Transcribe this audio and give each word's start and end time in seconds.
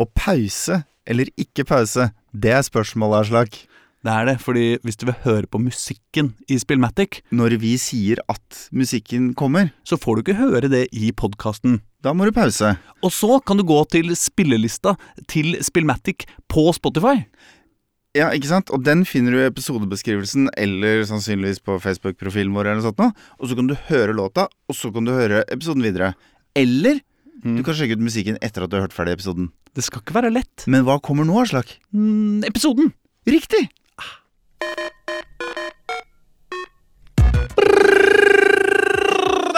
Og 0.00 0.10
pause 0.14 0.82
eller 1.06 1.30
ikke 1.38 1.64
pause, 1.64 2.10
det 2.34 2.50
er 2.52 2.62
spørsmålet, 2.66 3.26
Aslak. 3.26 3.56
Det 4.06 4.12
er 4.12 4.26
det, 4.28 4.34
fordi 4.42 4.64
hvis 4.84 4.98
du 5.00 5.06
vil 5.08 5.16
høre 5.24 5.48
på 5.50 5.58
musikken 5.58 6.34
i 6.48 6.58
Spillmatic, 6.58 7.22
Når 7.32 7.56
vi 7.58 7.76
sier 7.76 8.18
at 8.28 8.68
musikken 8.72 9.34
kommer, 9.34 9.72
så 9.84 9.96
får 9.98 10.16
du 10.16 10.20
ikke 10.22 10.38
høre 10.38 10.68
det 10.68 10.86
i 10.92 11.10
podkasten. 11.12 11.80
da 12.02 12.12
må 12.12 12.24
du 12.24 12.30
pause. 12.32 12.76
Og 13.02 13.10
så 13.10 13.40
kan 13.44 13.56
du 13.56 13.64
gå 13.64 13.84
til 13.90 14.14
spillelista 14.14 14.94
til 15.26 15.56
Spillmatic 15.60 16.26
på 16.48 16.72
Spotify. 16.72 17.24
Ja, 18.14 18.30
ikke 18.30 18.46
sant? 18.48 18.70
Og 18.70 18.84
den 18.84 19.04
finner 19.04 19.32
du 19.32 19.38
i 19.40 19.48
episodebeskrivelsen 19.50 20.50
eller 20.56 21.02
sannsynligvis 21.04 21.58
på 21.60 21.80
Facebook-profilen 21.82 22.54
vår. 22.54 22.66
eller 22.66 22.80
noe 22.80 22.86
sånt 22.86 22.98
nå. 23.02 23.10
Og 23.40 23.48
så 23.48 23.56
kan 23.56 23.66
du 23.66 23.74
høre 23.88 24.14
låta, 24.14 24.46
og 24.68 24.74
så 24.74 24.92
kan 24.94 25.04
du 25.04 25.12
høre 25.12 25.42
episoden 25.50 25.82
videre. 25.82 26.14
Eller 26.54 27.00
du 27.42 27.62
kan 27.66 27.76
sjekke 27.76 27.96
ut 27.98 28.04
musikken 28.04 28.38
etter 28.44 28.64
at 28.64 28.70
du 28.72 28.78
har 28.78 28.86
hørt 28.86 28.96
ferdig 28.96 29.16
episoden. 29.18 29.50
Det 29.76 29.84
skal 29.84 30.00
ikke 30.00 30.16
være 30.16 30.32
lett. 30.32 30.64
Men 30.70 30.86
hva 30.86 30.96
kommer 31.04 31.26
nå, 31.28 31.36
Aslak? 31.42 31.76
Mm, 31.92 32.44
episoden! 32.48 32.94
Riktig! 33.28 33.66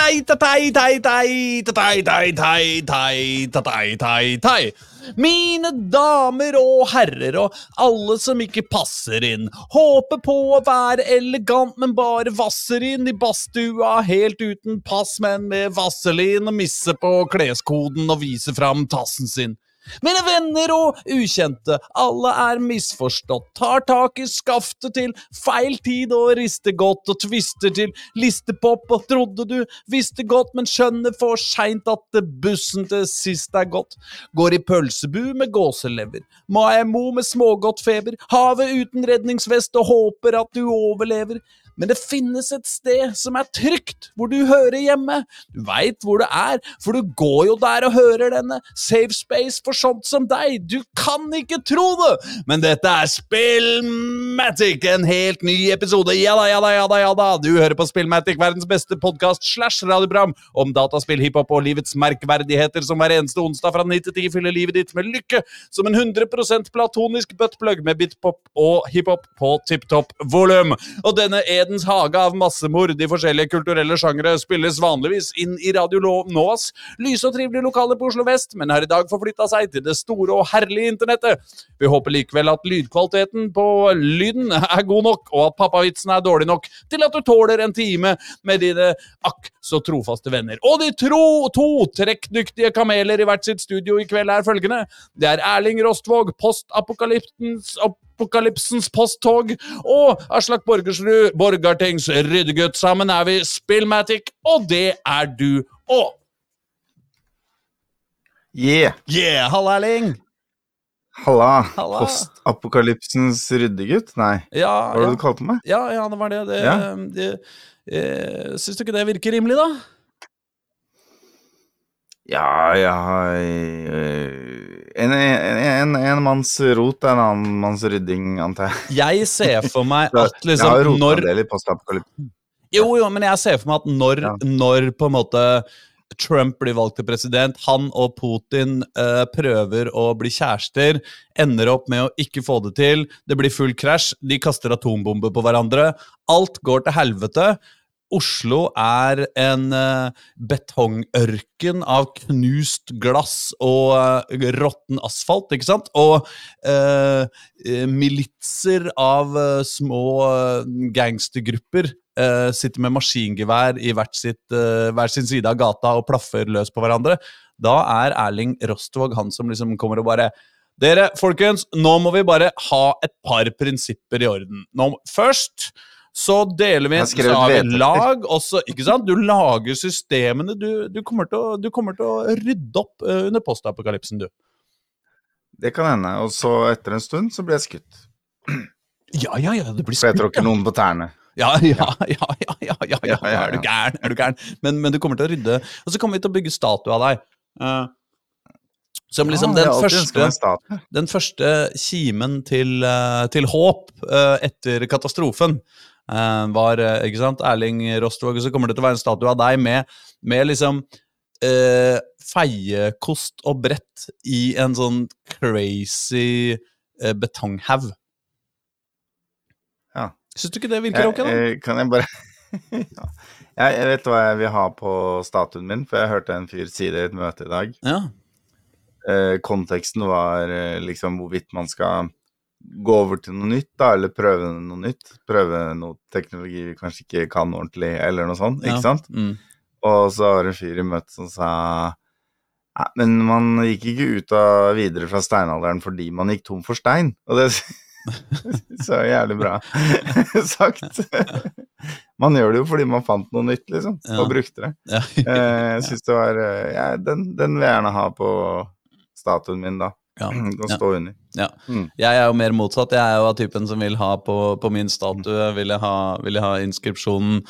Tei, 0.08 0.22
tei, 0.24 0.70
tei, 0.72 1.00
tei, 1.04 1.62
tei, 1.68 2.02
tei, 2.02 2.32
tei, 2.32 2.80
tei, 2.82 3.46
tei, 3.52 3.96
tei, 4.00 4.38
tei. 4.40 4.72
Mine 5.16 5.70
damer 5.92 6.58
og 6.58 6.88
herrer 6.92 7.38
og 7.40 7.56
alle 7.80 8.18
som 8.20 8.40
ikke 8.42 8.66
passer 8.70 9.24
inn. 9.24 9.48
Håper 9.74 10.20
på 10.24 10.36
å 10.56 10.62
være 10.66 11.06
elegant, 11.18 11.76
men 11.80 11.94
bare 11.98 12.34
vasser 12.34 12.84
inn 12.84 13.08
i 13.08 13.16
badstua 13.16 13.98
helt 14.08 14.42
uten 14.42 14.82
pass, 14.82 15.16
men 15.24 15.48
med 15.52 15.74
vaselin 15.78 16.50
og 16.50 16.58
misse 16.58 16.94
på 17.00 17.14
kleskoden 17.32 18.10
og 18.10 18.22
vise 18.24 18.54
fram 18.56 18.86
tassen 18.90 19.30
sin. 19.30 19.56
Mine 20.04 20.22
venner 20.26 20.72
og 20.74 20.98
ukjente, 21.10 21.78
alle 21.98 22.32
er 22.48 22.62
misforstått, 22.62 23.48
tar 23.58 23.84
tak 23.88 24.20
i 24.22 24.26
skaftet 24.30 24.94
til 24.98 25.14
feil 25.36 25.78
tid 25.84 26.12
og 26.16 26.34
rister 26.38 26.76
godt 26.78 27.12
og 27.12 27.20
tvister 27.24 27.72
til 27.74 27.94
listepop 28.18 28.90
og 28.94 29.06
trodde 29.10 29.46
du 29.48 29.58
visste 29.92 30.26
godt, 30.28 30.54
men 30.58 30.68
skjønner 30.68 31.14
for 31.18 31.40
seint 31.40 31.88
at 31.90 32.22
bussen 32.42 32.88
til 32.88 33.06
sist 33.10 33.54
er 33.56 33.68
gått. 33.70 33.98
Går 34.38 34.58
i 34.58 34.62
pølsebu 34.64 35.34
med 35.38 35.52
gåselever, 35.54 36.24
Maemo 36.52 37.08
med 37.16 37.26
smågodtfeber, 37.26 38.18
havet 38.32 38.74
uten 38.82 39.08
redningsvest 39.08 39.76
og 39.78 39.88
håper 39.92 40.40
at 40.42 40.52
du 40.56 40.66
overlever. 40.68 41.40
Men 41.78 41.90
det 41.90 41.98
finnes 42.00 42.50
et 42.54 42.66
sted 42.68 43.14
som 43.18 43.38
er 43.38 43.48
trygt, 43.54 44.10
hvor 44.18 44.30
du 44.30 44.38
hører 44.48 44.78
hjemme. 44.82 45.20
Du 45.54 45.62
veit 45.66 46.02
hvor 46.04 46.22
det 46.22 46.28
er, 46.34 46.60
for 46.84 46.96
du 46.96 47.06
går 47.18 47.48
jo 47.52 47.56
der 47.62 47.86
og 47.88 47.94
hører 47.96 48.34
denne. 48.34 48.60
Safe 48.74 49.14
space 49.14 49.62
for 49.64 49.76
sånt 49.76 50.06
som 50.08 50.26
deg. 50.28 50.60
Du 50.68 50.80
kan 50.98 51.28
ikke 51.36 51.60
tro 51.66 51.86
det! 52.02 52.12
Men 52.50 52.62
dette 52.64 52.90
er 52.90 53.10
Spillmatic, 53.10 54.84
en 54.90 55.06
helt 55.08 55.44
ny 55.46 55.56
episode. 55.74 56.14
Ja 56.18 56.34
da, 56.38 56.48
ja 56.50 56.60
da, 56.64 56.72
ja 56.74 56.86
da, 56.90 57.00
ja 57.02 57.12
da. 57.18 57.28
Du 57.42 57.50
hører 57.56 57.76
på 57.78 57.86
Spillmatic, 57.88 58.38
verdens 58.40 58.66
beste 58.68 58.98
podkast 59.00 59.46
slash 59.46 59.86
radioprogram 59.86 60.34
om 60.58 60.74
dataspill, 60.76 61.22
hiphop 61.22 61.52
og 61.54 61.64
livets 61.66 61.96
merkverdigheter 61.98 62.84
som 62.86 62.98
hver 63.00 63.14
eneste 63.18 63.42
onsdag 63.42 63.74
fra 63.74 63.86
9 63.86 64.00
til 64.08 64.16
10 64.16 64.34
fyller 64.34 64.54
livet 64.54 64.78
ditt 64.78 64.94
med 64.96 65.08
lykke 65.08 65.42
som 65.74 65.88
en 65.88 65.96
100% 65.96 66.72
platonisk 66.74 67.34
buttplug 67.38 67.82
med 67.86 67.98
bitpop 68.00 68.40
og 68.58 68.88
hiphop 68.92 69.26
på 69.38 69.54
tipp 69.68 69.86
topp 69.90 70.12
volum. 70.32 70.74
Og 71.04 71.14
denne 71.18 71.42
Edens 71.68 71.84
hage 71.84 72.16
av 72.16 72.32
massemord 72.32 72.96
i 72.96 73.06
forskjellige 73.10 73.50
kulturelle 73.52 73.96
sjangre 74.00 74.30
spilles 74.40 74.78
vanligvis 74.80 75.26
inn 75.42 75.58
i 75.60 75.74
Radio 75.76 76.00
Novas 76.00 76.70
lyse 76.96 77.26
og 77.28 77.34
trivelige 77.34 77.60
lokaler 77.66 77.98
på 78.00 78.08
Oslo 78.08 78.24
vest, 78.24 78.56
men 78.56 78.72
har 78.72 78.86
i 78.86 78.88
dag 78.88 79.04
forflytta 79.10 79.44
seg 79.52 79.68
til 79.74 79.84
det 79.84 79.98
store 79.98 80.32
og 80.32 80.48
herlige 80.48 80.94
internettet. 80.94 81.44
Vi 81.76 81.90
håper 81.92 82.14
likevel 82.14 82.48
at 82.54 82.64
lydkvaliteten 82.64 83.50
på 83.52 83.66
lyden 84.00 84.48
er 84.56 84.86
god 84.88 85.10
nok, 85.10 85.28
og 85.28 85.44
at 85.50 85.58
pappavitsen 85.60 86.14
er 86.16 86.24
dårlig 86.24 86.48
nok 86.48 86.70
til 86.88 87.04
at 87.04 87.12
du 87.12 87.20
tåler 87.28 87.60
en 87.60 87.76
time 87.76 88.14
med 88.48 88.64
dine 88.64 88.94
akk 89.28 89.52
så 89.60 89.84
trofaste 89.84 90.32
venner. 90.32 90.56
Og 90.64 90.80
de 90.80 90.88
tro 90.96 91.52
to 91.52 91.68
trekkdyktige 92.00 92.72
kameler 92.72 93.20
i 93.20 93.28
hvert 93.28 93.44
sitt 93.44 93.60
studio 93.60 94.00
i 94.00 94.08
kveld 94.08 94.32
er 94.32 94.46
følgende. 94.46 94.86
Det 95.12 95.34
er 95.34 95.44
Erling 95.52 95.84
Rostvåg, 95.84 96.32
postapokalyptens 96.40 97.76
Apokalypsens 98.18 98.88
posttog 98.90 99.52
og 99.86 100.22
Aslak 100.34 100.64
Borgersrud, 100.66 101.36
Borgartings 101.38 102.08
ryddegutt. 102.10 102.74
Sammen 102.78 103.10
er 103.14 103.24
vi 103.28 103.36
Spillmatic, 103.46 104.32
og 104.44 104.66
det 104.70 104.96
er 105.06 105.28
du 105.38 105.62
òg. 105.88 106.16
Yeah! 108.58 108.96
Yeah, 109.06 109.46
halla, 109.52 109.76
Erling! 109.78 110.16
Halla! 111.22 111.62
Halla. 111.76 112.00
Postapokalypsens 112.02 113.44
ryddegutt? 113.54 114.16
Nei, 114.18 114.40
Ja, 114.54 114.72
hva 114.90 114.96
var 114.96 115.04
det 115.04 115.06
ja. 115.06 115.14
du 115.14 115.22
kalte 115.22 115.46
meg? 115.46 115.62
ja, 115.66 115.80
ja, 115.94 116.08
det 116.10 116.18
var 116.18 116.34
det. 116.34 116.42
det, 116.50 116.58
Ja. 116.64 116.74
det 117.14 117.28
eh, 117.86 118.56
Syns 118.58 118.78
du 118.78 118.82
ikke 118.84 118.96
det 118.98 119.06
virker 119.12 119.36
rimelig, 119.38 119.58
da? 119.58 119.68
Ja, 122.28 122.76
ja 122.76 122.92
har 122.92 123.36
En, 124.98 125.12
en, 125.12 125.58
en, 125.62 125.96
en 125.96 126.22
manns 126.22 126.56
rot 126.76 127.04
er 127.06 127.14
en 127.14 127.22
annen 127.22 127.60
manns 127.62 127.84
rydding, 127.86 128.40
antar 128.42 128.72
jeg. 128.72 128.96
Jeg 128.98 129.28
ser 129.30 129.68
for 129.70 129.86
meg 129.88 130.12
at 130.18 130.34
jeg 130.42 130.58
har 130.58 130.82
liksom 130.82 130.88
rota 130.90 131.12
en 131.14 131.28
del 131.28 131.42
i 131.44 131.46
postapokalypsen. 131.48 132.32
Jo, 132.74 132.88
jo, 133.00 133.06
men 133.08 133.24
jeg 133.24 133.40
ser 133.40 133.60
for 133.60 133.70
meg 133.70 133.84
at 133.84 133.92
når, 134.00 134.24
Ja. 134.26 134.32
når 134.44 134.90
på 134.98 135.08
en 135.08 135.14
måte 135.14 135.44
Trump 136.16 136.56
blir 136.60 136.76
valgt 136.76 136.96
til 136.98 137.06
president, 137.08 137.56
han 137.66 137.88
og 137.92 138.16
Putin 138.18 138.80
uh, 138.98 139.24
prøver 139.32 139.90
å 139.96 140.10
bli 140.18 140.30
kjærester, 140.32 141.00
ender 141.38 141.70
opp 141.72 141.88
med 141.92 142.06
å 142.06 142.12
ikke 142.20 142.42
få 142.44 142.58
det 142.64 142.74
til, 142.80 143.04
det 143.28 143.36
blir 143.38 143.52
full 143.52 143.74
krasj, 143.76 144.14
de 144.24 144.40
kaster 144.42 144.72
atombomber 144.74 145.32
på 145.34 145.44
hverandre, 145.44 145.90
alt 146.32 146.60
går 146.66 146.86
til 146.86 146.96
helvete. 146.96 147.50
Oslo 148.14 148.68
er 148.78 149.26
en 149.36 149.68
eh, 149.76 150.26
betongørken 150.50 151.82
av 151.84 152.08
knust 152.16 152.94
glass 153.02 153.52
og 153.60 153.92
uh, 153.98 154.46
råtten 154.56 155.00
asfalt, 155.04 155.52
ikke 155.52 155.68
sant? 155.68 155.90
Og 155.98 156.28
eh, 156.64 157.28
militser 157.90 158.88
av 158.96 159.36
uh, 159.36 159.64
små 159.66 160.04
gangstergrupper 160.94 161.92
sitter 162.50 162.82
med 162.82 162.96
maskingevær 162.96 163.76
i 163.78 163.92
sitt, 164.18 164.40
hver 164.50 165.10
sin 165.12 165.26
side 165.28 165.46
av 165.46 165.54
gata 165.54 165.92
og 166.00 166.08
plaffer 166.08 166.48
løs 166.50 166.72
på 166.74 166.82
hverandre. 166.82 167.14
Da 167.62 167.76
er 167.92 168.16
Erling 168.18 168.56
Rostvåg 168.66 169.14
han 169.14 169.30
som 169.30 169.46
liksom 169.46 169.76
kommer 169.78 170.02
og 170.02 170.08
bare 170.08 170.32
Dere, 170.82 171.08
folkens, 171.18 171.64
nå 171.74 171.92
må 172.02 172.10
vi 172.14 172.24
bare 172.26 172.50
ha 172.68 172.82
et 173.06 173.14
par 173.26 173.48
prinsipper 173.58 174.22
i 174.22 174.28
orden. 174.30 174.66
Nå, 174.78 174.92
først 175.10 175.70
så 176.18 176.36
deler 176.58 176.90
vi 176.90 176.98
så 177.06 177.34
har 177.34 177.52
vi 177.52 177.78
lag, 177.78 178.24
og 178.26 178.40
så, 178.42 178.58
ikke 178.66 178.82
sant? 178.86 179.06
Du 179.06 179.14
lager 179.22 179.76
systemene. 179.78 180.56
Du, 180.58 180.88
du, 180.90 180.98
kommer, 181.06 181.28
til 181.30 181.38
å, 181.38 181.52
du 181.62 181.68
kommer 181.74 181.94
til 181.94 182.08
å 182.08 182.34
rydde 182.40 182.80
opp 182.80 183.06
eh, 183.06 183.28
under 183.28 183.44
postapokalypsen, 183.44 184.24
du. 184.24 184.26
Det 185.62 185.70
kan 185.76 185.86
hende. 185.92 186.16
Og 186.24 186.32
så 186.34 186.50
etter 186.72 186.96
en 186.96 187.04
stund 187.04 187.30
så 187.34 187.44
blir 187.46 187.58
jeg 187.58 187.66
skutt. 187.68 188.02
Ja, 189.14 189.38
ja, 189.38 189.54
ja, 189.60 189.70
det 189.70 189.86
blir 189.86 189.94
skutt. 189.94 190.00
For 190.00 190.10
jeg 190.10 190.18
tråkker 190.24 190.46
noen 190.46 190.66
på 190.66 190.74
tærne. 190.74 191.12
Ja, 191.38 191.52
ja, 191.62 191.86
ja, 192.10 192.26
ja, 192.42 192.56
ja, 192.66 192.74
ja, 192.82 192.96
ja, 193.06 193.16
er 193.30 193.52
du 193.54 193.60
gæren? 193.62 193.98
Er 194.02 194.10
du 194.10 194.16
gæren? 194.18 194.34
Men, 194.66 194.80
men 194.82 194.90
du 194.90 194.96
kommer 194.98 195.14
til 195.14 195.28
å 195.28 195.30
rydde. 195.30 195.60
Og 195.86 195.92
så 195.94 196.00
kommer 196.02 196.18
vi 196.18 196.24
til 196.24 196.32
å 196.32 196.34
bygge 196.34 196.50
statue 196.50 196.96
av 196.96 197.04
deg. 197.04 197.20
Eh, 197.62 197.84
som 199.14 199.30
liksom 199.30 199.54
Ja, 199.54 199.68
den, 199.70 200.24
første, 200.26 200.56
den 200.98 201.06
første 201.06 201.52
kimen 201.78 202.40
til, 202.42 202.82
eh, 202.82 203.28
til 203.30 203.46
håp 203.54 203.94
uh, 204.02 204.34
etter 204.42 204.82
katastrofen 204.90 205.60
var 206.08 206.80
eh, 206.80 207.04
ikke 207.08 207.20
sant, 207.20 207.44
Erling 207.44 207.82
Rostvåg. 208.02 208.40
Så 208.42 208.52
kommer 208.54 208.70
det 208.70 208.78
til 208.78 208.84
å 208.84 208.88
være 208.88 208.98
en 208.98 209.02
statue 209.02 209.32
av 209.32 209.38
deg 209.40 209.60
med, 209.60 209.98
med 210.24 210.48
liksom 210.48 210.82
eh, 211.44 211.98
feiekost 212.28 213.44
og 213.48 213.62
brett 213.64 214.08
i 214.28 214.54
en 214.60 214.76
sånn 214.76 215.04
crazy 215.36 216.56
eh, 216.56 217.14
betonghaug. 217.14 217.90
Ja. 219.96 220.10
Syns 220.36 220.54
du 220.54 220.60
ikke 220.60 220.72
det 220.72 220.82
virker 220.86 221.10
ok, 221.10 221.22
da? 221.22 221.34
Eh, 221.34 221.52
kan 221.64 221.80
jeg 221.80 221.92
bare 221.92 222.08
ja. 222.72 223.08
jeg, 223.60 223.88
vet 223.92 224.08
hva 224.08 224.22
jeg 224.30 224.40
vil 224.42 224.54
ha 224.54 224.68
på 224.76 224.92
statuen 225.26 225.68
min, 225.68 225.84
for 225.88 226.00
jeg 226.00 226.12
hørte 226.12 226.36
en 226.36 226.48
fyr 226.50 226.70
si 226.72 226.90
det 226.92 227.04
i 227.04 227.10
et 227.10 227.16
møte 227.16 227.46
i 227.46 227.52
dag. 227.52 227.74
Ja. 227.86 228.00
Eh, 229.08 229.36
konteksten 229.44 230.04
var 230.08 230.50
eh, 230.52 230.78
liksom 230.84 231.20
hvorvidt 231.20 231.54
man 231.56 231.68
skal 231.70 232.10
gå 232.60 232.94
over 233.04 233.20
til 233.22 233.34
noe 233.38 233.48
nytt, 233.52 233.68
da, 233.78 233.92
eller 233.94 234.10
prøve 234.14 234.48
noe 234.60 234.80
nytt. 234.82 235.12
Prøve 235.28 235.60
noe 235.78 235.96
teknologi 236.12 236.64
vi 236.70 236.74
kanskje 236.78 237.04
ikke 237.06 237.28
kan 237.30 237.52
ordentlig, 237.54 237.92
eller 238.02 238.26
noe 238.26 238.36
sånt, 238.38 238.62
ikke 238.64 238.80
Ja. 238.80 238.84
sant? 238.84 239.06
Mm. 239.14 239.36
Og 239.86 240.10
så 240.12 240.32
var 240.34 240.42
det 240.48 240.54
en 240.56 240.58
fyr 240.58 240.78
i 240.82 240.86
møtet 240.86 241.10
som 241.14 241.28
sa 241.30 241.50
Nei, 242.78 242.86
men 242.96 243.14
man 243.26 243.46
gikk 243.66 243.84
ikke 243.90 244.04
ut 244.20 244.32
av 244.38 244.76
videre 244.78 245.08
fra 245.10 245.18
steinalderen 245.22 245.80
fordi 245.82 246.12
man 246.14 246.28
gikk 246.30 246.44
tom 246.46 246.60
for 246.62 246.78
stein. 246.78 247.08
Og 247.26 247.34
det 247.40 247.48
så 248.86 249.00
jævlig 249.10 249.36
bra 249.40 249.56
sagt. 250.54 251.00
Man 252.18 252.34
gjør 252.34 252.50
det 252.54 252.58
jo 252.62 252.64
fordi 252.66 252.84
man 252.90 253.04
fant 253.06 253.28
noe 253.34 253.44
nytt, 253.46 253.66
liksom, 253.70 253.98
Ja. 254.08 254.16
og 254.22 254.30
brukte 254.32 254.62
det. 254.64 254.70
Ja. 254.90 254.98
Eh, 255.22 255.74
Jeg 255.76 255.82
syns 255.86 256.02
det 256.08 256.14
var 256.16 256.38
eh, 256.42 256.72
ja, 256.74 256.86
den, 256.98 257.20
den 257.38 257.54
vil 257.58 257.62
jeg 257.66 257.74
gjerne 257.76 257.92
ha 257.94 258.06
på 258.10 258.30
statuen 259.18 259.60
min, 259.62 259.76
da. 259.78 259.92
Ja. 260.20 260.28
Kan 260.30 260.52
Ja. 260.68 260.76
under. 260.80 261.14
Ja. 261.36 261.48
Mm. 261.68 261.90
Jeg 261.98 262.16
er 262.18 262.26
jo 262.26 262.32
mer 262.34 262.52
motsatt. 262.52 262.90
Jeg 262.92 263.00
er 263.00 263.16
jo 263.20 263.28
av 263.28 263.36
typen 263.38 263.66
som 263.70 263.80
vil 263.80 263.96
ha 263.96 264.16
på, 264.16 264.58
på 264.60 264.70
min 264.72 264.88
statue 264.88 265.52
vil 265.54 265.68
jeg 265.68 265.80
ha, 265.80 266.16
vil 266.24 266.34
jeg 266.34 266.42
ha 266.42 266.54
inskripsjonen 266.64 267.44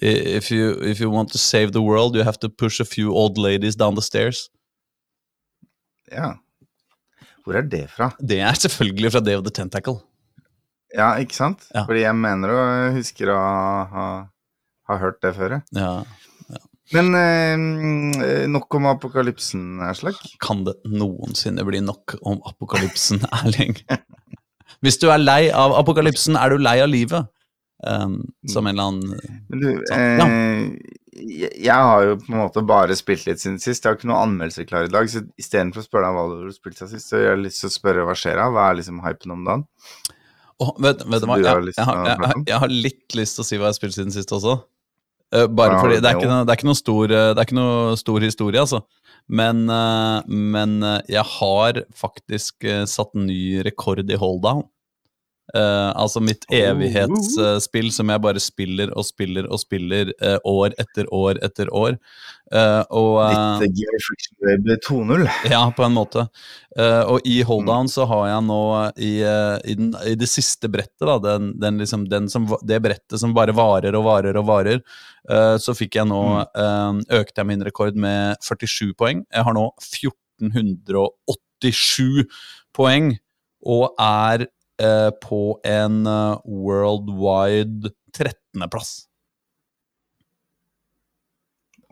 if 0.00 0.50
you, 0.52 0.72
if 0.82 1.00
you 1.00 1.10
want 1.10 1.32
to 1.32 1.38
save 1.38 1.72
the 1.72 1.82
world, 1.82 2.16
you 2.16 2.22
have 2.22 2.38
to 2.38 2.48
push 2.48 2.80
a 2.80 2.84
few 2.84 3.12
old 3.14 3.38
ladies 3.38 3.74
down 3.76 3.94
the 3.96 4.02
stairs. 4.02 4.48
Ja. 6.12 6.34
Hvor 7.44 7.56
er 7.58 7.62
det 7.66 7.88
fra? 7.90 8.12
Det 8.20 8.38
er 8.40 8.54
selvfølgelig 8.54 9.12
fra 9.12 9.20
Day 9.20 9.34
of 9.36 9.42
the 9.42 9.50
Tentacle. 9.50 9.98
Ja, 10.94 11.14
ikke 11.18 11.34
sant? 11.34 11.64
Ja. 11.74 11.86
Fordi 11.88 12.04
jeg 12.04 12.14
mener 12.20 12.52
og 12.52 12.96
husker 12.98 13.32
å 13.32 13.38
ha, 13.92 14.06
ha 14.90 14.98
hørt 15.00 15.22
det 15.24 15.34
før. 15.38 15.56
Ja. 15.74 16.02
Men 16.92 17.14
eh, 17.16 18.46
nok 18.52 18.74
om 18.78 18.88
apokalypsen, 18.92 19.80
Aslak. 19.86 20.18
Kan 20.44 20.64
det 20.68 20.76
noensinne 20.88 21.64
bli 21.66 21.80
nok 21.84 22.16
om 22.20 22.40
apokalypsen, 22.48 23.22
Erling? 23.42 23.78
Hvis 24.82 24.98
du 25.00 25.08
er 25.12 25.22
lei 25.22 25.46
av 25.54 25.74
apokalypsen, 25.78 26.36
er 26.38 26.52
du 26.52 26.62
lei 26.62 26.78
av 26.82 26.90
livet. 26.92 27.30
Um, 27.82 28.20
som 28.46 28.68
en 28.70 28.76
eller 28.76 28.92
annen 28.92 29.40
Men 29.50 29.58
du, 29.58 29.70
ja. 29.90 29.96
eh, 29.98 30.68
jeg, 31.18 31.48
jeg 31.66 31.74
har 31.74 32.04
jo 32.06 32.12
på 32.20 32.30
en 32.30 32.38
måte 32.38 32.62
bare 32.62 32.94
spilt 32.94 33.26
litt 33.26 33.42
siden 33.42 33.58
sist. 33.58 33.82
Jeg 33.82 33.90
har 33.90 33.98
ikke 33.98 34.10
noen 34.10 34.28
anmeldelser 34.30 34.68
klar 34.68 34.86
i 34.86 34.92
dag, 34.92 35.10
så 35.10 35.24
istedenfor 35.40 35.82
å 35.82 35.86
spørre 35.88 36.08
deg 36.08 36.18
hva 36.18 36.26
du 36.30 36.44
har 36.46 36.54
spilt 36.54 36.78
siden 36.78 36.92
sist, 36.94 37.10
så 37.10 37.20
jeg 37.20 37.32
har 37.34 37.40
lyst 37.42 37.64
til 37.64 37.72
å 37.72 37.74
spørre 37.74 38.06
hva 38.06 38.14
skjer 38.18 38.38
da? 38.38 38.46
Hva 38.54 38.68
er 38.68 38.78
liksom 38.78 39.02
hypen 39.02 39.34
om 39.34 39.42
dagen? 39.48 39.66
Oh, 40.62 40.70
vet, 40.78 41.02
vet 41.10 41.24
du 41.24 41.26
hva, 41.26 41.40
jeg, 41.42 41.72
jeg, 41.74 41.88
har, 41.88 42.04
jeg, 42.06 42.44
jeg 42.52 42.62
har 42.62 42.76
litt 42.86 43.18
lyst 43.18 43.38
til 43.38 43.42
å 43.42 43.48
si 43.48 43.58
hva 43.58 43.66
jeg 43.66 43.74
har 43.74 43.80
spilt 43.80 43.98
siden 43.98 44.14
sist 44.14 44.34
også. 44.36 44.60
Eh, 45.32 45.48
bare 45.48 45.78
fordi 45.80 46.00
det 46.02 46.10
er, 46.10 46.18
ikke 46.18 46.28
noe, 46.28 46.44
det, 46.44 46.52
er 46.52 46.60
ikke 46.60 46.68
noe 46.68 46.78
stor, 46.78 47.04
eh, 47.08 47.30
det 47.32 47.40
er 47.40 47.48
ikke 47.48 47.58
noe 47.58 47.96
stor 48.00 48.26
historie, 48.26 48.60
altså. 48.60 48.82
Men, 49.32 49.64
eh, 49.72 50.28
men 50.28 50.76
jeg 51.08 51.24
har 51.38 51.80
faktisk 51.96 52.66
satt 52.90 53.16
ny 53.16 53.62
rekord 53.64 54.10
i 54.10 54.20
holdown. 54.20 54.66
Eh, 55.52 55.90
altså 56.00 56.16
mitt 56.24 56.46
evighetsspill 56.48 57.28
evighetsspill 57.28 57.90
som 57.92 58.08
jeg 58.08 58.24
bare 58.24 58.40
spiller 58.40 58.88
og 58.96 59.04
spiller 59.04 59.44
og 59.52 59.60
spiller 59.60 60.08
uh, 60.22 60.38
år 60.48 60.72
etter 60.80 61.04
år 61.12 61.36
etter 61.44 61.68
år. 61.76 61.98
Eh, 62.52 62.82
og, 62.88 63.20
Litt 63.60 63.76
Gear 63.76 63.98
Friction 64.06 64.36
Wave 64.40 64.76
2.0. 64.86 65.26
ja, 65.52 65.72
på 65.76 65.84
en 65.84 65.92
måte. 65.96 66.24
Og 66.72 67.20
i 67.28 67.42
Holdown 67.44 67.88
så 67.92 68.06
har 68.08 68.30
jeg 68.30 68.42
nå 68.46 68.62
i, 68.96 69.20
i, 69.20 69.74
den, 69.76 69.92
i 70.08 70.14
det 70.16 70.28
siste 70.30 70.68
brettet, 70.72 71.04
da, 71.04 71.18
den, 71.20 71.60
den 71.60 71.78
liksom, 71.82 72.08
den 72.08 72.30
som, 72.32 72.48
det 72.64 72.80
brettet 72.84 73.20
som 73.20 73.34
bare 73.36 73.52
varer 73.56 73.92
og 73.98 74.04
varer 74.06 74.36
og 74.40 74.46
varer, 74.48 74.80
så 75.60 75.74
fikk 75.76 75.96
jeg 76.00 76.06
nå 76.10 76.22
eh, 76.40 76.92
Økte 77.20 77.40
jeg 77.42 77.48
min 77.50 77.64
rekord 77.68 77.94
med 78.00 78.36
47 78.40 78.94
poeng. 78.96 79.20
Jeg 79.28 79.42
har 79.44 79.54
nå 79.56 79.68
1487 79.76 82.24
poeng 82.72 83.20
og 83.62 83.94
er 84.00 84.48
eh, 84.80 85.10
på 85.22 85.60
en 85.64 86.06
eh, 86.06 86.36
worldwide 86.44 87.90
13.-plass. 88.16 89.06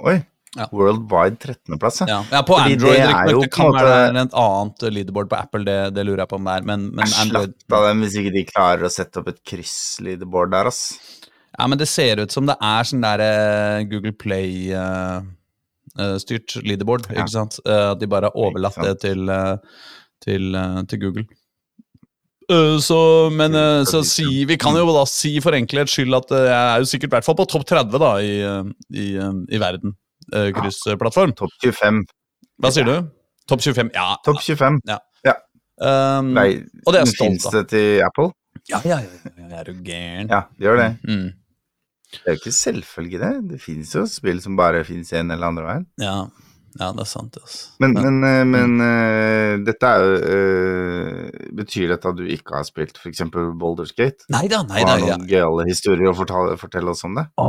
Oi. 0.00 0.20
Ja. 0.56 0.64
Worldwide 0.74 1.36
13.-plass, 1.38 2.00
ja. 2.00 2.06
Ja, 2.08 2.24
ja, 2.32 2.40
på 2.42 2.56
Fordi 2.58 2.72
Android 2.74 2.96
det 2.98 3.06
er 3.06 3.28
jo 3.30 3.40
Det 3.44 3.50
kan 3.54 3.66
måte- 3.70 3.84
være 3.86 4.22
et 4.24 4.32
annet 4.34 4.82
leaderboard 4.96 5.28
på 5.30 5.36
Apple, 5.38 5.62
det, 5.68 5.76
det 5.94 6.02
lurer 6.08 6.22
jeg 6.24 6.28
på 6.32 6.38
om 6.40 6.44
det 6.48 6.54
er. 6.56 6.62
Men, 6.66 6.80
men 6.90 7.06
Android 7.22 7.52
Slapp 7.54 7.76
av 7.78 7.82
dem 7.86 8.00
hvis 8.02 8.16
ikke 8.18 8.32
de 8.34 8.42
klarer 8.48 8.82
å 8.88 8.90
sette 8.90 9.14
opp 9.20 9.28
et 9.30 9.38
kryss-leaderboard 9.46 10.50
der, 10.56 10.66
ass. 10.72 10.80
Ja, 11.58 11.64
men 11.70 11.78
det 11.78 11.86
ser 11.90 12.18
ut 12.24 12.32
som 12.34 12.46
det 12.48 12.56
er 12.62 12.82
sånn 12.88 13.02
der 13.04 13.18
eh, 13.22 13.84
Google 13.90 14.12
Play-styrt 14.18 16.56
leaderboard, 16.66 17.02
Ja. 17.12 17.18
ikke 17.22 17.34
sant? 17.36 17.54
At 17.66 17.98
de 18.00 18.06
bare 18.10 18.26
har 18.30 18.36
overlatt 18.38 18.78
det 18.82 18.96
til, 19.06 19.20
til, 20.24 20.44
til 20.90 20.98
Google. 21.04 21.24
Eh, 22.50 22.78
Så, 22.82 22.98
men 23.32 23.54
eh, 23.54 23.82
så 23.86 24.02
si, 24.06 24.44
vi 24.48 24.56
kan 24.60 24.74
jo 24.76 24.86
da 24.94 25.04
si 25.08 25.36
for 25.44 25.54
enkelhets 25.56 25.94
skyld 25.96 26.16
at 26.18 26.32
eh, 26.34 26.46
jeg 26.50 26.62
er 26.74 26.82
jo 26.84 26.88
sikkert 26.90 27.12
i 27.12 27.14
hvert 27.18 27.28
fall 27.28 27.38
på 27.38 27.46
topp 27.52 27.66
30 27.68 28.00
da 28.02 28.12
i, 28.24 28.32
i, 28.94 29.06
i 29.54 29.60
verden. 29.62 29.94
Kryssplattform. 30.30 31.32
Topp 31.38 31.54
25. 31.62 32.02
Hva 32.60 32.70
sier 32.74 32.86
du? 32.88 32.96
Topp 33.50 33.62
25? 33.64 33.92
Ja. 33.96 34.12
Topp 34.26 34.42
25. 34.44 34.80
Um, 35.80 36.34
Nei, 36.36 36.58
og 36.84 36.92
det 36.92 36.98
er 37.00 37.06
jeg 37.06 37.14
stolt 37.14 37.44
av. 37.48 37.54
det 37.54 37.60
til 37.70 38.02
Apple? 38.04 38.26
Ja, 38.68 38.82
ja, 38.84 38.98
ja, 39.00 39.30
ja, 39.40 39.46
er 39.62 39.70
du 39.70 39.78
gæren? 39.86 40.26
Ja, 40.28 40.42
det 40.58 40.66
gjør 40.66 40.76
det. 40.76 40.88
Mm, 41.08 41.30
Det 42.12 42.20
er 42.26 42.34
jo 42.34 42.40
ikke 42.42 42.52
selvfølgelig, 42.52 43.20
det. 43.22 43.30
Det 43.54 43.60
fins 43.64 43.94
jo 43.96 44.02
spill 44.12 44.42
som 44.44 44.58
bare 44.60 44.82
fins 44.84 45.14
en 45.16 45.32
eller 45.32 45.48
andre 45.48 45.64
veien. 45.70 45.86
ja. 46.04 46.18
Ja, 46.78 46.92
det 46.94 47.02
er 47.02 47.08
sant. 47.10 47.34
Altså. 47.40 47.70
Men, 47.82 47.94
Ja. 47.96 48.02
men, 48.06 48.18
eh, 48.28 48.44
men 48.46 48.76
uh, 48.78 49.54
dette 49.66 49.88
er 49.90 50.04
jo 50.04 50.12
uh, 50.22 51.48
Betyr 51.60 51.90
dette 51.90 52.08
at 52.12 52.16
du 52.18 52.22
ikke 52.30 52.54
har 52.60 52.66
spilt 52.68 53.00
f.eks. 53.00 53.24
Boulders 53.58 53.92
Gate? 53.96 54.24
Nei 54.30 54.44
da, 54.48 54.62
nei 54.68 54.84
da. 54.84 54.94
har 54.94 55.02
du 55.02 55.08
noen 55.10 55.26
gøyale 55.28 55.66
historier 55.68 56.12
å 56.12 56.16
fortelle, 56.16 56.54
fortelle 56.60 56.94
oss 56.94 57.02
om 57.08 57.18
det? 57.18 57.26
Å, 57.42 57.48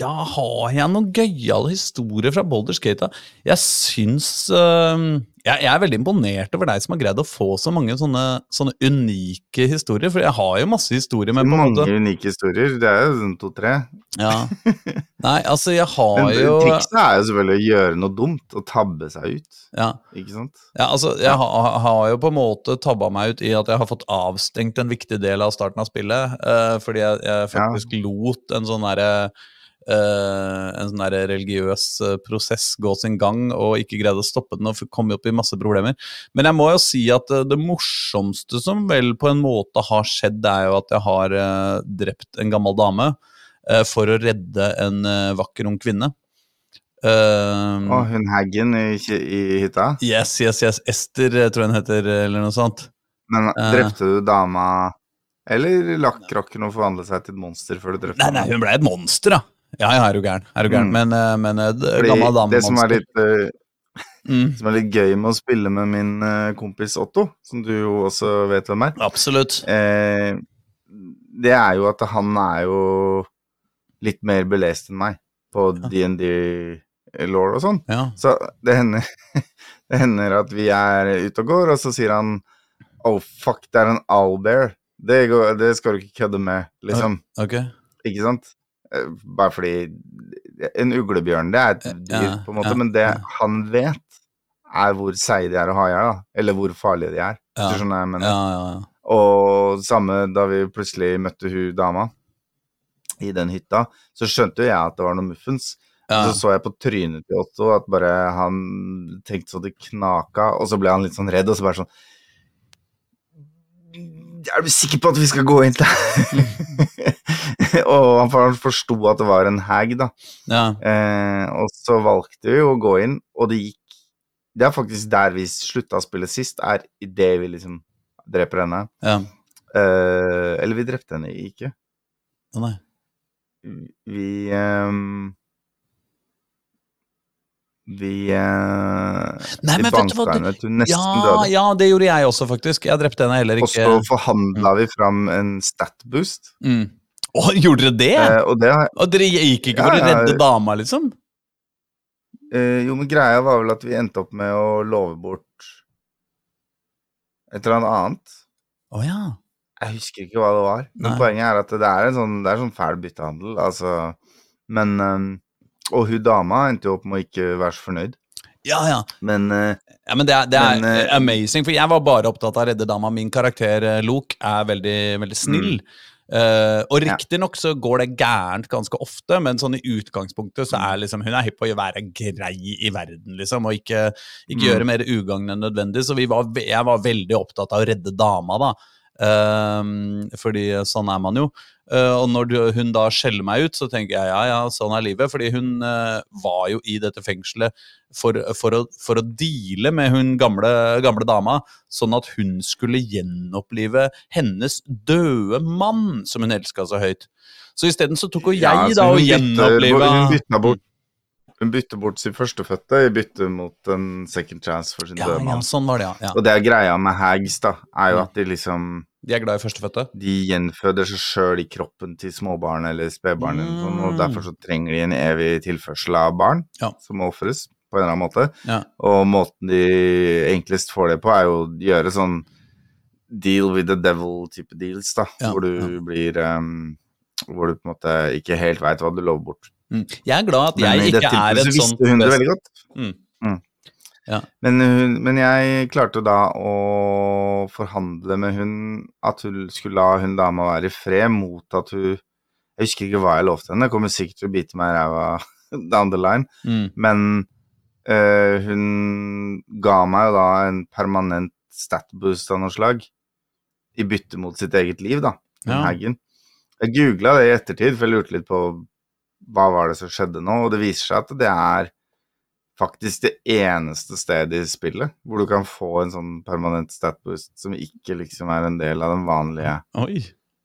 ja, 0.00 0.12
har 0.32 0.72
jeg 0.74 0.92
noen 0.94 1.10
gøyale 1.14 1.74
historier 1.74 2.32
fra 2.34 2.46
Boulders 2.48 2.80
Gate? 2.80 3.04
da? 3.08 3.26
Jeg 3.52 3.60
syns 3.62 4.30
øhm, 4.54 5.10
jeg, 5.48 5.62
jeg 5.64 5.70
er 5.72 5.80
veldig 5.82 5.98
imponert 6.00 6.54
over 6.56 6.68
deg 6.70 6.82
som 6.84 6.94
har 6.94 7.00
greid 7.00 7.20
å 7.22 7.24
få 7.26 7.48
så 7.60 7.72
mange 7.74 7.96
sånne, 7.98 8.24
sånne 8.54 8.74
unike 8.84 9.68
historier. 9.70 10.12
For 10.12 10.22
jeg 10.22 10.34
har 10.36 10.52
jo 10.60 10.68
masse 10.70 10.94
historier, 10.94 11.34
men 11.36 11.48
på 11.48 11.56
Mange 11.56 11.72
måte 11.74 11.96
unike 11.96 12.30
historier. 12.30 12.76
Det 12.80 12.88
er 12.90 13.06
jo 13.06 13.16
sånn 13.22 13.34
to-tre. 13.40 13.74
ja. 14.20 14.34
Nei, 15.26 15.40
altså, 15.50 15.72
jeg 15.74 15.88
har 15.90 16.18
Men 16.20 16.36
jo 16.36 16.52
trikset 16.62 16.94
er 17.00 17.16
jo 17.18 17.24
selvfølgelig 17.26 17.58
å 17.58 17.66
gjøre 17.66 17.98
noe 17.98 18.14
dumt 18.20 18.54
og 18.60 18.66
tabbe 18.70 19.08
seg 19.10 19.38
ut. 19.40 19.60
ja, 19.74 19.88
Ikke 20.14 20.36
sant? 20.36 20.64
ja, 20.78 20.86
altså, 20.86 21.16
jeg 21.18 21.34
har, 21.40 21.78
har 21.82 22.02
jo 22.12 22.20
på 22.22 22.30
en 22.30 22.38
måte 22.38 22.78
tabba 22.84 23.10
meg 23.14 23.34
ut 23.34 23.42
i 23.42 23.50
at 23.58 23.70
jeg 23.72 23.82
har 23.82 23.90
fått 23.90 24.06
avstengt 24.06 24.78
en 24.78 24.92
viktig 24.92 25.18
del 25.22 25.42
av 25.42 25.54
starten 25.56 25.82
av 25.82 25.90
spillet. 25.90 26.38
Uh, 26.44 26.76
fordi 26.84 27.02
jeg, 27.02 27.22
jeg 27.26 27.52
faktisk 27.56 27.98
lot 28.04 28.54
en 28.54 28.68
sånn 28.68 28.86
derre 28.86 29.08
eh, 29.26 29.48
en 29.94 30.90
sånn 30.90 31.04
religiøs 31.14 31.84
eh, 32.04 32.16
prosess 32.26 32.74
gå 32.82 32.92
sin 33.00 33.16
gang, 33.20 33.48
og 33.56 33.78
ikke 33.80 33.98
greide 34.02 34.20
å 34.20 34.26
stoppe 34.26 34.58
den 34.60 34.68
og 34.70 34.82
komme 34.94 35.16
opp 35.16 35.26
i 35.26 35.32
masse 35.34 35.56
problemer. 35.60 35.96
Men 36.36 36.48
jeg 36.50 36.56
må 36.58 36.68
jo 36.74 36.78
si 36.82 37.02
at 37.14 37.30
eh, 37.32 37.46
det 37.48 37.58
morsomste 37.62 38.60
som 38.64 38.86
vel 38.90 39.14
på 39.20 39.30
en 39.32 39.40
måte 39.42 39.82
har 39.88 40.04
skjedd, 40.08 40.44
er 40.44 40.68
jo 40.68 40.78
at 40.82 40.94
jeg 40.96 41.04
har 41.08 41.36
eh, 41.40 41.74
drept 42.04 42.40
en 42.42 42.52
gammel 42.52 42.76
dame 42.78 43.08
eh, 43.70 43.84
for 43.88 44.08
å 44.12 44.18
redde 44.20 44.70
en 44.84 45.00
eh, 45.08 45.32
vakker 45.38 45.70
ung 45.72 45.78
kvinne. 45.80 46.12
Eh, 46.98 47.88
Og 47.94 48.08
hun 48.10 48.24
Haggen 48.32 48.72
i, 48.74 48.86
i 48.98 49.42
hytta. 49.62 49.92
yes, 50.02 50.32
yes, 50.42 50.62
yes. 50.66 50.80
Ester, 50.90 51.30
eh, 51.44 51.50
tror 51.54 51.64
jeg 51.66 51.70
hun 51.72 51.78
heter, 51.78 52.08
eller 52.26 52.42
noe 52.42 52.54
sånt. 52.54 52.88
Men 53.30 53.50
Eh. 53.52 53.72
drepte 53.74 54.06
du 54.08 54.20
dama 54.24 54.64
Eller 55.48 55.96
lakk 56.00 56.26
rocken 56.32 56.64
å 56.64 56.70
forvandle 56.72 57.04
seg 57.04 57.24
til 57.26 57.34
et 57.34 57.40
monster 57.40 57.76
før 57.80 57.96
du 57.96 58.06
drepte 58.06 58.20
Nei, 58.24 58.30
nei, 58.36 58.46
hun 58.52 58.60
ble 58.60 58.72
et 58.76 58.82
monster, 58.84 59.34
da. 59.36 59.42
Ja, 59.76 59.92
ja, 59.92 60.04
er 60.08 60.16
du 60.16 60.22
gæren. 60.24 60.46
Er 60.56 60.64
du 60.66 60.72
gæren. 60.72 60.88
Mm. 60.88 60.96
Men, 60.96 61.12
eh, 61.12 61.36
men 61.36 62.06
gammal 62.08 62.34
dame 62.34 62.56
det 62.56 62.64
som 62.64 62.78
er 62.82 62.96
litt 62.96 63.20
eh, 63.20 63.48
Mm, 64.28 64.50
som 64.58 64.68
er 64.68 64.74
litt 64.76 64.92
gøy 64.92 65.14
med 65.16 65.30
å 65.30 65.36
spille 65.36 65.70
med 65.72 65.88
min 65.88 66.10
eh, 66.24 66.50
kompis 66.58 66.98
Otto, 67.00 67.30
som 67.44 67.62
du 67.64 67.72
jo 67.72 67.94
også 68.10 68.48
vet 68.50 68.68
hvem 68.68 68.84
er, 68.84 68.98
absolutt. 69.00 69.62
eh, 69.70 70.36
det 71.38 71.54
er 71.54 71.78
jo 71.78 71.86
at 71.88 72.04
han 72.12 72.36
er 72.42 72.66
jo 72.66 72.82
litt 74.04 74.20
mer 74.26 74.44
belest 74.48 74.90
enn 74.92 75.00
meg 75.00 75.16
på 75.54 75.70
DND-law 75.80 77.56
og 77.56 77.62
sånn. 77.64 77.80
Ja. 77.88 78.10
Så 78.20 78.34
det 78.64 78.76
hender, 78.76 79.08
det 79.88 80.02
hender 80.02 80.36
at 80.42 80.52
vi 80.54 80.68
er 80.74 81.14
ute 81.24 81.44
og 81.44 81.54
går, 81.54 81.74
og 81.74 81.80
så 81.80 81.94
sier 81.94 82.14
han 82.18 82.38
Oh, 83.06 83.22
fuck, 83.22 83.62
det 83.72 83.78
er 83.78 83.92
en 83.92 84.00
owlbear. 84.10 84.72
Det, 84.98 85.20
går, 85.30 85.52
det 85.56 85.68
skal 85.78 85.94
du 85.94 86.02
ikke 86.02 86.24
kødde 86.24 86.40
med, 86.42 86.66
liksom. 86.84 87.20
Okay. 87.40 87.68
Ikke 88.04 88.24
sant? 88.26 88.50
Eh, 88.92 89.08
Bare 89.38 89.52
fordi 89.54 89.72
En 90.74 90.92
uglebjørn, 90.96 91.52
det 91.54 91.60
er 91.60 91.74
et 91.76 91.84
dyr, 92.08 92.22
Ja, 92.24 92.36
på 92.44 92.50
en 92.50 92.58
måte, 92.58 92.74
men 92.76 92.88
det 92.92 93.06
han 93.38 93.60
vet, 93.70 94.00
er 94.74 94.94
hvor 94.98 95.14
seige 95.16 95.52
de 95.52 95.56
er 95.60 95.70
å 95.70 95.76
ha 95.78 95.84
i 95.86 95.92
hjel. 95.94 96.16
Eller 96.42 96.56
hvor 96.58 96.72
farlige 96.76 97.14
de 97.14 97.20
er. 97.22 97.36
Ja. 97.56 97.68
Hvis 97.68 97.76
du 97.78 97.82
skjønner 97.84 97.94
hva 97.94 98.00
jeg 98.02 98.12
mener. 98.14 98.26
Ja, 98.26 98.40
ja, 98.50 98.64
ja. 98.74 98.80
Og 99.14 99.84
samme 99.86 100.16
da 100.34 100.44
vi 100.50 100.58
plutselig 100.74 101.14
møtte 101.22 101.48
hun 101.52 101.70
dama 101.78 102.08
i 103.24 103.30
den 103.32 103.48
hytta, 103.54 103.86
så 104.14 104.26
skjønte 104.28 104.62
jo 104.62 104.68
jeg 104.68 104.76
at 104.78 104.96
det 104.98 105.06
var 105.06 105.14
noe 105.16 105.30
muffens. 105.30 105.76
Så 106.08 106.32
så 106.40 106.50
jeg 106.54 106.62
på 106.64 106.70
trynet 106.80 107.24
til 107.28 107.36
Otto 107.40 107.70
at 107.74 107.84
bare 107.90 108.10
han 108.32 108.58
tenkte 109.28 109.52
så 109.54 109.60
det 109.62 109.74
knaka, 109.78 110.54
og 110.58 110.68
så 110.70 110.78
ble 110.80 110.90
han 110.90 111.02
litt 111.04 111.16
sånn 111.16 111.28
redd, 111.32 111.48
og 111.52 111.56
så 111.58 111.66
bare 111.66 111.82
sånn 111.82 111.90
Er 114.56 114.64
du 114.64 114.70
sikker 114.72 115.00
på 115.02 115.10
at 115.12 115.18
vi 115.20 115.26
skal 115.28 115.44
gå 115.48 115.58
inn 115.66 115.74
til 115.76 115.86
Og 117.88 118.06
han 118.22 118.30
for- 118.32 118.56
forsto 118.62 118.96
at 119.10 119.20
det 119.20 119.26
var 119.28 119.48
en 119.48 119.58
hag, 119.66 119.92
da. 120.00 120.08
ja. 120.48 120.62
Eh, 120.80 121.44
og 121.52 121.68
så 121.74 121.98
valgte 122.04 122.48
vi 122.54 122.62
å 122.64 122.76
gå 122.80 122.94
inn, 123.04 123.18
og 123.36 123.50
det 123.52 123.58
gikk 123.60 123.96
Det 124.58 124.66
er 124.68 124.72
faktisk 124.74 125.10
der 125.12 125.34
vi 125.36 125.44
slutta 125.46 126.00
å 126.00 126.04
spille 126.04 126.26
sist, 126.30 126.60
er 126.64 126.82
idet 127.04 127.34
vi 127.42 127.50
liksom 127.54 127.80
dreper 128.28 128.64
henne. 128.64 128.86
ja. 129.04 129.18
Eh, 129.76 130.54
eller 130.64 130.78
vi 130.78 130.86
drepte 130.88 131.18
henne 131.18 131.28
ikke. 131.28 131.68
Å 132.56 132.62
nei. 132.64 132.72
Vi 134.08 134.48
ehm, 134.54 135.34
Vi, 137.88 138.28
eh, 138.28 139.46
Nei, 139.64 139.76
hva, 139.80 139.90
banka 139.94 140.24
henne 140.34 140.50
til 140.58 140.68
hun 140.68 140.82
nesten 140.82 140.92
Ja, 140.92 141.22
døde. 141.24 141.44
ja, 141.54 141.62
det 141.80 141.86
gjorde 141.88 142.08
jeg 142.10 142.26
også, 142.28 142.46
faktisk. 142.50 142.84
Jeg 142.90 143.00
drepte 143.00 143.24
henne 143.24 143.38
heller 143.40 143.62
Og 143.62 143.68
ikke. 143.70 143.86
så 143.86 144.02
forhandla 144.10 144.74
vi 144.76 144.86
fram 144.92 145.22
en 145.32 145.54
stat-boost. 145.64 146.50
Mm. 146.64 146.82
Å, 147.38 147.46
gjorde 147.56 147.88
dere 147.88 147.96
det? 147.96 148.10
Eh, 148.20 148.42
og 148.44 148.60
det 148.60 148.70
har 148.74 148.88
Og 148.96 149.08
dere 149.12 149.28
gikk 149.32 149.70
ikke 149.72 149.78
Ja, 149.80 149.88
for 149.88 149.96
å 149.96 150.02
ja. 150.02 150.10
redde 150.20 150.36
dama, 150.40 150.74
liksom? 150.76 151.08
eh, 152.52 152.84
Jo, 152.84 152.94
men 153.00 153.08
greia 153.08 153.40
var 153.44 153.62
vel 153.62 153.72
at 153.72 153.82
vi 153.88 153.96
endte 153.96 154.20
opp 154.20 154.32
med 154.36 154.52
å 154.52 154.82
love 154.84 155.16
bort 155.16 155.44
et 157.52 157.64
eller 157.64 157.80
annet. 157.88 158.36
Å 158.92 159.00
ja. 159.04 159.20
Jeg 159.80 159.94
husker 159.96 160.26
ikke 160.26 160.40
hva 160.42 160.52
det 160.56 160.64
var. 160.66 160.86
Men 160.98 161.10
Nei. 161.12 161.18
poenget 161.20 161.44
er 161.48 161.58
at 161.62 161.70
det 161.80 161.88
er 161.88 162.08
en 162.10 162.16
sånn, 162.16 162.38
det 162.44 162.50
er 162.52 162.60
sånn 162.60 162.74
fæl 162.76 162.96
byttehandel. 163.00 163.56
Altså 163.62 163.92
Men 164.68 164.98
eh, 165.00 165.38
Og 165.92 166.08
hun 166.10 166.22
dama 166.22 166.68
endte 166.68 166.90
jo 166.90 166.96
opp 166.98 167.04
med 167.08 167.20
å 167.20 167.24
ikke 167.24 167.58
være 167.60 167.76
så 167.78 167.86
fornøyd. 167.88 168.16
Ja, 168.66 168.80
ja. 168.88 168.98
Men 169.24 169.50
eh, 169.54 169.76
Ja, 170.08 170.14
men 170.18 170.26
det 170.26 170.34
er, 170.34 170.46
det 170.50 170.58
er 170.60 170.80
Men, 170.80 170.84
eh, 171.06 171.16
amazing, 171.16 171.64
for 171.64 171.72
jeg 171.72 171.88
var 171.88 172.00
bare 172.04 172.28
opptatt 172.28 172.56
av 172.56 172.64
å 172.64 172.68
redde 172.72 172.86
dama. 172.88 173.10
Min 173.10 173.30
karakter, 173.30 173.82
eh, 173.84 174.02
Luke, 174.04 174.36
er 174.40 174.64
veldig, 174.68 174.98
veldig 175.22 175.36
snill. 175.38 175.80
Eh, 176.28 176.82
og 176.92 177.00
riktignok 177.00 177.56
Ja. 177.56 177.60
så 177.62 177.70
går 177.80 177.98
det 178.02 178.16
gærent 178.20 178.68
ganske 178.68 178.98
ofte, 179.00 179.38
men 179.40 179.56
sånn 179.56 179.78
i 179.78 179.80
utgangspunktet 179.96 180.68
så 180.68 180.76
er 180.76 180.98
liksom 181.00 181.22
hun 181.24 181.32
er 181.32 181.42
hypp 181.46 181.56
på 181.60 181.70
å 181.70 181.76
være 181.78 182.02
grei 182.12 182.76
i 182.84 182.90
verden, 182.92 183.38
liksom, 183.38 183.64
og 183.64 183.72
ikke, 183.78 184.12
ikke 184.50 184.60
Mm. 184.60 184.66
gjøre 184.68 184.84
mer 184.84 184.98
ugagn 185.06 185.48
enn 185.54 185.60
nødvendig. 185.64 186.04
Så 186.04 186.14
vi 186.16 186.26
var, 186.26 186.44
jeg 186.54 186.84
var 186.84 186.98
veldig 186.98 187.36
opptatt 187.38 187.72
av 187.72 187.80
å 187.80 187.86
redde 187.88 188.12
dama, 188.14 188.58
da. 188.58 188.74
Ehm, 189.20 190.28
fordi 190.38 190.68
sånn 190.86 191.08
er 191.12 191.18
man 191.18 191.34
jo. 191.40 191.48
Eh, 191.88 192.14
og 192.20 192.26
når 192.32 192.48
du, 192.50 192.56
hun 192.76 192.90
da 192.92 193.06
skjeller 193.12 193.44
meg 193.46 193.68
ut, 193.68 193.78
så 193.78 193.88
tenker 193.88 194.16
jeg 194.18 194.30
ja, 194.30 194.40
ja, 194.50 194.58
sånn 194.72 194.92
er 194.96 195.04
livet. 195.06 195.30
Fordi 195.32 195.50
hun 195.54 195.78
uh, 195.84 196.20
var 196.44 196.66
jo 196.72 196.82
i 196.84 196.98
dette 197.02 197.22
fengselet 197.24 197.72
for, 198.14 198.36
for, 198.58 198.76
å, 198.76 198.82
for 199.00 199.20
å 199.20 199.24
deale 199.24 199.92
med 199.94 200.12
hun 200.12 200.34
gamle, 200.40 200.70
gamle 201.04 201.28
dama, 201.28 201.60
sånn 201.92 202.16
at 202.16 202.28
hun 202.36 202.58
skulle 202.64 203.00
gjenopplive 203.00 204.08
hennes 204.34 204.80
døde 204.86 205.62
mann, 205.64 206.26
som 206.28 206.44
hun 206.44 206.56
elska 206.58 206.88
så 206.88 207.00
høyt. 207.00 207.28
Så 207.78 207.88
isteden 207.88 208.18
så 208.18 208.28
tok 208.32 208.50
hun 208.50 208.58
jeg 208.58 208.66
ja, 208.66 208.90
da 208.98 209.08
og 209.12 209.22
gjenoppliva 209.22 210.08
Hun 210.10 210.32
bytta 210.32 210.58
bort 210.58 210.80
Hun 211.62 211.70
bytter 211.74 212.00
bort 212.02 212.18
sin 212.18 212.34
førstefødte 212.34 213.04
i 213.06 213.12
bytte 213.14 213.46
mot 213.50 213.92
en 213.94 214.26
second 214.30 214.62
chance 214.62 214.94
for 214.94 215.06
sin 215.06 215.18
ja, 215.18 215.28
døde 215.30 215.46
ja, 215.46 215.60
sånn 215.66 215.86
var 215.86 216.02
det, 216.02 216.08
ja. 216.10 216.28
ja. 216.28 216.32
Og 216.34 216.44
det 216.46 216.56
greia 216.66 216.96
med 216.98 217.16
hags, 217.18 217.60
da, 217.62 217.76
er 217.94 218.16
jo 218.16 218.18
Mm. 218.18 218.24
at 218.26 218.34
de 218.34 218.44
liksom 218.52 218.90
De 219.26 219.34
er 219.34 219.42
glad 219.42 219.58
i 219.58 219.62
førstefødte? 219.64 220.04
De 220.14 220.34
gjenføder 220.46 221.08
seg 221.10 221.18
sjøl 221.20 221.62
i 221.62 221.66
kroppen 221.70 222.14
til 222.20 222.30
småbarn 222.34 222.86
eller 222.90 223.10
spedbarn, 223.10 223.58
mm. 223.58 223.98
og 224.06 224.20
derfor 224.20 224.46
så 224.46 224.52
trenger 224.62 224.94
de 224.94 225.00
en 225.08 225.16
evig 225.16 225.50
tilførsel 225.66 226.18
av 226.20 226.36
barn 226.38 226.62
Ja. 226.80 226.92
som 227.02 227.18
må 227.18 227.32
ofres 227.32 227.66
på 227.90 227.98
en 227.98 228.04
eller 228.04 228.12
annen 228.12 228.22
måte. 228.22 228.46
Ja. 228.68 228.82
Og 229.08 229.24
måten 229.26 229.72
de 229.72 229.82
enklest 230.52 230.92
får 230.94 231.14
det 231.14 231.18
på, 231.24 231.32
er 231.34 231.48
jo 231.48 231.56
å 231.64 231.68
gjøre 231.82 232.14
sånn 232.14 232.38
deal 233.28 233.72
with 233.74 233.88
the 233.88 233.96
devil-type 233.96 234.78
deals, 234.78 235.10
da. 235.16 235.26
Ja, 235.40 235.52
hvor 235.52 235.64
du 235.64 236.00
blir 236.04 236.38
um, 236.40 236.96
Hvor 237.46 237.68
du 237.68 237.76
på 237.76 237.86
en 237.86 237.92
måte 237.92 238.14
ikke 238.38 238.56
helt 238.58 238.80
veit 238.82 239.02
hva 239.02 239.12
du 239.14 239.20
lover 239.22 239.52
bort. 239.52 239.68
Mm. 239.94 240.04
Jeg 240.26 240.34
er 240.34 240.46
glad 240.46 240.72
at 240.72 240.80
Men 240.80 240.88
jeg 240.88 240.98
i 240.98 241.08
ikke 241.08 241.20
dette 241.20 241.28
er 241.28 241.34
tilfellet 241.34 241.60
et 241.60 241.76
så 241.76 241.82
sånt 241.82 242.00
visste 242.00 242.10
hun 242.10 242.22
det 242.22 242.30
veldig 242.32 242.48
godt. 242.48 242.70
Mm. 242.96 243.12
Mm. 243.46 243.58
Ja. 244.28 244.42
Men, 244.64 244.80
hun, 244.84 245.12
men 245.24 245.38
jeg 245.40 245.88
klarte 245.94 246.20
da 246.24 246.50
å 246.52 246.72
forhandle 247.72 248.36
med 248.40 248.56
hun 248.58 248.72
at 249.24 249.40
hun 249.46 249.68
skulle 249.72 249.96
la 249.96 250.18
hun 250.20 250.34
dama 250.36 250.66
være 250.74 250.90
i 250.90 250.92
fred 250.94 251.32
mot 251.32 251.78
at 251.78 251.94
hun 251.96 252.18
Jeg 252.78 252.86
husker 252.86 253.06
ikke 253.08 253.20
hva 253.24 253.32
jeg 253.40 253.46
lovte 253.48 253.72
henne, 253.72 253.86
jeg 253.88 253.90
kommer 253.90 254.10
sikkert 254.14 254.38
til 254.38 254.46
å 254.46 254.52
bite 254.54 254.76
meg 254.78 254.92
i 254.92 254.98
ræva 255.00 255.22
down 255.92 256.12
the 256.12 256.20
line, 256.20 256.44
Mm. 256.62 256.84
men 256.94 257.24
øh, 258.08 258.58
hun 258.68 258.84
ga 259.82 259.96
meg 260.06 260.28
jo 260.28 260.36
da 260.36 260.44
en 260.68 260.78
permanent 260.86 261.52
statboost 261.74 262.52
av 262.54 262.60
noe 262.62 262.70
slag 262.70 263.02
i 263.98 264.06
bytte 264.06 264.38
mot 264.38 264.54
sitt 264.54 264.74
eget 264.78 265.02
liv, 265.02 265.18
da. 265.24 265.34
Ja. 265.66 265.80
Jeg 266.84 266.94
googla 266.94 267.34
det 267.40 267.48
i 267.48 267.54
ettertid, 267.56 267.96
for 267.98 268.06
jeg 268.06 268.14
lurte 268.14 268.36
litt 268.36 268.46
på 268.46 268.60
hva 269.50 269.66
var 269.74 269.90
det 269.90 269.98
som 269.98 270.10
skjedde 270.12 270.38
nå, 270.44 270.60
og 270.66 270.70
det 270.70 270.78
viser 270.84 271.10
seg 271.10 271.24
at 271.24 271.34
det 271.40 271.50
er 271.50 271.90
faktisk 272.78 273.24
det 273.26 273.32
eneste 273.58 274.16
stedet 274.20 274.60
i 274.62 274.68
spillet 274.70 275.10
hvor 275.26 275.42
du 275.42 275.46
kan 275.50 275.64
få 275.66 275.88
en 276.04 276.12
sånn 276.14 276.32
permanent 276.46 276.92
statboost 276.94 277.52
som 277.58 277.74
ikke 277.74 278.14
liksom 278.20 278.50
er 278.54 278.68
en 278.68 278.78
del 278.80 279.02
av 279.02 279.16
den 279.16 279.24
vanlige 279.28 279.74
Oi. 279.98 280.20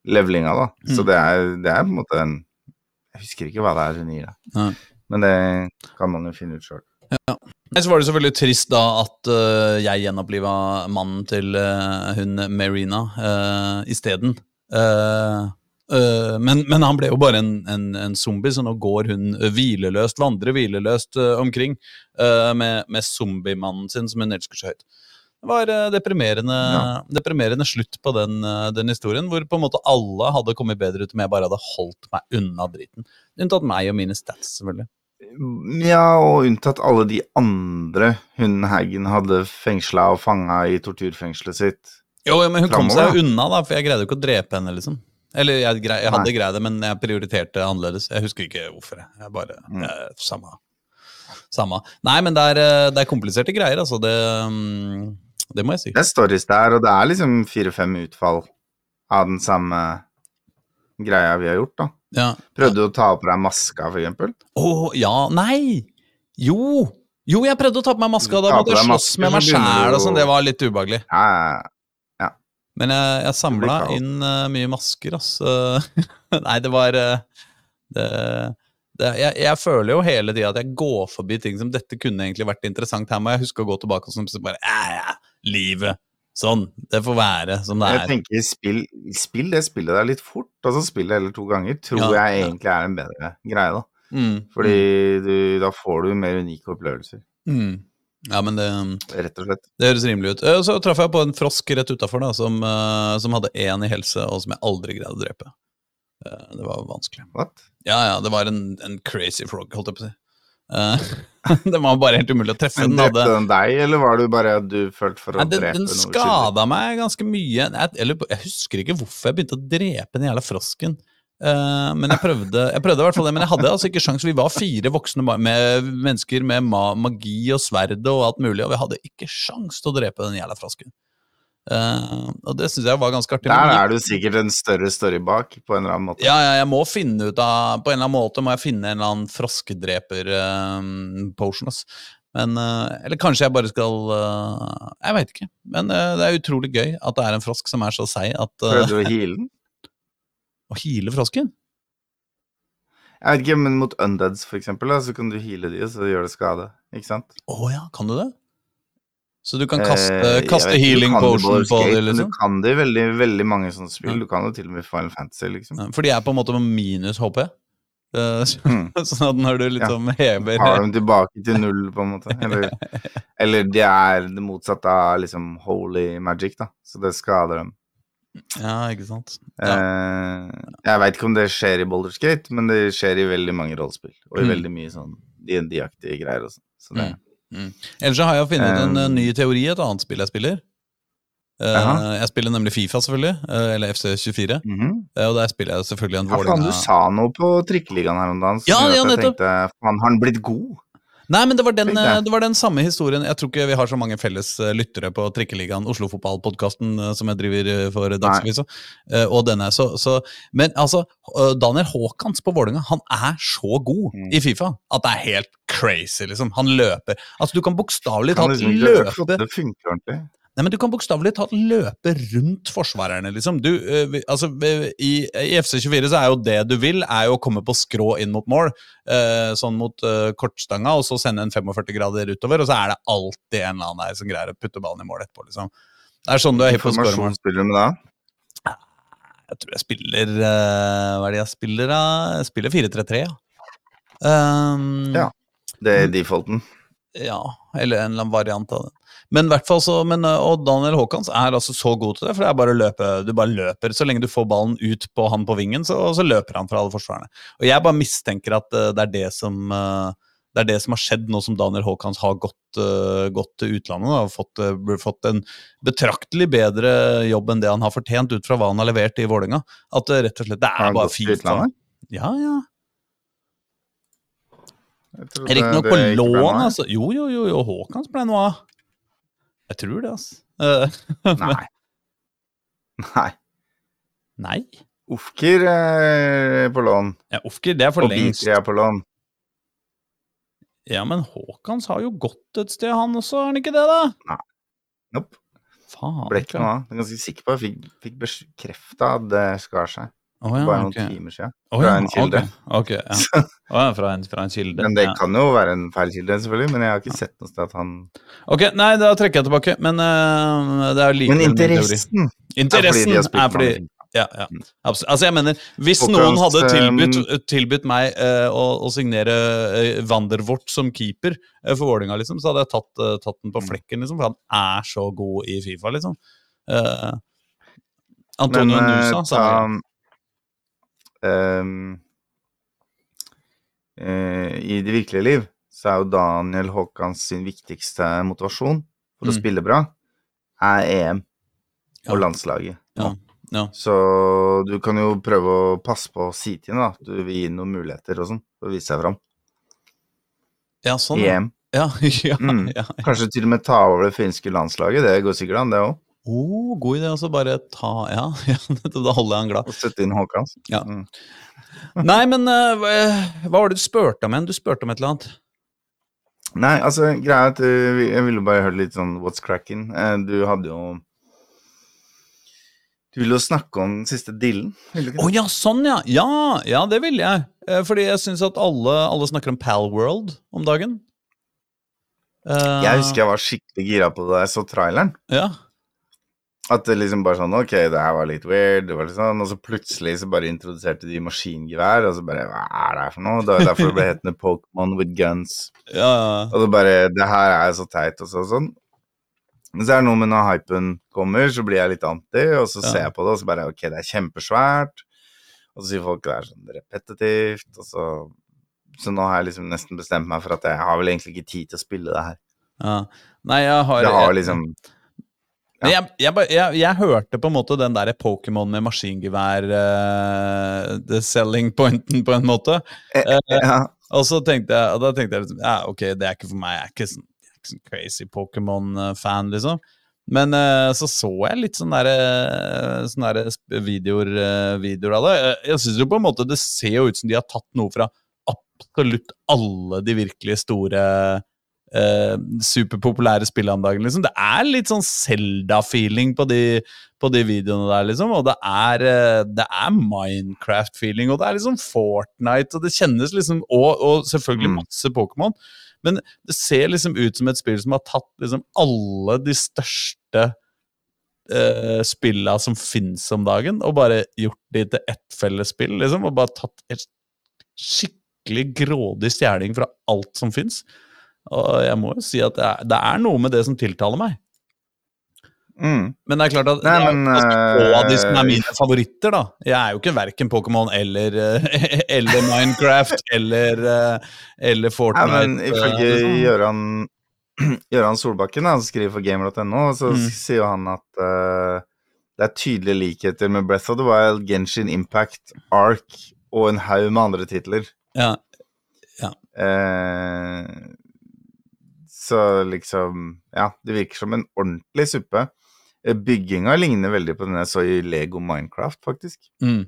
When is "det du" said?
226.46-226.76, 363.72-363.82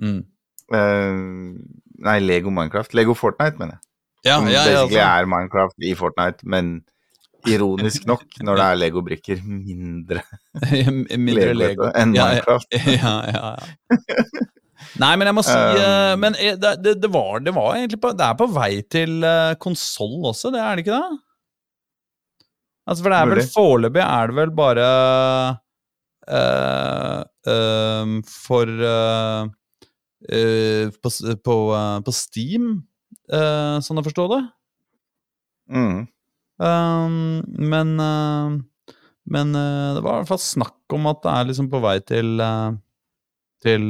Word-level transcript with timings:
Mm. 0.00 0.20
Uh, 0.68 1.56
nei, 2.04 2.18
Lego 2.24 2.52
Minecraft. 2.52 2.94
Lego 2.96 3.16
Fortnite, 3.16 3.60
mener 3.60 3.76
jeg. 3.76 3.84
Ja, 4.26 4.36
Som 4.38 4.48
ja, 4.50 4.62
ja, 4.66 4.80
altså. 4.82 5.02
er 5.04 5.28
Minecraft 5.30 5.84
i 5.86 5.94
Fortnite, 5.96 6.48
men 6.48 6.78
ironisk 7.48 8.06
nok, 8.08 8.24
når 8.42 8.58
det 8.58 8.64
er 8.64 8.78
Lego-brikker, 8.82 9.42
mindre 9.46 10.24
Mindre 11.16 11.52
Lego 11.54 11.92
enn. 11.92 12.16
Minecraft. 12.16 12.74
ja, 12.98 13.14
ja, 13.28 13.52
ja. 13.54 13.96
Nei, 14.98 15.12
men 15.18 15.28
jeg 15.28 15.36
må 15.36 15.42
si 15.44 15.54
eh, 15.54 16.12
Um, 16.14 16.20
Men 16.22 16.36
det, 16.38 16.74
det, 16.82 16.92
det, 17.02 17.08
var, 17.12 17.40
det 17.42 17.52
var 17.54 17.74
egentlig 17.76 17.98
på 18.00 18.12
Det 18.16 18.24
er 18.24 18.36
på 18.38 18.46
vei 18.54 18.70
til 18.88 19.24
konsoll 19.60 20.30
også, 20.30 20.52
det 20.54 20.62
er 20.62 20.78
det 20.78 20.86
ikke 20.86 20.98
det? 20.98 21.18
Altså, 22.88 23.04
for 23.04 23.12
det 23.12 23.18
er 23.20 23.30
vel. 23.32 23.42
Foreløpig 23.52 24.02
er 24.04 24.30
det 24.30 24.36
vel 24.38 24.52
bare 24.56 24.84
uh, 26.32 27.22
uh, 27.52 28.14
For 28.32 28.72
uh, 28.80 29.48
på, 30.98 31.12
på, 31.46 31.56
på 32.04 32.12
Steam, 32.16 32.70
sånn 33.28 34.00
jeg 34.00 34.06
forstår 34.08 34.32
det. 34.32 34.40
Mm. 35.70 36.00
Um, 36.58 37.12
men 37.70 37.92
men 39.28 39.52
det 39.54 40.02
var 40.02 40.16
i 40.16 40.24
hvert 40.24 40.30
fall 40.32 40.42
snakk 40.42 40.96
om 40.96 41.06
at 41.12 41.20
det 41.22 41.34
er 41.36 41.46
liksom 41.52 41.68
på 41.70 41.80
vei 41.84 41.94
til 42.02 42.42
til 43.62 43.86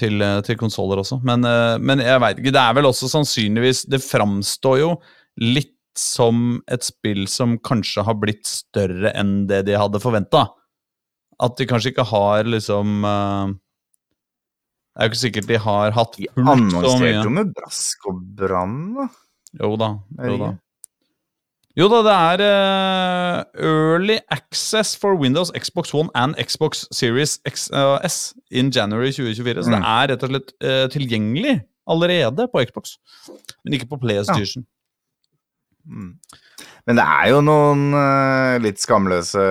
til, 0.00 0.26
til 0.48 0.60
konsoller 0.62 1.02
også. 1.04 1.20
Men, 1.26 1.44
men 1.84 2.00
jeg 2.00 2.22
veit 2.22 2.40
ikke. 2.40 2.54
Det 2.56 2.64
er 2.64 2.76
vel 2.78 2.88
også 2.88 3.12
sannsynligvis 3.12 3.84
Det 3.92 4.00
framstår 4.00 4.80
jo 4.80 4.90
litt 5.42 5.75
som 5.98 6.60
et 6.72 6.84
spill 6.86 7.26
som 7.30 7.56
kanskje 7.58 8.04
har 8.06 8.16
blitt 8.20 8.46
større 8.48 9.12
enn 9.16 9.46
det 9.50 9.62
de 9.68 9.76
hadde 9.78 10.00
forventa. 10.02 10.46
At 11.42 11.56
de 11.60 11.66
kanskje 11.68 11.92
ikke 11.92 12.06
har 12.08 12.44
liksom 12.48 13.02
uh, 13.04 13.50
Det 14.96 15.02
er 15.02 15.08
jo 15.08 15.10
ikke 15.12 15.20
sikkert 15.20 15.48
de 15.50 15.58
har 15.60 15.90
hatt 15.92 16.14
De 16.16 16.28
fullt 16.32 16.46
så 16.46 16.52
annonserte 16.54 17.24
jo 17.26 17.32
med 17.34 17.50
brask 17.58 18.06
og 18.08 18.22
brann, 18.38 18.78
da. 18.96 19.08
Jo 19.60 19.74
da. 19.80 19.90
Jo 20.24 20.38
da. 20.40 20.48
Jo 21.76 21.90
da, 21.92 21.98
det 22.06 22.14
er 22.16 22.42
uh, 22.46 23.66
Early 23.68 24.16
Access 24.32 24.94
for 24.96 25.12
Windows, 25.20 25.50
Xbox 25.52 25.92
One 25.92 26.08
and 26.16 26.32
Xbox 26.40 26.86
Series 26.96 27.34
X, 27.44 27.66
uh, 27.68 27.98
S 28.04 28.32
in 28.50 28.70
January 28.72 29.12
2024. 29.12 29.66
Så 29.66 29.74
det 29.74 29.82
Mm. 29.82 29.84
er 29.84 30.08
rett 30.14 30.24
og 30.24 30.30
slett 30.32 30.54
uh, 30.64 30.86
tilgjengelig 30.88 31.58
allerede 31.86 32.48
på 32.50 32.64
Xbox, 32.64 32.96
men 33.62 33.76
ikke 33.76 33.90
på 33.92 34.00
PlayStation. 34.00 34.64
Mm. 34.64 34.72
Men 36.86 36.98
det 37.00 37.02
er 37.02 37.30
jo 37.32 37.40
noen 37.42 37.88
uh, 37.94 38.56
litt 38.62 38.78
skamløse 38.78 39.42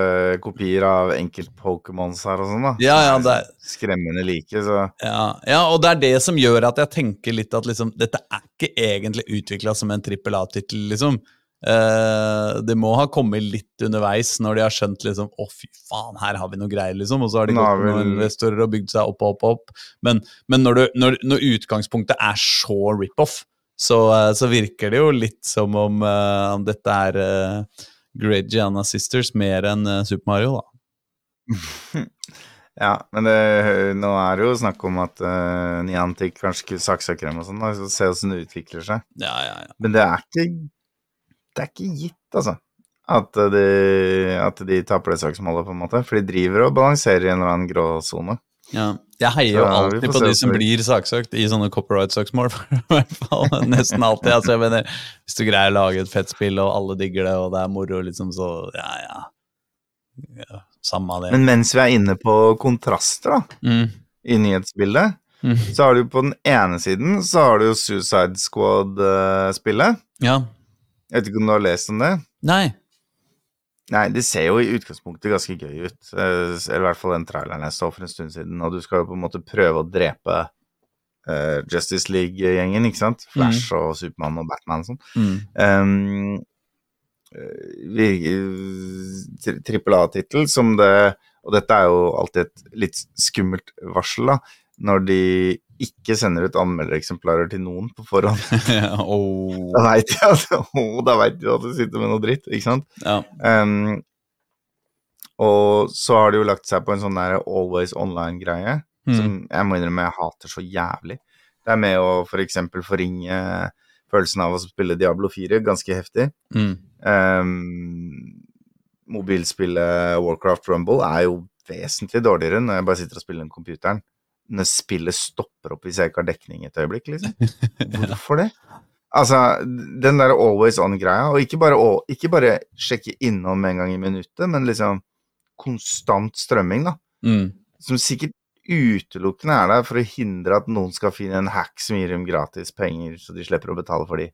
kopier 0.44 0.86
av 0.88 1.12
enkelt-Pokémons 1.18 2.22
her 2.30 2.44
og 2.44 2.52
sånn, 2.52 2.68
da. 2.70 2.74
Ja, 2.84 2.96
ja, 3.10 3.16
det 3.24 3.34
er, 3.42 3.50
Skremmende 3.66 4.24
like, 4.24 4.62
så 4.64 4.86
ja, 5.02 5.24
ja, 5.44 5.62
og 5.68 5.82
det 5.84 5.90
er 5.92 6.04
det 6.04 6.14
som 6.24 6.38
gjør 6.40 6.70
at 6.70 6.80
jeg 6.84 6.94
tenker 6.94 7.36
litt 7.36 7.56
at 7.58 7.68
liksom, 7.68 7.92
dette 8.00 8.22
er 8.30 8.44
ikke 8.44 8.72
egentlig 8.78 9.26
utvikla 9.40 9.74
som 9.76 9.92
en 9.92 10.04
trippel 10.06 10.38
A-tittel, 10.40 10.86
liksom. 10.92 11.20
Uh, 11.66 12.62
det 12.62 12.76
må 12.78 12.92
ha 12.94 13.08
kommet 13.10 13.42
litt 13.42 13.84
underveis 13.84 14.36
når 14.44 14.58
de 14.58 14.62
har 14.62 14.74
skjønt 14.76 15.06
liksom 15.08 15.32
Å, 15.32 15.46
fy 15.50 15.66
faen, 15.88 16.20
her 16.22 16.38
har 16.38 16.52
vi 16.52 16.60
noe 16.62 16.70
greier, 16.70 16.96
liksom. 17.00 17.26
Og 17.26 17.32
så 17.34 17.42
har 17.42 17.50
de 17.50 17.58
gått 17.58 17.82
vel... 17.82 17.90
noen 17.90 18.14
investorer 18.14 18.64
og 18.64 18.72
bygd 18.76 18.94
seg 18.94 19.12
opp 19.12 19.26
og 19.26 19.34
opp 19.34 19.46
opp. 19.50 19.76
Men, 20.06 20.22
men 20.52 20.64
når, 20.64 20.78
du, 20.78 21.00
når, 21.04 21.20
når 21.26 21.46
utgangspunktet 21.56 22.22
er 22.22 22.40
så 22.40 22.96
rip-off, 23.00 23.42
så, 23.76 24.00
eh, 24.16 24.32
så 24.34 24.48
virker 24.48 24.94
det 24.94 25.02
jo 25.02 25.12
litt 25.12 25.42
som 25.46 25.76
om 25.76 26.04
uh, 26.06 26.56
om 26.56 26.66
dette 26.68 26.98
er 27.10 27.20
uh, 27.20 27.86
Great 28.16 28.52
Gianna 28.52 28.86
Sisters 28.88 29.34
mer 29.36 29.68
enn 29.68 29.84
uh, 29.88 30.04
Super 30.08 30.32
Mario, 30.32 30.60
da. 30.60 32.06
Ja, 32.76 32.98
men 33.16 33.24
det, 33.24 33.36
nå 33.96 34.10
er 34.20 34.36
det 34.36 34.48
jo 34.50 34.56
snakk 34.60 34.82
om 34.84 34.98
at 35.00 35.22
uh, 35.24 35.80
Niantic 35.88 36.34
kanskje 36.42 36.60
skulle 36.60 36.84
saksa 36.84 37.14
krem 37.16 37.38
og 37.40 37.46
sånn, 37.48 37.62
og 37.64 37.78
så 37.78 37.88
se 37.88 38.10
åssen 38.12 38.34
det 38.34 38.42
utvikler 38.44 38.84
seg. 38.84 39.06
Ja, 39.22 39.32
ja, 39.46 39.54
ja. 39.64 39.76
Men 39.80 39.94
det 39.96 40.02
er 40.04 40.26
ikke 40.26 40.46
Det 41.56 41.64
er 41.64 41.70
ikke 41.72 41.92
gitt, 42.02 42.20
altså. 42.36 42.58
At 43.16 43.38
de, 43.54 43.64
at 44.42 44.60
de 44.68 44.82
taper 44.84 45.14
det 45.14 45.22
saksmålet, 45.22 45.64
på 45.64 45.72
en 45.72 45.80
måte. 45.86 46.02
For 46.04 46.20
de 46.20 46.28
driver 46.28 46.66
og 46.66 46.76
balanserer 46.76 47.30
i 47.30 47.32
en 47.32 47.38
eller 47.38 47.54
annen 47.54 47.70
gråsone. 47.70 48.36
Ja. 48.74 48.90
Jeg 49.22 49.32
heier 49.38 49.62
jo 49.62 49.66
alltid 49.66 50.12
på 50.12 50.22
de 50.24 50.32
som 50.36 50.52
blir 50.52 50.82
saksøkt 50.84 51.36
i 51.40 51.46
sånne 51.52 51.70
copyright-søksmål. 51.74 52.52
Nesten 53.72 54.04
alltid. 54.04 54.32
Altså, 54.36 54.56
jeg 54.56 54.64
mener, 54.66 54.90
hvis 55.24 55.38
du 55.40 55.46
greier 55.48 55.72
å 55.72 55.78
lage 55.78 56.04
et 56.04 56.12
fett 56.12 56.34
spill, 56.34 56.60
og 56.64 56.74
alle 56.74 56.98
digger 57.00 57.30
det, 57.30 57.36
og 57.40 57.54
det 57.56 57.62
er 57.64 57.72
moro, 57.72 58.02
liksom, 58.04 58.34
så 58.36 58.50
ja, 58.76 58.90
ja. 59.06 59.22
ja 60.44 60.64
samme 60.86 61.16
av 61.16 61.26
det. 61.26 61.36
Men 61.38 61.48
mens 61.48 61.72
vi 61.76 61.84
er 61.86 61.94
inne 61.96 62.18
på 62.20 62.36
kontraster, 62.62 63.38
da, 63.38 63.62
mm. 63.66 63.86
i 64.36 64.42
nyhetsbildet, 64.48 65.22
Mm. 65.46 65.58
så 65.76 65.84
har 65.84 65.94
du 65.94 66.08
på 66.10 66.22
den 66.22 66.34
ene 66.48 66.80
siden 66.82 67.20
så 67.24 67.44
har 67.44 67.60
du 67.60 67.68
jo 67.68 67.76
Suicide 67.78 68.40
Squad-spillet. 68.40 70.00
Ja. 70.24 70.40
Jeg 71.12 71.20
vet 71.20 71.30
ikke 71.30 71.42
om 71.44 71.52
du 71.52 71.54
har 71.54 71.62
lest 71.62 71.92
om 71.94 72.02
det? 72.02 72.14
Nei. 72.50 72.64
Nei, 73.94 74.08
det 74.10 74.24
ser 74.26 74.48
jo 74.48 74.58
i 74.58 74.72
utgangspunktet 74.74 75.30
ganske 75.30 75.54
gøy 75.62 75.86
ut. 75.86 76.00
eh, 76.18 76.56
Eller 76.58 76.82
i 76.82 76.88
hvert 76.88 76.98
fall 76.98 77.14
den 77.20 77.28
traileren 77.30 77.66
jeg 77.68 77.76
så 77.76 77.92
for 77.94 78.02
en 78.06 78.10
stund 78.10 78.34
siden. 78.34 78.62
Og 78.66 78.74
du 78.74 78.80
skal 78.82 79.04
jo 79.04 79.10
på 79.12 79.18
en 79.18 79.22
måte 79.22 79.44
prøve 79.46 79.84
å 79.84 79.86
drepe 79.86 80.38
uh, 81.30 81.60
Justice 81.70 82.10
League-gjengen, 82.10 82.86
ikke 82.90 83.04
sant? 83.04 83.28
Flash 83.34 83.70
og 83.78 83.94
Supermann 84.00 84.42
og 84.42 84.50
Batman 84.50 84.82
og 84.82 84.90
sånn. 84.90 85.02
Mm. 85.16 85.38
Um, 85.62 86.44
Trippel 89.66 89.98
A-tittel 89.98 90.46
som 90.48 90.78
det 90.80 91.18
Og 91.44 91.52
dette 91.52 91.76
er 91.76 91.90
jo 91.90 91.98
alltid 92.16 92.46
et 92.46 92.62
litt 92.86 93.02
skummelt 93.20 93.74
varsel, 93.94 94.32
da. 94.32 94.40
Når 94.82 95.04
de 95.06 95.22
ikke 95.82 96.16
sender 96.20 96.48
ut 96.48 96.58
anmeldereksemplarer 96.60 97.50
til 97.52 97.64
noen 97.66 97.90
på 97.96 98.06
forhånd. 98.08 98.42
oh. 99.04 99.72
Da 99.76 99.86
veit 99.90 100.10
de 100.12 100.20
at, 100.24 100.46
oh, 100.56 101.00
at 101.16 101.40
du 101.42 101.72
sitter 101.76 102.00
med 102.02 102.12
noe 102.14 102.24
dritt, 102.24 102.48
ikke 102.48 102.68
sant? 102.70 102.86
ja. 103.04 103.22
Um, 103.44 104.04
og 105.36 105.90
så 105.92 106.16
har 106.16 106.32
de 106.32 106.40
jo 106.40 106.46
lagt 106.48 106.64
seg 106.70 106.86
på 106.88 106.94
en 106.94 107.02
sånn 107.02 107.18
der 107.20 107.42
always 107.44 107.92
online-greie, 107.98 108.82
Mm. 109.06 109.14
som 109.14 109.34
jeg 109.52 109.66
må 109.70 109.76
innrømme 109.78 110.02
jeg 110.08 110.16
hater 110.18 110.50
så 110.50 110.62
jævlig. 110.66 111.20
Det 111.62 111.74
er 111.74 111.78
med 111.78 112.00
å 112.02 112.24
f.eks. 112.26 112.56
For 112.74 112.86
forringe 112.88 113.36
følelsen 114.10 114.42
av 114.42 114.56
å 114.56 114.62
spille 114.64 114.98
Diablo 114.98 115.30
4 115.30 115.60
ganske 115.66 115.94
heftig. 115.94 116.32
Mm. 116.56 116.72
Um, 117.06 118.42
mobilspillet 119.06 120.18
Warcraft 120.26 120.70
Rumble 120.72 121.06
er 121.06 121.28
jo 121.28 121.36
vesentlig 121.70 122.22
dårligere 122.26 122.62
når 122.64 122.80
jeg 122.80 122.88
bare 122.90 123.00
sitter 123.02 123.20
og 123.20 123.26
spiller 123.26 123.46
den 123.46 123.54
computeren. 123.54 124.02
Når 124.54 124.68
spillet 124.70 125.16
stopper 125.18 125.74
opp 125.74 125.86
hvis 125.88 125.98
jeg 125.98 126.12
ikke 126.12 126.22
har 126.22 126.28
dekning 126.30 126.66
et 126.68 126.78
øyeblikk, 126.78 127.08
liksom. 127.10 127.34
Hvorfor 127.98 128.44
det? 128.44 128.52
Altså, 129.16 129.40
den 129.64 130.20
der 130.20 130.34
always 130.36 130.78
on-greia, 130.82 131.30
og 131.32 131.40
ikke 131.40 131.58
bare, 131.62 131.78
ikke 132.12 132.30
bare 132.30 132.58
sjekke 132.76 133.16
innom 133.24 133.64
en 133.66 133.78
gang 133.82 133.94
i 133.94 133.98
minuttet, 134.02 134.50
men 134.52 134.68
liksom 134.68 135.00
konstant 135.58 136.36
strømming, 136.38 136.84
da. 136.90 136.98
Mm. 137.26 137.54
Som 137.80 137.98
sikkert 138.02 138.36
utelukkende 138.68 139.56
er 139.56 139.72
der 139.72 139.86
for 139.88 140.02
å 140.02 140.06
hindre 140.10 140.58
at 140.60 140.68
noen 140.68 140.92
skal 140.94 141.14
finne 141.16 141.38
en 141.40 141.52
hack 141.54 141.80
som 141.82 141.98
gir 141.98 142.12
dem 142.12 142.26
gratis 142.28 142.74
penger, 142.76 143.16
så 143.22 143.34
de 143.36 143.46
slipper 143.46 143.72
å 143.72 143.78
betale 143.78 144.08
for 144.10 144.20
de. 144.20 144.28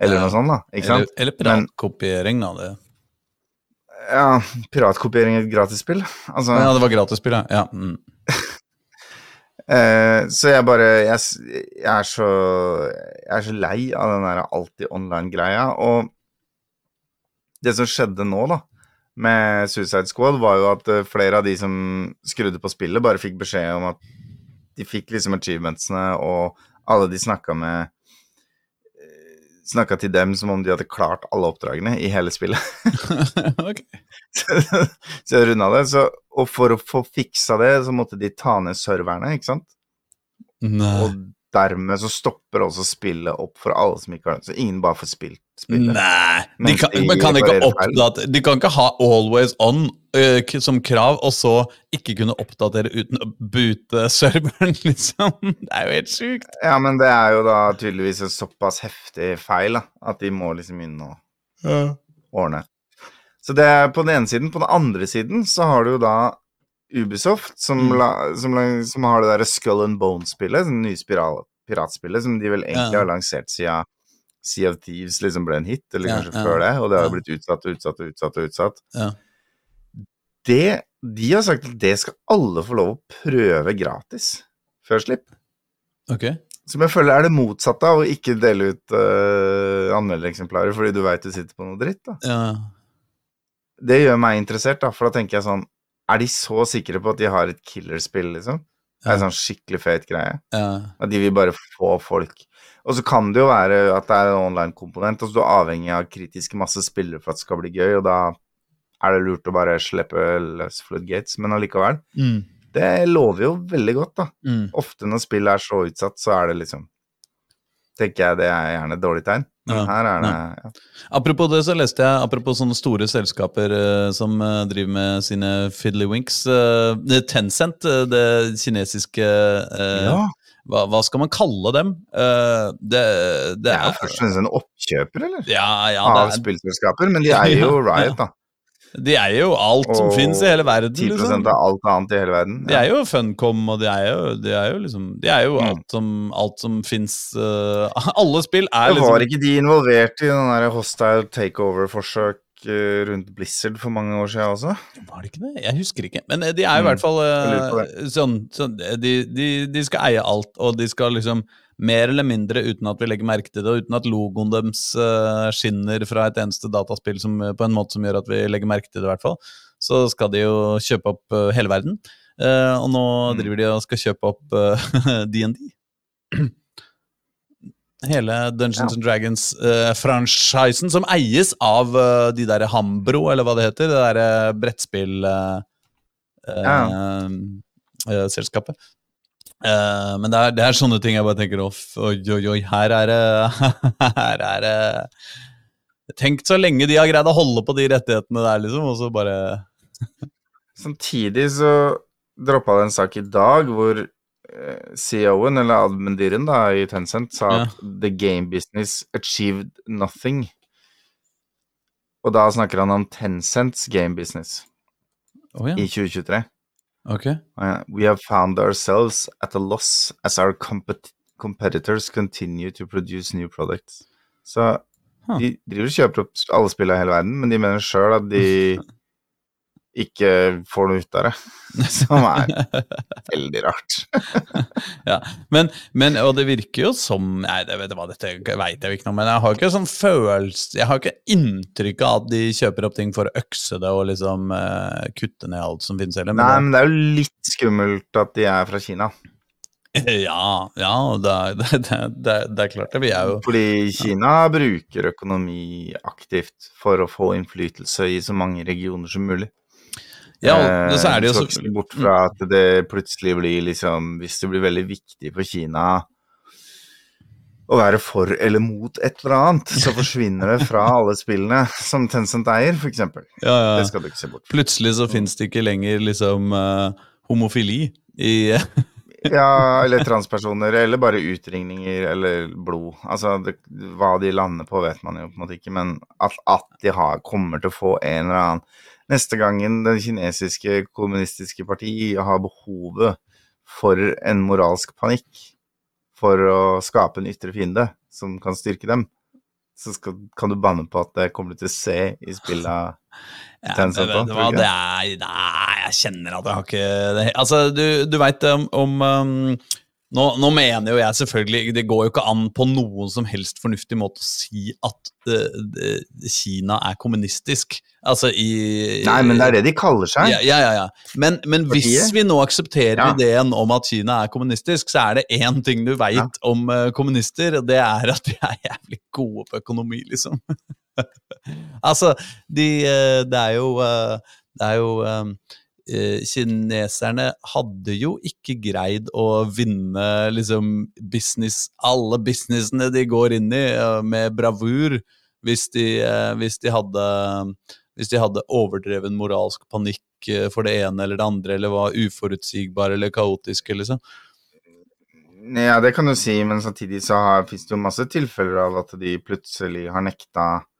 Eller 0.00 0.16
Ja. 0.16 0.22
noe 0.24 0.32
sånt, 0.32 0.48
da. 0.48 0.62
Ikke 0.72 0.86
sant? 0.88 1.10
eller 1.16 1.34
eller 1.34 1.36
piratkopiering, 1.38 2.40
da. 2.40 2.52
Det. 2.56 2.70
Ja, 4.10 4.40
piratkopiering 4.72 5.36
i 5.36 5.42
et 5.44 5.50
gratisspill. 5.52 6.00
Altså, 6.32 6.56
Ja, 6.58 6.72
det 6.72 6.80
var 6.80 6.88
gratisspill, 6.88 7.32
ja. 7.36 7.44
ja. 7.50 7.64
Mm. 7.72 7.98
Eh, 9.70 10.26
så 10.32 10.50
jeg 10.50 10.66
bare 10.66 10.88
jeg, 11.06 11.20
jeg, 11.78 11.86
er 11.86 12.08
så, 12.08 12.28
jeg 12.90 13.36
er 13.36 13.46
så 13.46 13.54
lei 13.54 13.78
av 13.94 14.16
den 14.16 14.26
der 14.26 14.42
alltid 14.48 14.90
online-greia. 14.90 15.68
Og 15.78 16.10
det 17.62 17.76
som 17.78 17.88
skjedde 17.88 18.26
nå, 18.26 18.46
da, 18.50 18.62
med 19.22 19.70
Suicide 19.70 20.10
Squad, 20.10 20.40
var 20.42 20.58
jo 20.58 20.68
at 20.72 20.92
eh, 20.92 21.06
flere 21.08 21.40
av 21.40 21.46
de 21.46 21.54
som 21.58 21.72
skrudde 22.26 22.62
på 22.62 22.72
spillet, 22.72 23.04
bare 23.04 23.22
fikk 23.22 23.38
beskjed 23.42 23.70
om 23.76 23.90
at 23.92 24.12
de 24.78 24.88
fikk 24.88 25.12
liksom 25.14 25.36
achievementsene, 25.36 26.06
og 26.16 26.58
alle 26.90 27.10
de 27.12 27.20
snakka 27.20 27.54
med 27.54 27.92
Snakka 29.64 29.96
til 30.02 30.10
dem 30.10 30.32
som 30.38 30.50
om 30.50 30.62
de 30.64 30.72
hadde 30.72 30.88
klart 30.90 31.26
alle 31.30 31.52
oppdragene 31.52 31.94
i 32.02 32.08
hele 32.10 32.32
spillet. 32.34 32.58
ok. 33.70 33.82
så 35.26 35.36
jeg 35.36 35.52
runda 35.52 35.68
det. 35.76 35.84
Så, 35.92 36.08
og 36.34 36.48
for 36.50 36.74
å 36.74 36.80
få 36.80 37.04
fiksa 37.06 37.60
det, 37.62 37.70
så 37.86 37.94
måtte 37.94 38.18
de 38.18 38.32
ta 38.34 38.58
ned 38.64 38.78
serverne, 38.78 39.34
ikke 39.36 39.52
sant? 39.52 39.68
Nei. 40.66 40.96
Og 41.04 41.14
dermed 41.52 42.00
så 42.00 42.08
stopper 42.10 42.64
også 42.66 42.84
spillet 42.86 43.40
opp 43.40 43.58
for 43.60 43.74
alle 43.76 43.98
som 44.00 44.14
ikke 44.16 44.30
har 44.30 44.40
det. 44.40 44.48
Så 44.48 44.56
ingen 44.56 44.80
bare 44.84 44.98
får 44.98 45.10
spilt 45.10 45.42
spillet. 45.60 45.94
Nei! 45.96 46.42
De 46.58 46.76
kan, 46.80 46.94
de 46.94 47.18
kan 47.20 47.38
oppdatere 47.68 48.30
De 48.32 48.42
kan 48.44 48.60
ikke 48.60 48.72
ha 48.72 48.88
always 49.02 49.54
on 49.62 49.84
uh, 50.16 50.58
som 50.64 50.80
krav, 50.84 51.20
og 51.22 51.34
så 51.36 51.54
ikke 51.94 52.16
kunne 52.22 52.36
oppdatere 52.42 52.92
uten 52.92 53.20
å 53.22 53.30
boote 53.36 54.08
serveren, 54.20 54.74
liksom. 54.84 55.36
Det 55.42 55.70
er 55.70 55.88
jo 55.88 55.96
helt 55.98 56.12
sjukt. 56.12 56.60
Ja, 56.64 56.76
men 56.82 57.00
det 57.02 57.10
er 57.12 57.38
jo 57.38 57.46
da 57.48 57.60
tydeligvis 57.76 58.24
en 58.26 58.34
såpass 58.34 58.82
heftig 58.86 59.34
feil 59.42 59.80
da, 59.80 59.86
at 60.12 60.22
de 60.22 60.32
må 60.34 60.52
liksom 60.58 60.82
inn 60.84 61.00
og 61.04 61.16
ordne. 62.32 62.64
Så 63.42 63.54
det 63.58 63.64
er 63.66 63.88
på 63.90 64.04
den 64.06 64.14
ene 64.14 64.30
siden. 64.30 64.52
På 64.54 64.60
den 64.62 64.70
andre 64.70 65.06
siden 65.10 65.46
så 65.46 65.66
har 65.66 65.84
du 65.84 65.96
jo 65.96 66.02
da 66.02 66.14
Ubisoft, 66.94 67.54
som, 67.58 67.78
Mm. 67.88 67.96
la, 67.98 68.10
som, 68.36 68.54
som 68.84 69.04
har 69.08 69.22
det 69.22 69.30
derre 69.32 69.46
Skull 69.48 69.84
and 69.84 69.98
Bones-spillet, 69.98 70.66
det 70.68 70.72
nye 70.76 70.96
spiral, 71.00 71.42
piratspillet, 71.68 72.22
som 72.22 72.38
de 72.38 72.48
vel 72.52 72.64
egentlig 72.64 72.92
Ja. 72.92 72.98
har 73.04 73.06
lansert 73.08 73.48
siden 73.50 73.84
Sea 74.44 74.70
of 74.70 74.80
Thieves 74.82 75.20
liksom 75.22 75.44
ble 75.46 75.56
en 75.60 75.64
hit, 75.64 75.84
eller 75.94 76.08
Ja, 76.08 76.16
kanskje 76.20 76.32
før 76.42 76.58
det, 76.60 76.70
og 76.82 76.90
det 76.90 76.98
har 76.98 77.10
blitt 77.14 77.28
utsatt 77.30 77.64
og 77.64 77.76
utsatt 77.76 78.00
og 78.00 78.08
utsatt 78.10 78.36
og 78.40 78.48
utsatt. 78.48 78.80
Ja. 78.94 79.10
Det, 80.44 80.82
de 81.02 81.28
har 81.32 81.42
sagt 81.46 81.68
at 81.68 81.76
det 81.78 81.92
skal 82.02 82.16
alle 82.34 82.64
få 82.66 82.74
lov 82.74 82.88
å 82.96 83.00
prøve 83.22 83.74
gratis 83.78 84.42
før 84.86 84.98
slipp. 85.04 85.28
Ok. 86.10 86.26
Som 86.66 86.82
jeg 86.82 86.90
føler 86.90 87.14
er 87.14 87.22
det 87.28 87.32
motsatte 87.34 87.86
av 87.86 88.02
å 88.02 88.06
ikke 88.10 88.34
dele 88.42 88.72
ut 88.74 88.94
uh, 88.94 89.94
anmeldereksemplarer 89.98 90.74
fordi 90.74 90.92
du 90.96 91.02
veit 91.06 91.22
du 91.22 91.30
sitter 91.30 91.54
på 91.54 91.66
noe 91.66 91.78
dritt. 91.78 92.02
da. 92.06 92.16
Ja. 92.26 92.40
Det 93.82 94.00
gjør 94.04 94.18
meg 94.22 94.38
interessert, 94.42 94.80
da, 94.82 94.90
for 94.94 95.08
da 95.08 95.16
tenker 95.20 95.38
jeg 95.38 95.46
sånn 95.46 95.64
Er 96.10 96.20
de 96.22 96.28
så 96.30 96.66
sikre 96.68 97.00
på 97.02 97.12
at 97.12 97.20
de 97.20 97.30
har 97.30 97.50
et 97.50 97.60
killerspill, 97.68 98.32
liksom? 98.36 98.62
Det 99.02 99.10
er 99.10 99.16
en 99.16 99.24
sånn 99.24 99.34
skikkelig 99.34 99.80
feit 99.82 100.04
greie. 100.06 100.38
ja. 100.54 100.66
At 101.02 101.10
de 101.10 101.18
vil 101.18 101.34
bare 101.34 101.54
få 101.54 101.96
folk. 102.02 102.44
Og 102.86 102.96
så 102.98 103.02
kan 103.06 103.32
det 103.34 103.42
jo 103.42 103.48
være 103.50 103.80
at 103.94 104.06
det 104.08 104.18
er 104.18 104.30
en 104.30 104.46
online-komponent, 104.48 105.22
og 105.22 105.30
så 105.30 105.42
er 105.42 105.58
avhengig 105.62 105.92
av 105.94 106.08
kritiske 106.10 106.58
masse 106.58 106.82
spillere 106.86 107.22
for 107.22 107.32
at 107.32 107.38
det 107.38 107.46
skal 107.46 107.60
bli 107.62 107.72
gøy, 107.74 107.98
og 107.98 108.06
da 108.06 108.16
er 109.02 109.16
det 109.16 109.24
lurt 109.26 109.50
å 109.50 109.54
bare 109.54 109.78
slippe 109.82 110.26
løs 110.60 110.80
floodgates, 110.86 111.38
men 111.42 111.54
allikevel. 111.56 111.98
Mm. 112.18 112.40
Det 112.72 112.90
lover 113.10 113.44
jo 113.44 113.52
veldig 113.70 113.94
godt, 113.98 114.14
da. 114.22 114.26
Mm. 114.46 114.64
Ofte 114.82 115.10
når 115.10 115.22
spill 115.22 115.50
er 115.50 115.62
så 115.62 115.82
utsatt, 115.88 116.18
så 116.22 116.34
er 116.38 116.52
det 116.52 116.60
liksom 116.62 116.86
Tenker 118.00 118.24
jeg 118.24 118.40
det 118.40 118.48
er 118.48 118.70
gjerne 118.76 118.96
et 118.96 119.02
dårlig 119.02 119.24
tegn. 119.26 119.44
Men 119.68 119.86
Ja, 119.86 119.96
det 120.02 120.30
ja. 120.64 120.70
Apropos 121.14 121.50
det, 121.52 121.60
så 121.66 121.74
leste 121.76 122.02
jeg 122.02 122.26
apropos 122.26 122.58
sånne 122.58 122.74
store 122.74 123.06
selskaper 123.10 123.70
uh, 123.70 124.08
som 124.16 124.34
uh, 124.42 124.64
driver 124.66 124.94
med 124.96 125.26
sine 125.26 125.50
fiddlywinks. 125.76 126.42
Uh, 126.48 127.20
Tencent, 127.30 127.86
det 128.10 128.24
kinesiske 128.58 129.22
ja. 129.22 130.16
hva, 130.66 130.84
hva 130.90 131.02
skal 131.06 131.22
man 131.22 131.30
kalle 131.32 131.74
dem? 131.76 131.94
Det, 132.80 133.04
det 133.62 133.74
er 133.74 133.86
jo 133.86 133.92
er 133.92 134.00
først 134.00 134.16
og 134.16 134.22
fremst 134.24 134.42
en 134.42 134.50
oppkjøper, 134.50 135.26
eller? 135.28 135.46
Ja, 135.50 135.68
ja, 135.94 136.06
Av 136.10 136.24
er, 136.32 136.36
spillselskaper, 136.40 137.12
men 137.14 137.26
de 137.26 137.34
eier 137.44 137.62
jo 137.62 137.76
Riot, 137.84 138.18
da. 138.18 138.32
De 138.98 139.14
eier 139.16 139.38
jo 139.46 139.54
alt 139.56 139.88
som 139.96 140.08
Og 140.10 140.14
fins 140.16 140.42
i 140.42 140.50
hele 140.50 140.64
verden. 140.68 140.92
10 140.94 141.08
liksom. 141.16 141.46
av 141.46 141.56
alt 141.66 141.88
annet 141.88 142.12
i 142.12 142.18
hele 142.20 142.34
verden. 142.34 142.58
De 142.68 142.74
er 142.76 142.88
jo 142.90 143.02
Funcom, 143.08 143.62
og 143.72 143.80
de 143.80 143.86
er 143.88 144.06
jo, 144.10 144.34
de 144.42 144.52
er 144.52 144.72
jo 144.74 144.78
liksom 144.84 145.06
De 145.22 145.28
er 145.32 145.44
jo 145.46 145.54
Mm. 145.58 145.66
alt 145.70 145.84
som, 145.96 146.06
alt 146.34 146.58
som 146.60 146.82
fins 146.84 147.16
Alle 148.20 148.42
spill 148.44 148.68
er 148.72 148.92
liksom 148.94 149.12
var 149.14 149.24
ikke 149.24 149.40
de 149.40 149.56
involvert 149.62 150.20
i 150.22 150.28
den 150.28 150.50
der 150.52 150.68
hostile 150.74 151.24
takeover-forsøk 151.32 152.38
eh, 152.66 153.02
rundt 153.08 153.32
Blizzard 153.34 153.78
for 153.80 153.90
mange 153.90 154.14
år 154.20 154.28
siden 154.30 154.52
også? 154.54 154.74
Var 155.08 155.22
det 155.24 155.32
ikke 155.32 155.42
det? 155.46 155.64
Jeg 155.64 155.76
husker 155.80 156.04
ikke. 156.08 156.20
Men 156.30 156.42
eh, 156.46 156.52
de 156.54 156.64
er 156.64 156.76
i 156.78 156.82
Mm, 156.82 156.90
hvert 156.90 157.00
fall 157.02 157.18
eh, 157.24 158.06
sånn, 158.12 158.36
sånn 158.54 158.76
de, 159.00 159.14
de, 159.26 159.48
de 159.72 159.84
skal 159.88 160.04
eie 160.12 160.22
alt, 160.22 160.52
og 160.58 160.76
de 160.78 160.86
skal 160.90 161.12
liksom 161.16 161.42
mer 161.78 162.08
eller 162.12 162.22
mindre 162.26 162.62
uten 162.66 162.86
at 162.90 163.00
vi 163.00 163.06
legger 163.08 163.24
merke 163.26 163.50
til 163.50 163.62
det, 163.64 163.70
og 163.72 163.82
uten 163.84 163.96
at 163.96 164.06
logoen 164.06 164.50
deres 164.52 164.94
eh, 164.94 165.48
skinner 165.56 166.04
fra 166.06 166.26
et 166.28 166.36
eneste 166.42 166.68
dataspill 166.70 167.18
som, 167.22 167.40
eh, 167.42 167.52
på 167.56 167.64
en 167.64 167.72
måte 167.74 167.92
som 167.96 168.02
gjør 168.04 168.18
at 168.20 168.28
vi 168.28 168.42
legger 168.48 168.68
merke 168.70 168.90
til 168.90 169.00
det, 169.02 169.06
i 169.08 169.12
hvert 169.14 169.22
fall, 169.24 169.36
så 169.82 170.04
skal 170.12 170.28
de 170.30 170.44
jo 170.44 170.56
kjøpe 170.78 171.14
opp 171.14 171.32
eh, 171.38 171.50
hele 171.56 171.68
verden. 171.72 171.98
Og 172.42 172.88
nå 172.90 173.00
Mm. 173.32 173.38
driver 173.38 173.56
de 173.60 173.64
og 173.70 173.82
skal 173.84 173.98
kjøpe 174.00 174.24
opp 174.32 174.54
DND. 175.32 175.58
Hele 178.08 178.36
Dungeons 178.50 178.80
Ja. 178.80 178.94
and 178.96 179.04
Dragons-franchisen, 179.04 180.90
som 180.90 181.04
eies 181.12 181.52
av 181.62 181.92
de 182.34 182.46
der 182.48 182.64
Hambro, 182.72 183.28
eller 183.30 183.44
hva 183.46 183.54
det 183.54 183.68
heter. 183.68 183.86
Det 183.92 184.00
derre 184.00 184.54
brettspill... 184.58 185.22
eh, 185.24 185.60
eh, 188.08 188.26
selskapet. 188.32 188.74
Eh, 189.62 190.14
men 190.18 190.32
det 190.32 190.38
er, 190.38 190.54
det 190.56 190.62
er 190.66 190.74
sånne 190.74 190.98
ting 191.02 191.14
jeg 191.14 191.22
bare 191.26 191.38
tenker 191.38 191.60
Off, 191.62 191.84
oi, 191.94 192.16
oi, 192.34 192.40
oi, 192.50 192.60
her 192.66 192.94
er 192.96 193.10
det 193.12 193.18
Her 194.18 194.42
er 194.42 194.64
det 194.64 196.16
Tenk 196.18 196.42
så 196.44 196.58
lenge 196.58 196.88
de 196.90 196.96
har 196.98 197.06
greid 197.06 197.28
å 197.30 197.34
holde 197.36 197.62
på 197.64 197.76
de 197.78 197.86
rettighetene 197.92 198.42
der, 198.42 198.64
liksom, 198.64 198.88
og 198.90 198.96
så 198.98 199.10
bare 199.14 199.36
Samtidig 200.82 201.46
så 201.54 201.70
droppa 202.34 202.80
det 202.80 202.88
en 202.88 202.94
sak 202.96 203.16
i 203.20 203.22
dag 203.22 203.70
hvor 203.70 204.00
eh, 204.02 204.96
CEO-en, 204.98 205.60
eller 205.62 205.86
admendyren 205.86 206.48
da, 206.48 206.64
i 206.74 206.88
Tencent, 206.90 207.30
sa 207.36 207.52
Ja. 207.52 207.62
at 207.68 207.78
the 208.02 208.10
game 208.10 208.50
business 208.50 209.04
achieved 209.14 209.70
nothing. 209.86 210.48
Og 212.26 212.34
da 212.34 212.48
snakker 212.50 212.82
han 212.82 212.90
om 212.90 213.06
Tencents 213.06 213.86
game 213.92 214.16
business 214.18 214.64
oh, 215.54 215.68
ja. 215.70 215.76
i 215.76 215.86
2023. 215.86 216.42
Ok. 217.04 217.26
Uh, 217.58 217.82
we 217.88 218.04
have 218.04 218.20
found 218.20 218.58
ourselves 218.58 219.28
at 219.42 219.54
a 219.54 219.58
loss 219.58 220.12
as 220.24 220.38
our 220.38 220.52
compet 220.52 221.12
competitors 221.38 222.08
continue 222.08 222.70
to 222.70 222.86
produce 222.86 223.34
new 223.34 223.48
products. 223.48 224.04
Så 224.44 224.78
Huh. 225.28 225.38
de 225.38 225.56
driver 225.70 225.86
og 225.86 225.94
kjøper 225.94 226.22
opp 226.24 226.40
alle 226.52 226.70
spillene 226.72 226.96
i 226.96 226.98
hele 226.98 227.12
verden, 227.14 227.34
men 227.40 227.50
de 227.52 227.58
mener 227.62 227.78
sjøl 227.78 228.16
at 228.16 228.24
de 228.30 228.42
ikke 229.92 230.30
får 230.68 230.88
noe 230.88 231.02
ut 231.02 231.18
av 231.20 231.26
det. 231.28 231.32
Som 231.92 232.24
er 232.28 232.50
veldig 233.30 233.62
rart. 233.64 233.98
ja. 235.10 235.18
men, 235.52 235.70
men, 235.96 236.18
og 236.20 236.34
det 236.36 236.44
virker 236.48 236.88
jo 236.88 236.90
som 236.96 237.38
Nei, 237.40 237.62
det 237.68 237.78
vet, 237.80 237.94
hva, 237.96 238.04
dette 238.10 238.34
veit 238.60 238.84
jeg 238.84 238.98
ikke 238.98 239.06
noe 239.08 239.16
men 239.16 239.30
jeg 239.30 239.42
har 239.44 239.56
ikke 239.56 239.70
sånn 239.72 239.88
følelse 239.88 240.76
Jeg 240.76 240.88
har 240.90 241.00
ikke 241.00 241.14
inntrykk 241.32 242.04
av 242.04 242.18
at 242.20 242.28
de 242.32 242.42
kjøper 242.56 242.86
opp 242.88 242.96
ting 242.98 243.14
for 243.16 243.28
å 243.28 243.34
økse 243.40 243.80
det 243.80 243.92
og 243.92 244.04
liksom 244.10 244.52
uh, 244.52 245.08
kutte 245.16 245.48
ned 245.48 245.64
alt 245.64 245.86
som 245.86 246.00
finnes 246.00 246.18
heller. 246.20 246.36
Nei, 246.36 246.48
Men 246.60 246.72
men 246.72 246.74
det 246.74 246.80
er 246.80 246.88
jo 246.88 247.12
litt 247.18 247.52
skummelt 247.52 248.18
at 248.20 248.34
de 248.38 248.48
er 248.48 248.68
fra 248.68 248.80
Kina. 248.82 249.10
ja, 250.24 250.70
ja, 250.80 250.94
det, 251.20 251.32
det, 251.60 251.80
det, 252.16 252.36
det, 252.48 252.64
er 252.64 252.70
klart 252.72 252.94
det. 252.94 253.02
Vi 253.04 253.10
er 253.12 253.28
jo 253.28 253.40
Fordi 253.44 253.64
Kina 253.92 254.36
bruker 254.52 255.10
økonomi 255.10 255.92
aktivt 256.08 256.70
for 256.80 257.02
å 257.04 257.10
få 257.10 257.34
innflytelse 257.36 258.08
i 258.08 258.22
så 258.24 258.32
mange 258.36 258.64
regioner 258.64 259.10
som 259.12 259.26
mulig. 259.28 259.50
Ja, 260.42 260.56
og 260.90 260.96
så 260.98 261.12
er 261.12 261.22
det 261.22 261.30
jo 261.30 261.34
så 261.36 261.44
så 261.54 261.62
Bort 261.74 261.94
fra 261.94 262.16
at 262.26 262.40
det 262.50 262.88
plutselig 262.90 263.36
blir 263.38 263.60
liksom 263.68 264.16
Hvis 264.18 264.40
det 264.42 264.48
blir 264.50 264.64
veldig 264.64 264.82
viktig 264.88 265.30
for 265.36 265.46
Kina 265.46 265.84
å 267.72 267.78
være 267.78 268.00
for 268.02 268.32
eller 268.34 268.60
mot 268.60 268.98
et 269.00 269.22
eller 269.22 269.34
annet, 269.38 269.70
så 269.80 269.94
forsvinner 270.00 270.50
det 270.54 270.66
fra 270.68 270.82
alle 270.92 271.14
spillene 271.16 271.62
som 271.78 272.08
Tencent 272.10 272.50
eier, 272.52 272.74
f.eks. 272.76 273.00
ja, 273.00 273.08
ja. 273.46 273.76
Det 273.78 273.86
skal 273.88 274.02
du 274.02 274.10
ikke 274.10 274.20
se 274.20 274.28
bort 274.28 274.44
fra. 274.44 274.52
Plutselig 274.58 274.96
så 274.98 275.08
fins 275.08 275.38
det 275.38 275.48
ikke 275.48 275.64
lenger 275.64 276.02
liksom 276.04 276.52
uh, 276.52 277.06
homofili 277.30 277.86
i 278.18 278.34
Ja, 279.30 279.84
eller 279.84 280.02
transpersoner, 280.02 280.72
eller 280.72 280.98
bare 280.98 281.20
utringninger, 281.22 282.08
eller 282.10 282.48
blod. 282.66 282.96
Altså, 283.06 283.36
det, 283.38 283.54
hva 283.70 284.16
de 284.18 284.32
lander 284.34 284.66
på, 284.66 284.80
vet 284.82 284.98
man 285.06 285.20
jo 285.20 285.28
på 285.28 285.36
en 285.36 285.44
måte 285.44 285.58
ikke, 285.60 285.74
men 285.76 285.92
at, 286.18 286.34
at 286.50 286.66
de 286.82 286.90
har, 286.90 287.22
kommer 287.22 287.62
til 287.62 287.70
å 287.70 287.76
få 287.76 287.92
en 288.02 288.24
eller 288.24 288.40
annen 288.40 288.64
Neste 289.12 289.36
gangen 289.36 289.82
det 289.84 289.98
kinesiske 290.06 290.86
kommunistiske 290.96 291.66
parti 291.68 292.14
har 292.16 292.40
behovet 292.40 293.18
for 293.68 293.98
en 294.24 294.40
moralsk 294.46 294.94
panikk 294.98 295.42
for 296.18 296.40
å 296.48 296.62
skape 296.84 297.20
en 297.20 297.28
ytre 297.28 297.52
fiende 297.54 297.90
som 298.12 298.38
kan 298.40 298.56
styrke 298.56 298.88
dem, 298.88 299.04
så 299.78 299.94
skal, 299.96 300.16
kan 300.38 300.52
du 300.52 300.56
banne 300.60 300.84
på 300.90 301.00
at 301.02 301.12
det 301.18 301.30
kommer 301.34 301.54
du 301.54 301.62
til 301.62 301.70
å 301.70 301.74
se 301.74 301.98
i 302.20 302.34
spillet 302.36 302.96
Ja, 303.62 303.76
men 303.78 303.94
vet 303.96 304.28
du 304.28 304.34
hva, 304.36 304.48
det 304.54 304.66
er 304.66 305.14
Nei, 305.22 305.76
jeg 305.86 305.96
kjenner 305.98 306.38
at 306.38 306.48
jeg 306.48 306.56
har 306.56 306.66
ikke 306.66 307.14
det. 307.18 307.24
Altså, 307.42 307.62
du, 307.74 307.86
du 308.08 308.18
veit 308.22 308.44
om, 308.48 308.66
om 308.76 309.02
um, 309.02 309.32
nå, 310.12 310.24
nå 310.40 310.48
mener 310.52 310.92
jo 310.92 310.98
jeg 311.00 311.16
selvfølgelig 311.22 311.74
Det 311.76 311.84
går 311.88 312.04
jo 312.04 312.10
ikke 312.12 312.24
an 312.28 312.44
på 312.54 312.66
noen 312.68 313.10
som 313.12 313.24
helst 313.28 313.62
fornuftig 313.62 313.96
måte 314.00 314.20
å 314.20 314.26
si 314.26 314.72
at 314.84 315.12
uh, 315.30 316.26
Kina 316.28 316.76
er 316.90 316.98
kommunistisk. 317.00 317.78
Altså 318.08 318.28
i 318.34 319.02
Nei, 319.06 319.18
men 319.24 319.38
det 319.38 319.46
er 319.46 319.56
det 319.58 319.62
de 319.68 319.74
kaller 319.78 320.10
seg. 320.10 320.28
Ja, 320.32 320.40
ja, 320.44 320.58
ja, 320.62 320.72
ja. 320.80 321.14
Men, 321.22 321.38
men 321.48 321.64
hvis 321.70 322.10
vi 322.14 322.24
nå 322.26 322.40
aksepterer 322.42 323.00
Ja. 323.00 323.08
ideen 323.14 323.54
om 323.56 323.72
at 323.74 323.88
Kina 323.88 324.20
er 324.24 324.32
kommunistisk, 324.32 324.90
så 324.92 325.06
er 325.08 325.20
det 325.20 325.40
én 325.40 325.62
ting 325.64 325.86
du 325.86 325.94
veit 325.96 326.18
Ja. 326.20 326.28
om 326.50 326.68
uh, 326.68 326.90
kommunister, 326.94 327.60
og 327.60 327.68
det 327.70 327.80
er 327.80 328.12
at 328.16 328.28
de 328.28 328.36
er 328.36 328.58
jævlig 328.68 329.00
gode 329.14 329.46
på 329.50 329.62
økonomi, 329.62 330.02
liksom. 330.10 330.40
altså, 331.88 332.12
de 332.52 332.68
uh, 332.84 333.20
Det 333.24 333.38
er 333.38 333.56
jo 333.56 333.70
Det 333.80 334.66
er 334.68 334.74
jo 334.82 334.90
Kineserne 336.28 337.30
hadde 337.54 337.96
jo 337.98 338.14
ikke 338.24 338.56
greid 338.62 339.10
å 339.14 339.44
vinne 339.50 340.06
liksom 340.32 340.88
business 341.12 341.66
Alle 341.84 342.20
businessene 342.22 342.90
de 342.94 343.04
går 343.08 343.36
inn 343.38 343.52
i, 343.52 343.64
eh, 343.74 344.00
med 344.02 344.36
bravur, 344.38 344.98
hvis 345.42 345.68
de, 345.74 345.86
eh, 346.00 346.32
hvis 346.38 346.58
de 346.62 346.72
hadde 346.74 347.06
hvis 347.92 348.08
de 348.08 348.20
hadde 348.22 348.40
overdreven 348.48 349.18
moralsk 349.18 349.66
panikk 349.68 350.28
eh, 350.28 350.48
for 350.48 350.64
det 350.64 350.78
ene 350.80 351.04
eller 351.04 351.20
det 351.20 351.28
andre, 351.28 351.54
eller 351.58 351.72
var 351.74 351.96
uforutsigbare 351.98 352.96
eller 352.96 353.12
kaotiske, 353.12 353.76
liksom. 353.76 354.00
Ja, 355.52 355.80
det 355.82 355.92
kan 355.92 356.06
du 356.06 356.14
si, 356.16 356.38
men 356.46 356.62
samtidig 356.62 357.02
så 357.02 357.18
fins 357.50 357.66
det 357.66 357.74
jo 357.74 357.82
masse 357.82 358.06
tilfeller 358.08 358.62
av 358.62 358.78
at 358.84 358.94
de 358.96 359.16
plutselig 359.20 359.88
har 359.90 360.04
nekta 360.06 360.46
Eh, 360.52 360.71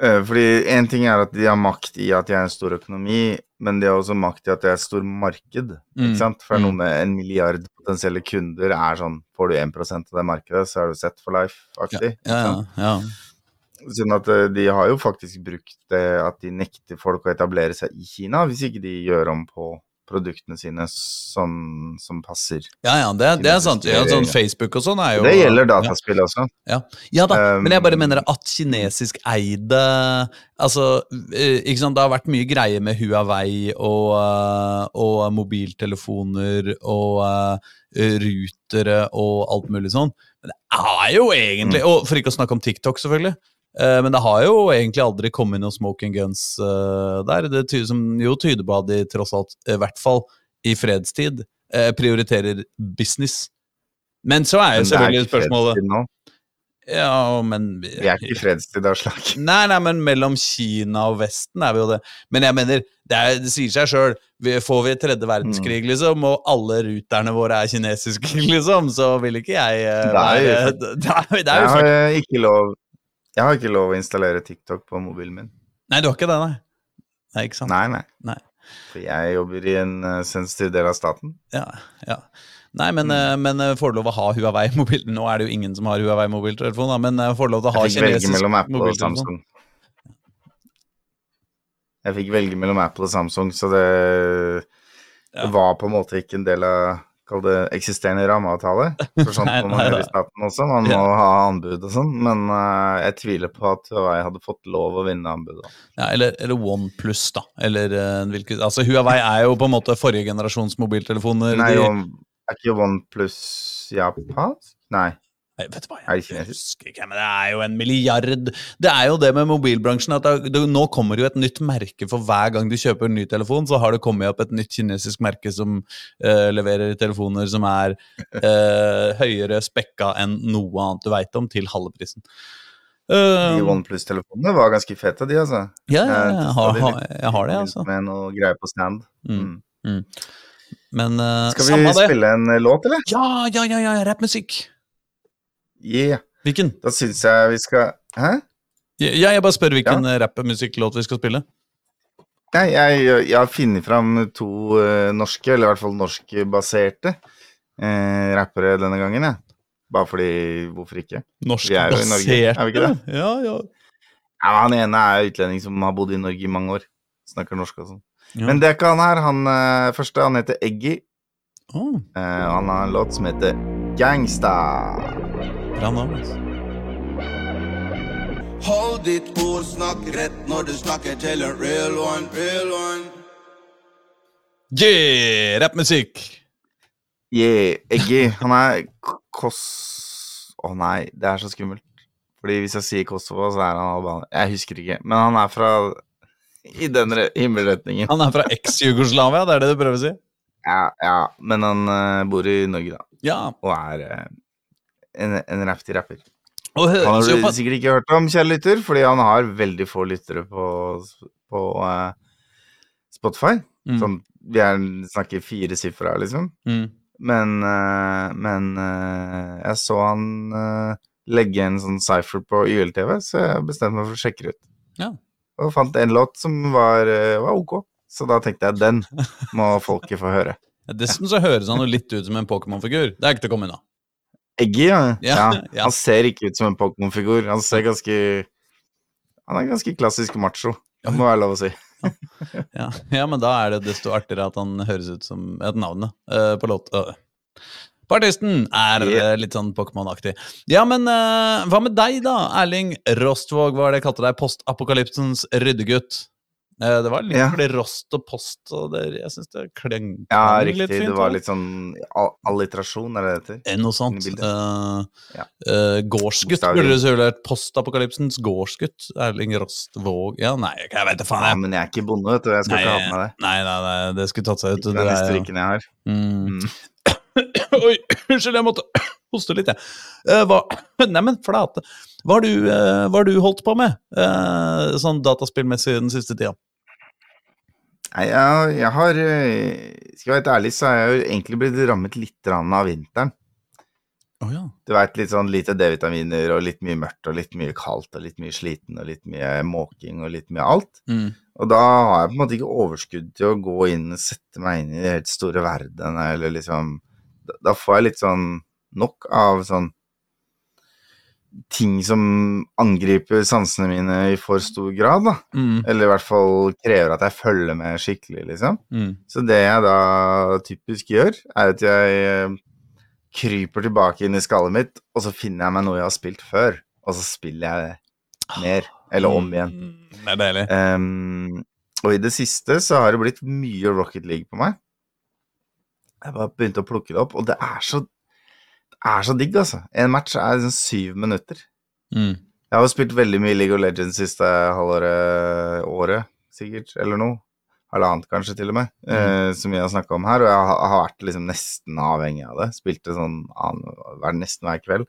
Fordi 0.00 0.64
én 0.72 0.86
ting 0.88 1.04
er 1.04 1.20
at 1.26 1.34
de 1.36 1.44
har 1.44 1.58
makt 1.60 1.98
i 2.00 2.08
at 2.16 2.26
de 2.26 2.34
er 2.34 2.46
en 2.46 2.52
stor 2.52 2.72
økonomi, 2.78 3.36
men 3.62 3.78
de 3.78 3.86
har 3.86 3.98
også 4.00 4.16
makt 4.18 4.48
i 4.48 4.52
at 4.54 4.62
det 4.64 4.70
er 4.70 4.78
et 4.78 4.82
stort 4.82 5.04
marked. 5.06 5.74
Mm, 5.94 6.06
ikke 6.06 6.20
sant? 6.20 6.46
For 6.46 6.62
noe 6.62 6.72
mm. 6.72 6.80
med 6.80 6.94
en 6.96 7.12
milliard 7.18 7.66
potensielle 7.78 8.22
kunder 8.24 8.74
er 8.74 8.98
sånn 8.98 9.20
Får 9.36 9.52
du 9.52 9.58
1% 9.58 10.08
av 10.12 10.18
det 10.18 10.24
markedet, 10.28 10.64
så 10.70 10.82
er 10.82 10.90
du 10.92 10.98
set 10.98 11.20
for 11.22 11.34
life-aktig. 11.36 12.12
Ja, 12.28 12.40
ja, 12.46 12.56
ja. 12.78 12.96
Sånn 13.98 14.14
at 14.14 14.28
eh, 14.30 14.48
de 14.54 14.66
har 14.70 14.90
jo 14.92 14.98
faktisk 15.00 15.40
brukt 15.42 15.78
det 15.90 16.02
at 16.22 16.36
de 16.44 16.52
nekter 16.54 17.00
folk 17.00 17.26
å 17.26 17.32
etablere 17.32 17.74
seg 17.74 17.94
i 17.98 18.06
Kina, 18.06 18.44
hvis 18.46 18.62
ikke 18.68 18.82
de 18.84 18.92
gjør 19.08 19.32
om 19.34 19.42
på 19.48 19.72
produktene 20.12 20.58
sine 20.60 20.86
sånn 20.90 21.96
som 22.00 22.20
passer. 22.24 22.66
ja, 22.84 22.98
ja 23.00 23.10
det, 23.16 23.32
det 23.44 23.52
er 23.54 23.60
sant. 23.64 23.86
Ja, 23.88 24.04
sånn 24.08 24.28
Facebook 24.28 24.76
og 24.78 24.84
sånn 24.84 25.00
er 25.02 25.18
jo 25.18 25.26
Det 25.26 25.34
gjelder 25.38 25.68
dataspill 25.72 26.22
også. 26.22 26.46
Ja 26.68 27.26
da, 27.26 27.40
Um, 27.42 27.64
men 27.64 27.74
jeg 27.74 27.82
bare 27.84 27.98
mener 27.98 28.20
at 28.28 28.48
kinesisk 28.48 29.18
eide 29.28 29.80
Altså, 30.62 31.02
eh, 31.34 31.58
ikke 31.64 31.80
sant, 31.80 31.96
det 31.96 32.04
har 32.04 32.12
vært 32.12 32.28
mye 32.30 32.46
greie 32.46 32.80
med 32.84 32.98
Huawei 33.00 33.72
og, 33.72 34.12
eh, 34.14 34.84
og 35.02 35.22
mobiltelefoner 35.34 36.74
og 36.78 37.22
eh, 37.26 38.18
rutere 38.22 39.00
og 39.10 39.48
alt 39.50 39.72
mulig 39.74 39.90
sånn. 39.94 40.12
Men 40.42 40.52
det 40.52 40.58
er 40.78 41.16
jo 41.16 41.26
egentlig 41.34 41.82
Og 41.86 42.06
for 42.06 42.20
ikke 42.20 42.30
å 42.30 42.36
snakke 42.36 42.54
om 42.54 42.62
TikTok, 42.62 43.00
selvfølgelig. 43.02 43.34
Eh, 43.80 43.98
Men 44.02 44.12
det 44.12 44.20
har 44.24 44.42
jo 44.44 44.56
egentlig 44.74 45.02
aldri 45.04 45.30
kommet 45.30 45.60
noen 45.62 45.72
smoking 45.74 46.12
guns 46.16 46.44
eh, 46.60 47.22
der. 47.28 47.48
Det 47.52 47.66
tyder, 47.70 47.86
som 47.92 48.02
jo 48.20 48.36
tyder 48.36 48.64
på 48.66 48.78
at 48.80 48.88
de 48.90 49.02
tross 49.12 49.32
alt, 49.36 49.54
i 49.68 49.76
hvert 49.80 49.98
fall 50.00 50.22
i 50.64 50.74
fredstid, 50.78 51.44
eh, 51.74 51.90
prioriterer 51.98 52.64
business. 52.78 53.48
Men 54.24 54.44
så 54.46 54.60
er 54.62 54.80
jo 54.80 54.84
selvfølgelig 54.92 55.28
spørsmålet 55.28 56.08
ja, 56.90 57.38
men 57.46 57.76
Vi 57.84 58.08
er 58.10 58.18
ikke 58.18 58.32
i 58.34 58.38
fredstid 58.40 58.86
av 58.90 58.96
slag. 58.98 59.18
Nei, 59.48 59.68
nei, 59.70 59.76
men 59.86 60.00
mellom 60.02 60.34
Kina 60.38 61.04
og 61.12 61.20
Vesten 61.20 61.62
er 61.62 61.76
vi 61.76 61.78
jo 61.78 61.84
det. 61.92 61.98
Men 62.34 62.42
jeg 62.42 62.56
mener, 62.58 62.82
det, 63.06 63.18
er, 63.20 63.36
det 63.38 63.52
sier 63.54 63.70
seg 63.70 63.86
sjøl. 63.92 64.16
Får 64.66 64.80
vi 64.88 64.94
tredje 64.98 65.28
verdenskrig, 65.30 65.78
Mm. 65.84 65.88
liksom, 65.92 66.24
og 66.26 66.42
alle 66.50 66.80
ruterne 66.88 67.34
våre 67.36 67.60
er 67.62 67.70
kinesiske, 67.70 68.32
liksom, 68.54 68.90
så 68.90 69.12
vil 69.22 69.38
ikke 69.38 69.54
jeg 69.54 69.84
uh, 69.86 70.08
jo- 70.08 70.16
være 70.16 70.56
Det 71.04 71.14
er, 71.14 71.30
det 71.30 71.54
er 71.54 71.62
Jeg 71.62 71.70
har 71.76 72.18
ikke 72.18 72.42
lov 72.42 72.74
Jeg 73.36 73.44
har 73.46 73.56
ikke 73.56 73.70
lov 73.72 73.92
å 73.92 73.96
installere 73.96 74.42
TikTok 74.44 74.84
på 74.88 75.00
mobilen 75.00 75.34
min. 75.34 75.50
Nei, 75.92 76.00
du 76.04 76.08
har 76.10 76.16
ikke 76.16 76.28
det, 76.28 76.38
nei. 76.42 76.56
Nei, 77.36 77.44
ikke 77.48 77.56
sant? 77.62 77.70
Nei, 77.72 77.86
nei. 77.88 78.02
Nei. 78.28 78.38
For 78.92 79.00
jeg 79.02 79.34
jobber 79.34 79.64
i 79.66 79.76
en 79.80 79.94
uh, 80.04 80.18
sensitiv 80.26 80.70
del 80.74 80.86
av 80.90 80.94
staten. 80.98 81.32
Ja, 81.54 81.64
ja. 82.06 82.18
Nei, 82.78 82.90
men, 82.96 83.06
Mm. 83.10 83.12
eh, 83.16 83.36
men 83.36 83.60
eh, 83.60 83.74
får 83.76 83.92
du 83.92 83.98
lov 83.98 84.06
å 84.08 84.12
ha 84.16 84.26
Huawei-mobil 84.32 85.02
Nå 85.12 85.26
er 85.28 85.38
det 85.42 85.44
jo 85.48 85.52
ingen 85.52 85.74
som 85.76 85.84
har 85.90 86.00
Huawei-mobiltelefon, 86.00 86.92
men 87.04 87.18
får 87.36 87.50
du 87.50 87.52
lov 87.52 87.64
til 87.66 87.68
å 87.68 87.74
ha 87.74 87.82
kinesisk 87.84 88.46
mobiltelefon. 88.48 89.16
Samsung. 89.18 89.42
Jeg 92.02 92.16
fikk 92.16 92.30
velge 92.34 92.56
mellom 92.58 92.80
Apple 92.82 93.04
og 93.06 93.12
Samsung, 93.12 93.52
så 93.54 93.68
det, 93.70 93.82
Ja. 95.34 95.44
det 95.44 95.52
var 95.52 95.74
på 95.76 95.86
en 95.86 95.92
måte 95.98 96.16
ikke 96.22 96.34
en 96.40 96.44
del 96.48 96.64
av 96.64 97.02
Kall 97.30 97.42
det 97.44 97.56
eksisterende 97.76 98.24
rammeavtale. 98.26 98.88
For 99.22 99.30
sånt 99.36 99.50
må 99.62 99.70
man 99.70 99.84
gjøre 99.86 100.00
i 100.02 100.06
staten 100.08 100.46
også, 100.48 100.66
man 100.66 100.88
må 100.88 100.96
Ja. 100.96 101.02
ha 101.20 101.28
anbud 101.46 101.76
og 101.86 101.92
sånn. 101.94 102.10
Men 102.26 102.44
uh, 102.50 102.98
jeg 103.04 103.16
tviler 103.20 103.52
på 103.54 103.68
at 103.70 103.92
Huawei 103.94 104.18
hadde 104.26 104.42
fått 104.42 104.66
lov 104.66 104.98
å 104.98 105.06
vinne 105.06 105.30
anbudet. 105.38 105.70
Ja, 106.00 106.08
eller, 106.10 106.34
eller 106.42 106.66
OnePlus, 106.74 107.22
da. 107.38 107.44
Eller 107.62 107.94
uh, 107.94 108.24
hvilket 108.32 108.58
Altså, 108.62 108.82
Huawei 108.88 109.18
er 109.20 109.46
jo 109.46 109.54
på 109.60 109.70
en 109.70 109.76
måte 109.76 109.96
forrige 109.98 110.26
generasjons 110.32 110.78
mobiltelefoner. 110.82 111.54
Nei, 111.62 111.72
de, 111.78 111.88
er 112.50 112.58
ikke 112.58 112.74
OnePlus 112.88 113.36
japansk? 113.94 114.74
Nei. 114.92 115.12
Nei, 115.62 115.68
vet 115.70 115.84
hva, 115.90 115.98
jeg 116.02 116.46
husker 116.48 116.90
ikke, 116.90 117.06
men 117.06 117.18
det 117.18 117.26
er 117.26 117.50
jo 117.52 117.60
en 117.64 117.76
milliard. 117.78 118.48
Det 118.82 118.90
er 118.90 119.10
jo 119.10 119.18
det 119.22 119.30
med 119.36 119.48
mobilbransjen 119.50 120.16
at 120.16 120.26
det, 120.26 120.52
det, 120.54 120.62
nå 120.70 120.86
kommer 120.94 121.20
jo 121.20 121.28
et 121.28 121.38
nytt 121.38 121.60
merke 121.64 122.08
for 122.10 122.24
hver 122.26 122.54
gang 122.56 122.70
du 122.70 122.76
kjøper 122.80 123.06
en 123.06 123.16
ny 123.18 123.26
telefon, 123.30 123.68
så 123.70 123.78
har 123.82 123.94
det 123.94 124.02
kommet 124.04 124.32
opp 124.32 124.42
et 124.44 124.54
nytt 124.54 124.72
kinesisk 124.74 125.22
merke 125.24 125.52
som 125.54 125.80
uh, 125.82 126.48
leverer 126.54 126.96
telefoner 126.98 127.46
som 127.52 127.66
er 127.68 127.94
uh, 127.94 129.14
høyere 129.20 129.62
spekka 129.62 130.12
enn 130.22 130.40
noe 130.50 130.88
annet 130.88 131.06
du 131.06 131.12
veit 131.14 131.38
om, 131.38 131.48
til 131.52 131.70
halve 131.70 131.94
prisen. 131.94 132.24
Uh, 133.12 133.58
De 133.58 133.64
OnePlus-telefonene 133.66 134.54
var 134.56 134.70
ganske 134.72 134.96
fete, 134.98 135.26
de, 135.28 135.40
altså. 135.42 135.66
ja, 135.92 136.04
ja, 136.06 136.06
Jeg 136.06 136.36
ja, 136.36 136.42
jeg 136.42 136.54
har, 136.58 136.78
har, 136.80 137.02
jeg 137.10 137.34
har 137.36 137.50
det, 137.50 137.58
altså. 137.66 137.84
Med 137.88 138.06
noe 138.08 138.30
greier 138.34 138.58
på 138.58 138.70
stand. 138.70 139.02
Mm. 139.28 139.60
Mm. 139.86 140.02
Men 140.92 141.16
uh, 141.20 141.50
Skal 141.52 141.66
vi 141.66 141.72
samme 141.72 141.92
det. 141.96 142.06
spille 142.06 142.30
en 142.36 142.52
låt, 142.62 142.86
eller? 142.88 143.02
Ja, 143.10 143.48
ja, 143.52 143.64
ja, 143.68 143.80
ja 143.84 143.96
rappmusikk. 144.08 144.62
Yeah. 145.82 146.22
Hvilken? 146.46 146.72
Da 146.82 146.90
syns 146.94 147.22
jeg 147.26 147.52
vi 147.52 147.58
skal 147.62 147.92
Hæ? 148.18 148.32
Ja, 149.02 149.32
jeg 149.32 149.42
bare 149.42 149.54
spør 149.54 149.74
hvilken 149.74 150.06
ja. 150.06 150.18
rappmusikklåt 150.22 150.94
vi 150.94 151.02
skal 151.02 151.18
spille. 151.18 151.40
Nei, 152.52 152.66
jeg, 152.74 153.06
jeg 153.30 153.34
har 153.34 153.48
funnet 153.50 153.82
fram 153.86 154.10
to 154.36 154.48
uh, 154.76 155.08
norske, 155.16 155.54
eller 155.54 155.64
i 155.64 155.70
hvert 155.72 155.80
fall 155.80 155.96
norskbaserte 155.96 157.14
uh, 157.16 158.28
rappere 158.36 158.76
denne 158.78 159.00
gangen, 159.00 159.24
jeg. 159.26 159.56
Bare 159.92 160.08
fordi 160.08 160.28
Hvorfor 160.72 161.00
ikke? 161.00 161.22
Norskbaserte? 161.48 162.52
er 162.52 162.68
vi 162.68 162.74
ikke 162.74 162.84
det? 162.84 163.16
Ja, 163.16 163.32
ja. 163.44 163.56
Ja, 164.42 164.52
han 164.64 164.74
ene 164.76 165.02
er 165.14 165.30
utlending 165.30 165.62
som 165.64 165.82
har 165.86 165.94
bodd 165.96 166.12
i 166.12 166.20
Norge 166.20 166.44
i 166.44 166.50
mange 166.50 166.78
år. 166.78 166.86
Snakker 167.32 167.58
norsk 167.58 167.78
og 167.78 167.88
sånn. 167.88 168.02
ja. 168.36 168.46
Men 168.46 168.60
det 168.60 168.68
er 168.68 168.76
ikke 168.76 168.92
han 168.92 169.02
her. 169.02 169.22
Han 169.24 169.42
uh, 169.48 169.92
første 169.96 170.28
han 170.28 170.38
heter 170.40 170.60
Eggy. 170.62 171.00
Oh. 171.72 171.94
eh, 172.16 172.22
han 172.52 172.68
har 172.68 172.82
en 172.84 172.92
låt 172.92 173.14
som 173.14 173.24
heter 173.24 173.56
Gangsta. 173.96 174.52
Bra 175.82 175.90
navn, 175.90 176.14
altså. 176.14 176.36
Hold 178.62 179.00
ditt 179.02 179.30
ord, 179.42 179.64
snakk 179.66 180.04
rett 180.14 180.34
når 180.46 180.68
du 180.68 180.76
snakker 180.78 181.16
til 181.18 181.42
en 181.42 181.56
real 181.58 181.96
one, 181.98 182.28
real 182.36 182.70
one. 182.70 183.08
Yeah, 184.70 185.58
rappmusikk! 185.60 186.20
Yeah, 187.34 187.82
Eggy. 187.90 188.28
Han 188.38 188.54
er 188.54 188.84
Kos... 189.34 189.58
Å 190.62 190.70
nei, 190.78 191.08
det 191.10 191.26
er 191.26 191.42
så 191.42 191.50
skummelt. 191.50 191.82
Fordi 192.38 192.60
hvis 192.62 192.76
jeg 192.78 192.86
sier 192.86 193.06
Kosovo, 193.08 193.48
så 193.50 193.64
er 193.64 193.74
han 193.74 193.96
albaner. 193.96 194.28
Jeg 194.30 194.52
husker 194.54 194.78
ikke. 194.78 195.00
Men 195.02 195.18
han 195.18 195.38
er 195.40 195.50
fra 195.50 195.70
i 196.62 196.86
den 196.94 197.16
re- 197.18 197.32
himmelretningen. 197.34 198.06
Han 198.10 198.22
er 198.22 198.30
fra 198.34 198.44
eks-Jugoslavia, 198.54 199.42
det 199.48 199.56
er 199.56 199.64
det 199.64 199.72
du 199.72 199.80
prøver 199.80 199.98
å 199.98 200.02
si? 200.04 200.12
Ja, 200.62 200.84
ja. 201.02 201.18
Men 201.42 201.66
han 201.66 201.82
uh, 201.90 202.22
bor 202.30 202.46
i 202.46 202.60
Norge, 202.70 202.94
da. 202.94 203.02
Ja. 203.26 203.40
Og 203.58 203.74
er 203.74 204.06
eh, 204.06 204.30
en, 205.18 205.38
en 205.40 205.66
raftig 205.68 205.96
rapper. 205.96 206.20
Han 206.72 206.88
har 206.88 207.20
du 207.26 207.52
sikkert 207.52 207.76
ikke 207.76 207.96
hørt 207.98 208.14
om, 208.16 208.30
kjære 208.32 208.48
lytter, 208.48 208.80
fordi 208.84 209.04
han 209.04 209.20
har 209.20 209.50
veldig 209.58 209.86
få 209.88 210.06
lyttere 210.08 210.44
på, 210.48 210.64
på 211.52 211.64
uh, 211.84 212.14
Spotify. 213.12 213.58
Mm, 213.88 213.98
Sånn, 214.00 214.16
vi 214.54 214.62
er, 214.64 214.80
snakker 215.12 215.44
fire 215.44 215.76
sifre 215.78 216.14
her, 216.14 216.22
liksom. 216.22 216.50
mm. 216.68 216.84
Men, 217.22 217.58
uh, 217.62 218.32
men 218.34 218.72
uh, 218.80 219.60
jeg 219.60 219.78
så 219.78 219.98
han 220.00 220.24
legge 221.30 221.62
en 221.62 221.76
sånn 221.78 222.00
cypher 222.02 222.42
på 222.48 222.64
YLTV, 222.72 223.12
så 223.22 223.44
jeg 223.44 223.68
bestemte 223.68 224.00
meg 224.00 224.08
for 224.08 224.16
å 224.16 224.22
sjekke 224.24 224.48
det 224.48 224.56
ut. 224.56 224.62
Ja. 224.98 225.12
Og 225.62 225.70
fant 225.76 225.96
en 226.00 226.16
låt 226.16 226.40
som 226.40 226.56
var, 226.74 227.06
var 227.44 227.54
ok. 227.54 227.82
Så 228.10 228.26
da 228.28 228.40
tenkte 228.42 228.68
jeg 228.72 228.80
den 228.80 229.04
må 229.58 229.76
folket 229.84 230.20
få 230.20 230.32
høre. 230.32 230.56
Dessuten 230.98 231.30
så 231.30 231.38
høres 231.40 231.70
han 231.70 231.80
jo 231.80 231.86
litt 231.86 232.10
ut 232.10 232.26
som 232.26 232.36
en 232.40 232.48
Pokémon-figur. 232.48 233.14
Det 233.14 233.28
er 233.28 233.36
ikke 233.36 233.46
til 233.46 233.52
å 233.52 233.54
komme 233.54 233.68
unna. 233.68 233.78
Eggy, 234.60 234.88
ja. 234.90 235.16
Ja. 235.22 235.46
Han 235.78 235.94
ser 235.94 236.28
ikke 236.28 236.50
ut 236.50 236.58
som 236.58 236.70
en 236.70 236.78
Pokémon-figur. 236.78 237.46
Han 237.48 237.62
ser 237.64 237.84
ganske 237.86 238.16
Han 239.48 239.58
er 239.60 239.70
ganske 239.70 239.96
klassisk 239.98 240.36
macho, 240.40 240.74
det 241.02 241.14
må 241.16 241.26
være 241.26 241.42
lov 241.42 241.56
å 241.56 241.62
si. 241.64 241.72
Ja, 242.74 242.88
ja, 243.14 243.26
men 243.30 243.38
da 243.42 243.52
er 243.62 243.76
det 243.76 243.84
desto 243.86 244.10
artigere 244.14 244.48
at 244.50 244.56
han 244.58 244.80
høres 244.88 245.10
ut 245.12 245.26
som 245.26 245.56
et 245.62 245.78
navn 245.78 246.08
uh, 246.10 246.54
på 246.58 246.70
låt... 246.70 246.90
Uh. 246.94 247.12
På 248.10 248.18
artisten 248.18 248.66
er 248.76 249.04
eh, 249.06 249.34
litt 249.38 249.54
sånn 249.56 249.70
Pokémon-aktig. 249.72 250.34
Ja, 250.68 250.82
men 250.84 251.06
eh, 251.08 251.62
hva 251.70 251.78
med 251.80 251.94
deg, 251.96 252.18
da? 252.26 252.50
Erling 252.60 252.90
Rostvåg, 253.16 253.72
hva 253.72 253.86
var 253.86 253.94
det 253.94 254.02
jeg 254.02 254.06
kalte 254.08 254.24
deg? 254.26 254.36
Postapokalypsens 254.36 255.46
ryddegutt. 255.62 256.18
Eh, 256.82 256.98
det 257.04 257.10
var 257.12 257.22
litt 257.22 257.36
Ja. 257.38 257.46
fordi 257.52 257.68
rost 257.76 258.16
og 258.16 258.24
post 258.26 258.72
og 258.74 258.90
det, 258.92 259.02
Jeg 259.20 259.30
syns 259.30 259.48
det 259.54 259.68
klang 259.78 260.08
Ja, 260.32 260.58
litt 260.64 260.74
riktig. 260.74 260.80
Ja, 260.82 260.86
riktig. 260.88 261.06
Det 261.06 261.16
var 261.16 261.30
litt 261.30 261.46
sånn 261.46 261.94
alliterasjon, 262.48 263.16
er 263.18 263.22
det 263.22 263.32
det 263.32 263.38
heter? 263.42 263.60
Eh, 263.70 263.76
Noe 263.78 263.92
sånt. 263.94 264.26
Uh. 264.40 264.42
Eh, 264.42 265.38
Ja. 265.38 265.44
uh, 265.68 266.00
gårdsgutt 266.02 266.60
burde 266.66 266.88
du 266.90 266.98
selvfølgelig. 266.98 267.36
Postapokalypsens 267.46 268.38
gårdsgutt. 268.42 269.10
Erling 269.16 269.54
Rostvåg 269.62 270.40
Ja, 270.42 270.56
nei, 270.56 270.74
jeg 270.90 271.06
vet 271.06 271.18
da 271.18 271.24
faen, 271.24 271.42
Ja, 271.46 271.48
jeg. 271.54 271.58
men 271.62 271.70
jeg 271.72 271.80
er 271.82 271.90
ikke 271.92 272.06
bonde, 272.06 272.32
vet 272.32 272.42
du. 272.42 272.50
Jeg 272.50 272.64
skal 272.64 272.76
Nei, 272.76 272.82
ikke 272.82 272.92
ha 272.92 272.98
på 272.98 273.16
meg 273.16 273.22
det. 273.22 273.34
nei, 273.46 273.58
nei, 273.62 273.80
nei, 273.86 274.12
det 274.18 274.28
skulle 274.32 274.44
tatt 274.50 274.60
seg 274.60 274.72
ut. 274.78 274.82
Det 274.82 274.96
er 274.96 275.10
den 275.12 275.22
strikken 275.26 275.54
jeg 275.54 275.68
har. 275.70 275.80
Mm. 276.08 276.58
Mm. 276.58 276.70
Oi, 277.86 277.96
unnskyld, 278.28 278.54
jeg 278.58 278.64
måtte 278.66 278.82
hoste 279.32 279.54
litt, 279.56 279.66
jeg. 279.70 279.78
Uh, 280.28 280.44
hva 280.50 280.60
Neimen, 281.08 281.38
flate. 281.44 281.80
Hva 282.24 282.36
har, 282.36 282.44
du, 282.44 282.68
uh, 282.70 283.24
du 283.24 283.40
holdt 283.40 283.62
på 283.66 283.74
med 283.78 283.96
uh, 284.16 284.92
sånn 284.98 285.22
dataspillmessig 285.22 285.96
den 286.00 286.10
siste 286.12 286.34
tida? 286.36 286.52
Nei, 288.12 288.26
jeg, 288.28 288.72
jeg 288.76 288.90
har 288.92 289.20
eh, 289.22 289.92
Skal 290.18 290.26
jeg 290.26 290.32
være 290.32 290.40
helt 290.40 290.50
ærlig, 290.56 290.72
så 290.76 290.88
har 290.88 290.98
jeg 290.98 291.12
jo 291.12 291.22
egentlig 291.28 291.60
blitt 291.62 291.78
rammet 291.88 292.18
litt 292.20 292.50
av 292.52 292.84
vinteren. 292.88 293.32
Oh, 294.42 294.50
ja. 294.50 294.64
Du 294.82 294.90
veit, 294.96 295.14
litt 295.20 295.30
sånn 295.30 295.52
lite 295.54 295.76
D-vitaminer 295.78 296.56
og 296.56 296.64
litt 296.66 296.80
mye 296.82 296.98
mørkt 296.98 297.28
og 297.30 297.36
litt 297.38 297.52
mye 297.58 297.74
kaldt 297.78 298.18
og 298.18 298.24
litt 298.24 298.40
mye 298.42 298.54
sliten 298.54 298.98
og 298.98 299.06
litt 299.06 299.22
mye 299.30 299.60
måking 299.62 300.24
og 300.24 300.32
litt 300.34 300.48
mye 300.50 300.66
alt. 300.66 301.02
Mm. 301.06 301.28
Og 301.62 301.70
da 301.70 301.78
har 301.78 302.24
jeg 302.24 302.32
på 302.32 302.34
en 302.34 302.40
måte 302.40 302.56
ikke 302.56 302.80
overskudd 302.84 303.28
til 303.38 303.52
å 303.52 303.60
gå 303.62 303.86
inn 303.92 304.08
og 304.16 304.22
sette 304.22 304.62
meg 304.64 304.82
inn 304.82 304.90
i 304.96 304.98
den 304.98 305.14
helt 305.14 305.30
store 305.30 305.62
verden, 305.64 306.18
eller 306.18 306.54
liksom 306.58 306.98
Da, 307.42 307.56
da 307.58 307.72
får 307.74 307.96
jeg 307.96 308.04
litt 308.06 308.20
sånn 308.20 308.44
nok 309.02 309.26
av 309.34 309.64
sånn 309.66 309.88
ting 311.72 311.98
som 312.04 312.20
angriper 312.80 313.42
sansene 313.48 313.88
mine 313.90 314.18
i 314.32 314.36
for 314.40 314.62
stor 314.64 314.90
grad, 314.96 315.24
da. 315.26 315.34
Mm. 315.56 315.82
Eller 315.84 316.06
i 316.06 316.10
hvert 316.12 316.24
fall 316.24 316.74
krever 316.80 317.14
at 317.14 317.24
jeg 317.26 317.36
følger 317.38 317.76
med 317.78 318.00
skikkelig, 318.00 318.44
liksom. 318.52 318.78
Mm. 318.92 319.10
Så 319.28 319.44
det 319.46 319.58
jeg 319.60 319.84
da 319.84 319.96
typisk 320.66 321.12
gjør, 321.12 321.36
er 321.52 321.72
at 321.74 321.84
jeg 321.84 322.22
eh, 322.28 322.54
kryper 323.36 323.86
tilbake 323.88 324.26
inn 324.26 324.38
i 324.38 324.44
skallet 324.44 324.76
mitt, 324.76 325.02
og 325.16 325.24
så 325.26 325.32
finner 325.34 325.66
jeg 325.68 325.76
meg 325.76 325.86
noe 325.88 325.98
jeg 326.00 326.08
har 326.08 326.14
spilt 326.14 326.44
før, 326.44 326.78
og 327.06 327.16
så 327.18 327.26
spiller 327.26 327.66
jeg 327.68 327.90
det 327.90 328.62
mer, 328.62 328.88
eller 329.12 329.36
om 329.40 329.52
igjen. 329.52 329.72
Mm, 329.72 329.92
Det 330.22 330.32
er 330.32 330.40
deilig. 330.40 330.64
Um, 330.70 331.62
og 332.02 332.16
i 332.16 332.20
det 332.20 332.32
siste 332.34 332.78
så 332.84 333.00
har 333.04 333.14
det 333.14 333.20
blitt 333.22 333.44
mye 333.46 333.92
Rocket 333.94 334.26
League 334.28 334.48
på 334.50 334.58
meg. 334.60 334.76
Jeg 336.22 336.34
bare 336.36 336.52
begynte 336.54 336.82
å 336.84 336.86
plukke 336.86 337.14
det 337.14 337.22
opp, 337.22 337.32
og 337.38 337.46
det 337.48 337.56
er 337.58 337.80
så, 337.82 338.02
er 339.04 339.22
så 339.26 339.34
digg, 339.38 339.54
altså. 339.58 339.82
En 339.94 340.10
match 340.14 340.36
er 340.38 340.60
sånn 340.62 340.74
syv 340.74 341.16
minutter. 341.18 341.58
Mm. 342.14 342.34
Jeg 342.36 342.76
har 342.78 342.84
jo 342.86 342.90
spilt 342.92 343.14
veldig 343.16 343.40
mye 343.42 343.56
League 343.56 343.74
of 343.74 343.80
Legends 343.82 344.16
siste 344.20 344.44
halvåret, 344.46 345.84
året 345.88 346.28
sikkert, 346.52 346.94
eller 347.00 347.18
noe. 347.20 347.38
Halvannet 347.92 348.24
kanskje 348.32 348.54
til 348.56 348.70
og 348.72 348.76
med, 348.78 348.88
eh, 349.06 349.50
som 349.52 349.70
vi 349.74 349.76
har 349.76 349.88
snakka 349.92 350.14
om 350.16 350.24
her. 350.24 350.40
Og 350.40 350.48
jeg 350.48 350.68
har, 350.70 350.78
har 350.88 351.02
vært 351.02 351.26
liksom 351.28 351.44
nesten 351.50 351.98
avhengig 352.00 352.46
av 352.48 352.62
det. 352.62 352.68
Spilte 352.78 353.12
sånn 353.16 353.42
hver, 353.52 354.32
nesten 354.38 354.68
hver 354.70 354.80
kveld. 354.80 355.04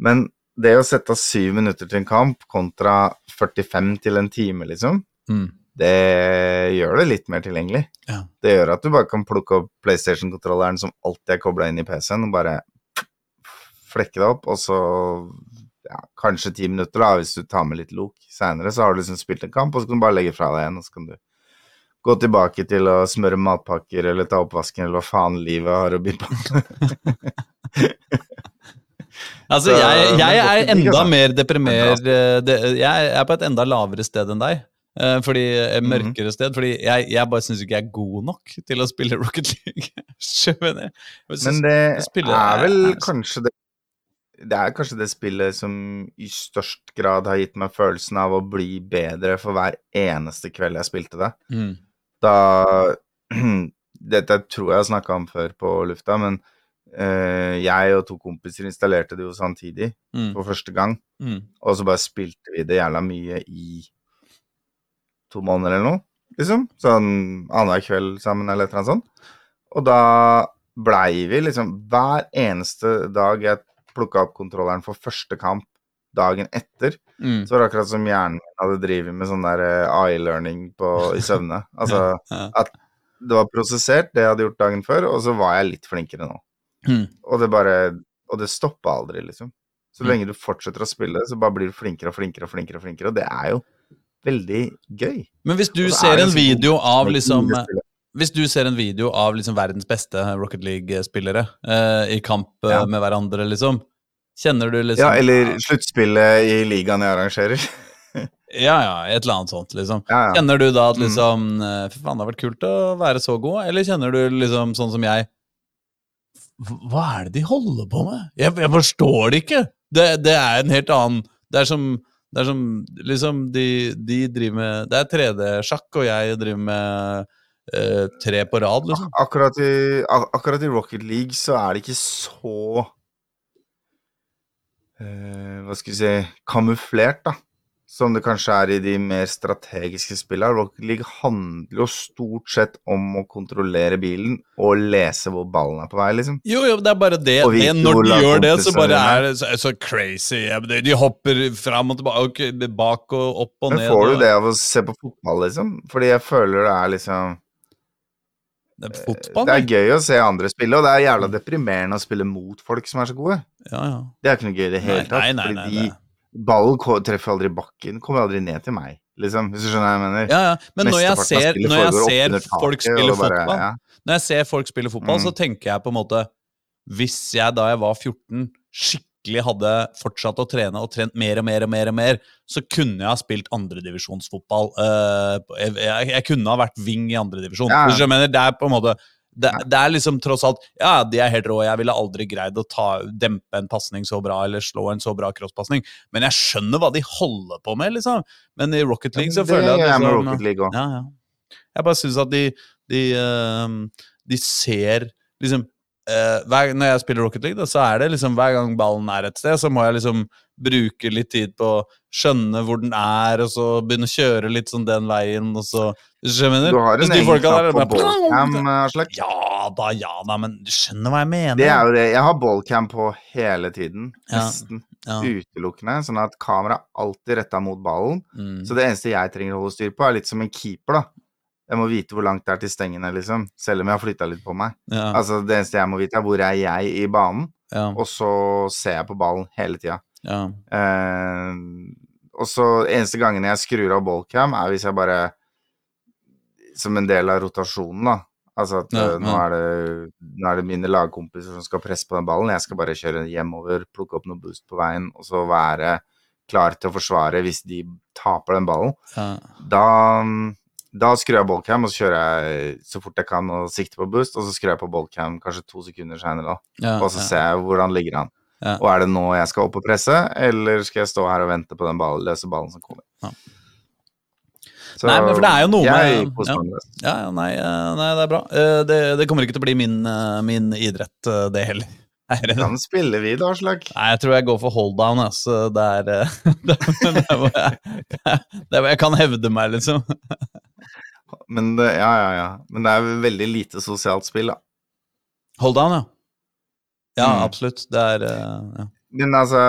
Men 0.00 0.28
det 0.56 0.76
å 0.78 0.86
sette 0.86 1.12
av 1.12 1.18
syv 1.20 1.58
minutter 1.58 1.88
til 1.90 1.98
en 2.00 2.08
kamp 2.08 2.46
kontra 2.48 3.10
45 3.36 3.98
til 4.06 4.16
en 4.20 4.30
time, 4.32 4.64
liksom, 4.70 5.02
Mm. 5.28 5.46
det 5.76 6.74
gjør 6.76 6.98
det 7.00 7.06
litt 7.08 7.28
mer 7.32 7.40
tilgjengelig. 7.40 7.86
Ja. 8.08 8.22
Det 8.44 8.52
gjør 8.56 8.72
at 8.74 8.82
du 8.82 8.90
bare 8.90 9.08
kan 9.10 9.24
plukke 9.24 9.56
opp 9.62 9.70
PlayStation-kontrolleren 9.84 10.78
som 10.78 10.92
alltid 11.04 11.34
er 11.36 11.40
kobla 11.42 11.68
inn 11.68 11.78
i 11.80 11.84
PC-en, 11.88 12.24
og 12.28 12.32
bare 12.32 12.60
flekke 13.94 14.18
det 14.20 14.26
opp, 14.28 14.48
og 14.50 14.58
så 14.60 14.76
ja, 15.88 15.98
kanskje 16.20 16.52
ti 16.56 16.68
minutter, 16.70 17.00
da, 17.02 17.12
hvis 17.20 17.34
du 17.38 17.42
tar 17.44 17.64
med 17.68 17.78
litt 17.82 17.92
lok. 17.92 18.14
Seinere 18.32 18.72
så 18.72 18.82
har 18.86 18.94
du 18.94 19.00
liksom 19.02 19.18
spilt 19.20 19.44
en 19.46 19.52
kamp, 19.54 19.74
og 19.76 19.82
så 19.84 19.90
kan 19.90 20.00
du 20.00 20.04
bare 20.06 20.16
legge 20.18 20.32
fra 20.36 20.48
deg 20.54 20.64
igjen, 20.66 20.78
og 20.80 20.86
så 20.86 20.94
kan 20.98 21.06
du 21.10 21.16
gå 22.04 22.14
tilbake 22.20 22.64
til 22.68 22.88
å 22.90 22.96
smøre 23.08 23.38
matpakker 23.40 24.10
eller 24.10 24.26
ta 24.28 24.42
oppvasken, 24.44 24.84
eller 24.88 24.98
hva 25.00 25.06
faen 25.06 25.38
livet 25.44 25.72
har 25.72 25.96
å 25.96 26.02
by 26.04 26.16
på. 26.20 26.28
Altså, 29.48 29.70
Så, 29.70 29.76
jeg, 29.78 30.14
jeg 30.18 30.38
er 30.42 30.70
enda 30.72 31.02
mer 31.06 31.32
deprimert 31.36 32.00
eh, 32.08 32.72
Jeg 32.80 33.10
er 33.14 33.26
på 33.28 33.36
et 33.36 33.44
enda 33.46 33.62
lavere 33.68 34.02
sted 34.06 34.30
enn 34.32 34.40
deg. 34.42 34.62
eh, 34.98 35.18
Fordi 35.22 35.44
eh, 35.60 35.76
Mhm. 35.80 35.90
Mørkere 35.92 36.32
sted. 36.34 36.54
Fordi 36.56 36.72
jeg, 36.82 37.06
jeg 37.12 37.30
bare 37.30 37.44
syns 37.44 37.62
ikke 37.62 37.76
jeg 37.76 37.84
er 37.86 37.92
god 37.94 38.24
nok 38.32 38.54
til 38.66 38.82
å 38.82 38.88
spille 38.90 39.18
Rocket 39.20 39.52
League. 39.54 39.90
Skjønner 40.18 40.88
jeg. 40.88 40.94
Jeg 41.30 41.38
synes- 41.44 41.46
Men 41.46 41.62
det 41.68 42.04
spiller, 42.08 42.34
er 42.34 42.64
vel 42.66 42.78
er- 42.90 42.98
kanskje 43.04 43.44
det 43.46 43.54
Det 44.44 44.58
er 44.58 44.72
kanskje 44.76 44.98
det 45.00 45.08
spillet 45.10 45.56
som 45.56 45.74
i 46.20 46.28
størst 46.30 46.92
grad 46.96 47.28
har 47.30 47.38
gitt 47.40 47.56
meg 47.60 47.72
følelsen 47.74 48.18
av 48.20 48.34
å 48.36 48.42
bli 48.44 48.78
bedre 48.80 49.38
for 49.40 49.56
hver 49.56 49.78
eneste 49.96 50.50
kveld 50.54 50.76
jeg 50.80 50.88
spilte 50.90 51.20
det. 51.20 51.30
Mm. 51.54 51.72
Da 52.24 52.34
Dette 54.14 54.36
tror 54.52 54.68
jeg 54.68 54.74
jeg 54.74 54.82
har 54.82 54.88
snakka 54.90 55.14
om 55.16 55.24
før 55.30 55.54
på 55.56 55.70
lufta, 55.88 56.18
men 56.20 56.34
uh, 56.98 57.54
jeg 57.56 57.94
og 57.96 58.02
to 58.08 58.18
kompiser 58.20 58.66
installerte 58.68 59.16
det 59.16 59.24
jo 59.24 59.32
samtidig 59.32 59.94
Mm. 60.14 60.28
for 60.36 60.46
første 60.46 60.70
gang. 60.76 60.92
Mm. 61.22 61.40
Og 61.62 61.74
så 61.74 61.86
bare 61.88 61.98
spilte 61.98 62.52
vi 62.54 62.62
det 62.68 62.76
jævla 62.76 63.00
mye 63.02 63.40
i 63.48 63.80
to 65.32 65.40
måneder 65.42 65.74
eller 65.78 65.88
noe, 65.88 66.02
liksom. 66.38 66.68
Sånn 66.78 67.08
annenhver 67.48 67.82
kveld 67.86 68.20
sammen 68.22 68.52
eller 68.52 68.68
et 68.68 68.74
eller 68.74 68.82
annet 68.84 68.92
sånt. 68.92 69.32
Og 69.74 69.86
da 69.88 69.98
blei 70.76 71.24
vi 71.30 71.40
liksom 71.40 71.72
Hver 71.90 72.28
eneste 72.30 73.08
dag 73.14 73.42
jeg 73.42 73.62
plukka 73.94 74.22
opp 74.26 74.34
kontrolleren 74.34 74.82
for 74.84 74.94
første 74.94 75.38
kamp 75.40 75.64
dagen 76.14 76.46
etter, 76.52 76.96
Mm. 77.20 77.44
så 77.46 77.50
var 77.54 77.60
det 77.62 77.66
akkurat 77.70 77.88
som 77.88 78.04
hjernen 78.04 78.38
min 78.40 78.54
hadde 78.60 78.80
drevet 78.82 79.14
med 79.14 79.28
sånn 79.28 79.42
der 79.42 79.60
eh, 79.62 79.88
eye-learning 79.90 80.72
i 81.14 81.20
søvne. 81.22 81.64
Altså, 81.78 82.18
Ja. 82.30 82.50
at 82.56 82.70
det 83.20 83.34
var 83.38 83.46
prosessert, 83.46 84.10
det 84.12 84.20
jeg 84.22 84.28
hadde 84.32 84.44
gjort 84.48 84.58
dagen 84.58 84.82
før, 84.82 85.06
og 85.12 85.20
så 85.22 85.34
var 85.36 85.56
jeg 85.62 85.70
litt 85.70 85.86
flinkere 85.86 86.26
nå. 86.28 86.36
Mm. 86.88 87.06
Og 87.24 87.40
det 87.40 87.50
bare 87.50 87.76
Og 88.32 88.38
det 88.40 88.48
stoppa 88.48 88.90
aldri, 88.98 89.20
liksom. 89.22 89.52
Så 89.92 90.02
Mm. 90.02 90.08
lenge 90.08 90.26
du 90.26 90.32
fortsetter 90.32 90.80
å 90.82 90.86
spille, 90.88 91.20
så 91.28 91.38
bare 91.38 91.52
blir 91.52 91.66
du 91.68 91.72
flinkere 91.72 92.08
og 92.08 92.14
flinkere 92.16 92.44
og 92.44 92.50
flinkere, 92.50 92.76
og 92.76 92.82
flinkere, 92.82 93.06
og 93.08 93.14
det 93.14 93.26
er 93.30 93.50
jo 93.50 93.60
veldig 94.24 94.62
gøy. 94.96 95.26
Men 95.44 95.56
hvis 95.56 95.68
du 95.72 95.84
er 95.84 95.90
ser 95.90 96.18
en 96.18 96.30
video 96.34 96.76
av 96.78 97.06
liksom. 97.06 97.48
Hvis 98.14 98.30
du 98.34 98.44
ser 98.48 98.66
en 98.70 98.76
video 98.78 99.08
av 99.10 99.34
liksom 99.34 99.56
verdens 99.56 99.86
beste 99.88 100.20
Rocket 100.38 100.62
League-spillere 100.62 101.46
eh, 101.66 102.12
i 102.16 102.20
kamp 102.22 102.48
eh, 102.64 102.70
Ja. 102.70 102.84
med 102.86 103.00
hverandre, 103.02 103.46
liksom 103.48 103.80
Kjenner 104.38 104.70
du 104.70 104.80
liksom 104.82 105.04
Ja, 105.06 105.14
eller 105.18 105.56
sluttspillet 105.62 106.44
i 106.50 106.60
ligaen 106.66 107.02
jeg 107.02 107.16
arrangerer. 107.18 107.64
Ja, 108.54 108.76
ja, 108.84 108.96
et 109.10 109.24
eller 109.24 109.40
annet 109.40 109.50
sånt, 109.50 109.72
liksom. 109.74 110.04
Ja, 110.06 110.18
ja. 110.28 110.34
Kjenner 110.36 110.58
du 110.60 110.68
da 110.70 110.84
at 110.92 110.96
Mm. 111.00 111.02
liksom 111.08 111.40
mm. 111.58 111.90
Fy 111.90 111.98
faen, 112.04 112.18
det 112.18 112.22
har 112.22 112.28
vært 112.30 112.42
kult 112.44 112.66
å 112.68 112.74
være 113.00 113.18
så 113.24 113.34
god, 113.42 113.64
eller 113.66 113.82
kjenner 113.88 114.12
du 114.14 114.20
liksom 114.30 114.74
sånn 114.78 114.92
som 114.92 115.02
jeg 115.02 115.26
"Hva- 116.62 116.78
Hva 116.92 117.04
er 117.18 117.24
det 117.24 117.32
de 117.34 117.40
holder 117.48 117.88
på 117.90 118.04
med? 118.06 118.20
Jeg, 118.38 118.54
jeg 118.62 118.70
forstår 118.70 119.30
det 119.34 119.40
ikke! 119.42 119.62
Det, 119.94 120.06
det 120.22 120.34
er 120.38 120.60
en 120.62 120.70
helt 120.70 120.90
annen 120.94 121.24
Det 121.50 121.60
er 121.64 121.64
som, 121.66 121.82
det 122.34 122.40
er 122.42 122.44
som 122.48 122.62
liksom 123.10 123.40
de, 123.54 123.66
de 123.94 124.20
driver 124.28 124.54
med 124.60 124.88
Det 124.90 125.00
er 125.02 125.10
3D-sjakk, 125.16 125.88
og 125.98 126.04
jeg 126.06 126.38
driver 126.38 126.62
med 126.70 127.26
eh, 127.72 128.04
tre 128.22 128.44
på 128.50 128.60
rad, 128.64 128.90
liksom. 128.90 129.08
Akkurat 129.20 129.56
i, 129.62 130.02
ak 130.04 130.28
akkurat 130.36 130.62
i 130.66 130.72
Rocket 130.72 131.02
League 131.06 131.32
så 131.38 131.56
er 131.60 131.74
det 131.78 131.84
ikke 131.84 131.96
så 131.96 132.84
eh, 135.00 135.64
Hva 135.64 135.74
skal 135.78 135.92
vi 135.94 135.98
si 136.02 136.14
kamuflert, 136.50 137.24
da. 137.30 137.36
Som 137.94 138.14
det 138.16 138.24
kanskje 138.24 138.54
er 138.58 138.70
i 138.74 138.76
de 138.82 138.94
mer 138.98 139.26
strategiske 139.30 140.16
spillene. 140.18 140.56
Rocket 140.56 140.82
League 140.88 141.04
handler 141.20 141.82
jo 141.84 141.86
stort 141.86 142.48
sett 142.50 142.78
om 142.90 143.20
å 143.20 143.22
kontrollere 143.30 143.98
bilen 144.02 144.40
og 144.58 144.80
lese 144.90 145.30
hvor 145.30 145.44
ballen 145.52 145.84
er 145.84 145.90
på 145.92 146.00
vei, 146.00 146.08
liksom. 146.16 146.40
Jo, 146.48 146.64
jo, 146.66 146.80
det 146.82 146.90
er 146.90 146.98
bare 146.98 147.20
det, 147.20 147.36
det 147.54 147.68
Når 147.78 148.00
de 148.08 148.18
gjør 148.24 148.42
det, 148.42 148.52
så 148.64 148.72
bare 148.74 148.98
er 149.12 149.28
det 149.28 149.32
så, 149.38 149.52
så 149.60 149.74
crazy. 149.78 150.40
De- 150.66 150.96
hopper 150.98 151.44
fram 151.60 151.94
og 151.94 152.00
tilbake, 152.00 152.50
bak 152.74 153.14
og 153.14 153.44
opp 153.44 153.68
og 153.68 153.76
Men 153.76 153.84
ned. 153.84 153.92
får 153.92 154.10
du 154.10 154.18
det 154.24 154.32
av 154.40 154.50
å 154.50 154.56
se 154.58 154.82
på 154.88 154.96
fotball, 154.98 155.44
liksom? 155.46 155.76
Fordi 155.92 156.10
jeg 156.10 156.24
føler 156.32 156.64
det 156.66 156.74
er 156.74 156.94
liksom 156.96 157.38
Det 158.76 158.88
er 158.90 159.04
fotball, 159.06 159.46
Det 159.46 159.54
er 159.54 159.66
gøy 159.70 159.90
å 159.94 159.98
se 160.02 160.16
andre 160.18 160.48
spille, 160.50 160.76
og 160.76 160.82
det 160.82 160.90
er 160.96 161.04
jævla 161.06 161.28
deprimerende 161.30 161.94
å 161.94 162.02
spille 162.02 162.24
mot 162.26 162.60
folk 162.60 162.86
som 162.90 163.00
er 163.00 163.06
så 163.06 163.14
gode. 163.14 163.36
Ja, 163.70 163.82
ja. 163.86 164.00
Det 164.22 164.30
er 164.32 164.36
ikke 164.36 164.48
noe 164.48 164.56
gøy 164.58 164.66
i 164.66 164.70
det 164.74 164.80
hele 164.82 165.04
tatt. 165.06 165.20
nei, 165.20 165.32
nei, 165.32 165.44
fordi 165.44 165.54
nei, 165.54 165.86
de. 165.88 165.94
Ballen 166.50 166.78
treffer 167.06 167.32
aldri 167.36 167.48
bakken, 167.54 168.00
kommer 168.02 168.24
aldri 168.26 168.40
ned 168.42 168.64
til 168.66 168.74
meg, 168.74 168.98
liksom. 169.22 169.52
Hvis 169.54 169.62
du 169.62 169.68
skjønner 169.70 169.86
hva 169.86 169.94
jeg 169.94 170.02
mener? 170.02 170.26
Ja, 170.34 170.40
ja. 170.50 170.56
Men 170.74 170.86
når 170.90 171.00
jeg 171.04 171.16
ser, 171.28 171.52
når 171.54 171.78
jeg 171.84 171.92
ser 171.94 172.48
folk 172.60 172.82
spille 172.82 173.14
bare- 173.14 173.38
fotball 173.38 173.56
ja. 173.62 173.70
Når 174.04 174.12
jeg 174.18 174.20
ser 174.26 174.44
folk 174.44 174.66
spille 174.66 174.90
fotball, 174.90 175.18
Mm. 175.20 175.24
så 175.28 175.32
tenker 175.34 175.70
jeg 175.70 175.82
på 175.84 175.88
en 175.94 175.94
måte 175.94 176.26
hvis 176.90 177.32
jeg 177.38 177.54
da 177.54 177.68
jeg 177.70 177.78
var 177.78 177.94
14 177.94 178.50
skikkelig 178.74 179.08
hadde 179.44 179.72
fortsatt 180.00 180.38
å 180.42 180.46
trene 180.48 180.82
og 180.82 180.92
trent 180.92 181.14
mer 181.18 181.40
og 181.40 181.46
mer 181.48 181.64
og 181.64 181.72
mer, 181.72 181.90
og 181.90 181.96
mer 181.96 182.20
så 182.50 182.60
kunne 182.62 183.00
jeg 183.00 183.08
ha 183.08 183.16
spilt 183.16 183.48
andredivisjonsfotball. 183.54 184.70
Uh, 184.76 185.56
jeg, 185.58 185.74
jeg, 185.80 186.10
jeg 186.12 186.26
kunne 186.28 186.52
ha 186.52 186.60
vært 186.66 186.80
wing 186.84 187.08
i 187.12 187.18
andredivisjon. 187.20 187.72
Ja. 187.72 187.86
Ja. 187.88 187.98
Jeg 188.04 188.10
mener, 188.12 188.30
det 188.30 188.42
er 188.42 188.56
på 188.60 188.68
en 188.68 188.76
måte 188.76 188.96
det, 189.34 189.50
det 189.66 189.74
er 189.74 189.90
liksom 189.90 190.20
tross 190.22 190.44
alt 190.46 190.60
Ja, 190.78 191.00
de 191.02 191.18
er 191.18 191.32
helt 191.32 191.48
rå. 191.50 191.56
Jeg 191.66 191.80
ville 191.80 191.96
aldri 192.04 192.26
greid 192.30 192.54
å 192.60 192.62
ta, 192.70 193.00
dempe 193.02 193.58
en 193.58 193.66
pasning 193.72 194.04
så 194.06 194.20
bra 194.22 194.44
eller 194.46 194.62
slå 194.62 194.92
en 194.92 195.02
så 195.02 195.10
bra 195.18 195.32
crosspasning. 195.34 195.82
Men 196.14 196.28
jeg 196.28 196.36
skjønner 196.38 196.78
hva 196.78 196.92
de 196.94 197.02
holder 197.02 197.58
på 197.66 197.74
med, 197.80 197.96
liksom. 197.96 198.22
Men 198.60 198.76
i 198.78 198.84
Rocket 198.86 199.18
League 199.18 199.34
så 199.34 199.42
det 199.42 199.50
føler 199.56 199.72
jeg 199.72 199.88
at 199.88 199.98
liksom, 199.98 200.20
Rocket 200.20 200.46
League 200.46 200.68
òg. 200.68 200.78
ja, 200.78 201.00
ja. 201.00 201.04
Jeg 201.74 201.86
bare 201.88 201.98
syns 201.98 202.16
at 202.22 202.30
de 202.30 202.44
de, 202.90 203.02
ehm, 203.16 203.78
de 204.28 204.38
ser 204.40 205.08
liksom 205.42 205.64
eh, 205.64 205.73
hver, 206.04 206.74
Når 206.76 206.90
jeg 206.90 207.00
spiller 207.00 207.24
Rocket 207.24 207.44
League, 207.46 207.58
da, 207.58 207.66
så 207.68 207.80
er 207.84 208.02
det 208.02 208.10
liksom 208.12 208.34
hver 208.36 208.56
gang 208.58 208.74
ballen 208.76 209.08
er 209.08 209.30
et 209.30 209.38
sted, 209.40 209.56
så 209.60 209.70
må 209.72 209.86
jeg 209.86 209.98
liksom 209.98 210.26
bruke 210.54 211.10
litt 211.10 211.30
tid 211.32 211.54
på 211.58 211.68
å 211.80 211.84
skjønne 212.14 212.60
hvor 212.66 212.78
den 212.82 212.92
er, 212.94 213.42
og 213.42 213.50
så 213.50 213.66
begynne 213.82 214.06
å 214.06 214.12
kjøre 214.12 214.52
litt 214.52 214.70
sånn 214.70 214.84
den 214.86 215.08
veien, 215.10 215.50
og 215.56 215.64
så 215.66 215.88
du 216.24 216.30
skjønner? 216.30 216.70
Du 216.72 216.78
har 216.80 217.00
en 217.02 217.10
de 217.10 217.18
egen 217.18 217.40
knapp 217.42 217.70
er 217.70 217.74
på 217.74 217.86
ballcam, 217.96 218.68
Aslak. 218.70 219.16
Ja 219.18 219.66
da, 219.76 219.90
ja 219.96 220.12
da, 220.28 220.38
men 220.40 220.58
du 220.64 220.70
skjønner 220.72 221.12
hva 221.12 221.24
jeg 221.24 221.30
mener? 221.32 221.58
Det 221.60 221.68
er 221.68 221.88
jo 221.88 221.94
det. 221.96 222.04
Jeg 222.12 222.26
har 222.28 222.38
ballcam 222.40 222.88
på 222.92 223.08
hele 223.34 223.70
tiden. 223.74 224.10
Ja. 224.30 224.44
Nesten 224.44 224.84
ja. 225.04 225.18
utelukkende. 225.20 225.98
Sånn 226.06 226.20
at 226.22 226.38
kameraet 226.40 226.86
alltid 227.00 227.38
retta 227.40 227.60
mot 227.64 227.80
ballen. 227.84 228.22
Mm. 228.36 228.62
Så 228.68 228.76
det 228.76 228.86
eneste 228.88 229.12
jeg 229.12 229.34
trenger 229.34 229.58
å 229.58 229.64
holde 229.64 229.76
styr 229.76 229.92
på, 229.92 230.06
er 230.06 230.18
litt 230.18 230.30
som 230.30 230.44
en 230.44 230.52
keeper, 230.52 231.00
da. 231.00 231.04
Jeg 231.70 231.78
må 231.80 231.86
vite 231.88 232.12
hvor 232.16 232.26
langt 232.26 232.44
det 232.44 232.52
er 232.52 232.58
til 232.64 232.70
stengene, 232.72 233.08
liksom. 233.16 233.46
Selv 233.56 233.80
om 233.80 233.88
jeg 233.88 233.96
har 233.96 234.02
flytta 234.02 234.26
litt 234.28 234.42
på 234.44 234.52
meg. 234.56 234.74
ja, 234.92 235.06
Altså, 235.16 235.38
det 235.46 235.56
eneste 235.56 235.78
jeg 235.78 235.88
må 235.88 235.96
vite, 236.02 236.18
er 236.18 236.22
hvor 236.26 236.40
er 236.44 236.58
jeg 236.60 236.90
i 237.00 237.06
banen, 237.08 237.46
ja, 237.72 237.86
og 237.96 238.04
så 238.06 238.28
ser 238.70 238.98
jeg 238.98 239.06
på 239.08 239.16
ballen 239.18 239.46
hele 239.56 239.78
tida. 239.80 240.00
ja. 240.24 240.42
Eh, 240.70 241.54
og 242.34 242.48
så 242.50 242.64
eneste 242.90 243.18
gangen 243.22 243.44
jeg 243.46 243.60
skrur 243.62 243.92
av 243.94 244.00
ballcam, 244.02 244.56
er 244.58 244.72
hvis 244.72 244.82
jeg 244.88 244.94
bare 244.96 245.18
Som 246.76 246.96
en 246.98 247.06
del 247.06 247.30
av 247.30 247.38
rotasjonen, 247.44 248.04
da. 248.08 248.16
Altså 248.58 248.80
at 248.82 248.92
eh, 248.98 249.18
nå, 249.22 249.30
er 249.44 249.50
det, 249.54 250.12
nå 250.42 250.48
er 250.50 250.56
det 250.58 250.64
mine 250.66 250.90
lagkompiser 250.90 251.54
som 251.54 251.62
skal 251.62 251.80
presse 251.82 252.06
på 252.10 252.16
den 252.18 252.26
ballen. 252.26 252.50
Jeg 252.50 252.64
skal 252.64 252.76
bare 252.80 252.96
kjøre 252.98 253.22
hjemover, 253.30 253.84
plukke 253.94 254.18
opp 254.18 254.26
noe 254.26 254.38
boost 254.42 254.64
på 254.66 254.76
veien, 254.80 255.06
og 255.14 255.22
så 255.26 255.44
være 255.46 256.00
klar 256.50 256.74
til 256.74 256.90
å 256.90 256.94
forsvare 256.96 257.40
hvis 257.46 257.62
de 257.62 257.84
taper 258.18 258.58
den 258.58 258.66
ballen. 258.66 258.92
ja. 259.16 259.28
Da, 259.70 259.84
da 260.94 261.10
skrur 261.18 261.40
jeg 261.40 261.48
ballcam, 261.50 261.84
og 261.86 261.90
så 261.90 262.04
kjører 262.04 262.16
jeg 262.22 262.76
så 262.86 263.00
fort 263.02 263.18
jeg 263.18 263.26
kan 263.26 263.48
og 263.50 263.66
sikter 263.74 263.98
på 264.02 264.06
boost, 264.12 264.36
og 264.38 264.46
så 264.46 264.54
skrur 264.54 264.70
jeg 264.74 264.80
på 264.84 264.88
ballcam 264.94 265.40
kanskje 265.42 265.64
to 265.66 265.82
sekunder 265.88 266.20
seinere, 266.22 266.54
da. 266.54 266.86
ja, 266.86 266.94
Og 267.02 267.10
så 267.10 267.18
ja. 267.22 267.26
ser 267.26 267.42
jeg 267.48 267.64
hvordan 267.66 267.94
ligger 267.96 268.20
han. 268.22 268.30
Ja. 268.64 268.76
Og 268.78 268.86
er 268.92 269.02
det 269.02 269.08
nå 269.12 269.24
jeg 269.34 269.50
skal 269.50 269.66
opp 269.66 269.76
og 269.80 269.84
presse, 269.84 270.14
eller 270.38 270.84
skal 270.86 271.02
jeg 271.02 271.10
stå 271.10 271.26
her 271.28 271.42
og 271.44 271.50
vente 271.50 271.76
på 271.76 271.88
den 271.88 271.98
ball, 272.00 272.22
løse 272.24 272.48
ballen 272.48 272.70
som 272.72 272.80
kommer? 272.84 273.02
Ja. 273.26 273.32
Så 274.94 275.08
Nei, 275.10 275.16
men 275.24 275.34
for 275.34 275.42
det 275.42 275.50
er 275.50 275.62
jo 275.64 275.68
noe 275.72 275.82
Jeg 275.82 276.28
med. 276.30 276.84
Ja, 277.02 277.14
ja, 277.24 277.30
nei, 277.34 277.48
eh, 277.58 277.90
nei, 277.98 278.08
det 278.14 278.22
er 278.24 278.30
bra. 278.30 278.40
Eh, 278.54 278.80
Det, 278.86 278.98
det 279.18 279.26
kommer 279.26 279.42
ikke 279.42 279.56
til 279.56 279.62
å 279.64 279.66
bli 279.66 279.74
min, 279.82 279.96
eh, 280.06 280.38
min 280.46 280.70
idrett, 280.78 281.30
det 281.52 281.64
heller. 281.72 281.88
Er 282.32 282.40
det? 282.48 282.54
Kan 282.56 282.78
spille 282.80 283.18
vi, 283.20 283.34
da, 283.36 283.50
Aslak. 283.52 283.82
Nei, 283.92 284.06
jeg 284.14 284.20
tror 284.22 284.32
jeg 284.38 284.46
går 284.48 284.60
for 284.62 284.72
hold 284.72 284.94
down, 284.96 285.18
altså. 285.26 285.66
Det 285.74 285.82
er 285.98 286.06
det, 286.06 286.20
er- 286.22 287.40
hvor 287.42 287.50
jeg, 287.52 287.98
hvor 288.70 288.88
jeg 288.88 289.00
kan 289.02 289.18
hevde 289.18 289.50
meg, 289.52 289.74
liksom. 289.74 290.00
Men 291.48 291.74
det, 291.78 291.90
ja, 291.98 292.10
ja, 292.20 292.30
ja. 292.38 292.48
Men 292.70 292.86
det 292.86 292.92
er 292.96 293.08
veldig 293.24 293.48
lite 293.50 293.82
sosialt 293.84 294.26
spill, 294.28 294.52
da. 294.52 294.58
Hold 295.62 295.76
down, 295.78 295.92
ja. 295.98 296.02
Ja, 297.14 297.28
Mm. 297.36 297.42
absolutt. 297.46 297.84
Det 297.94 298.00
er 298.16 298.24
uh, 298.26 298.62
ja. 298.80 298.86
Men 299.14 299.30
altså, 299.38 299.60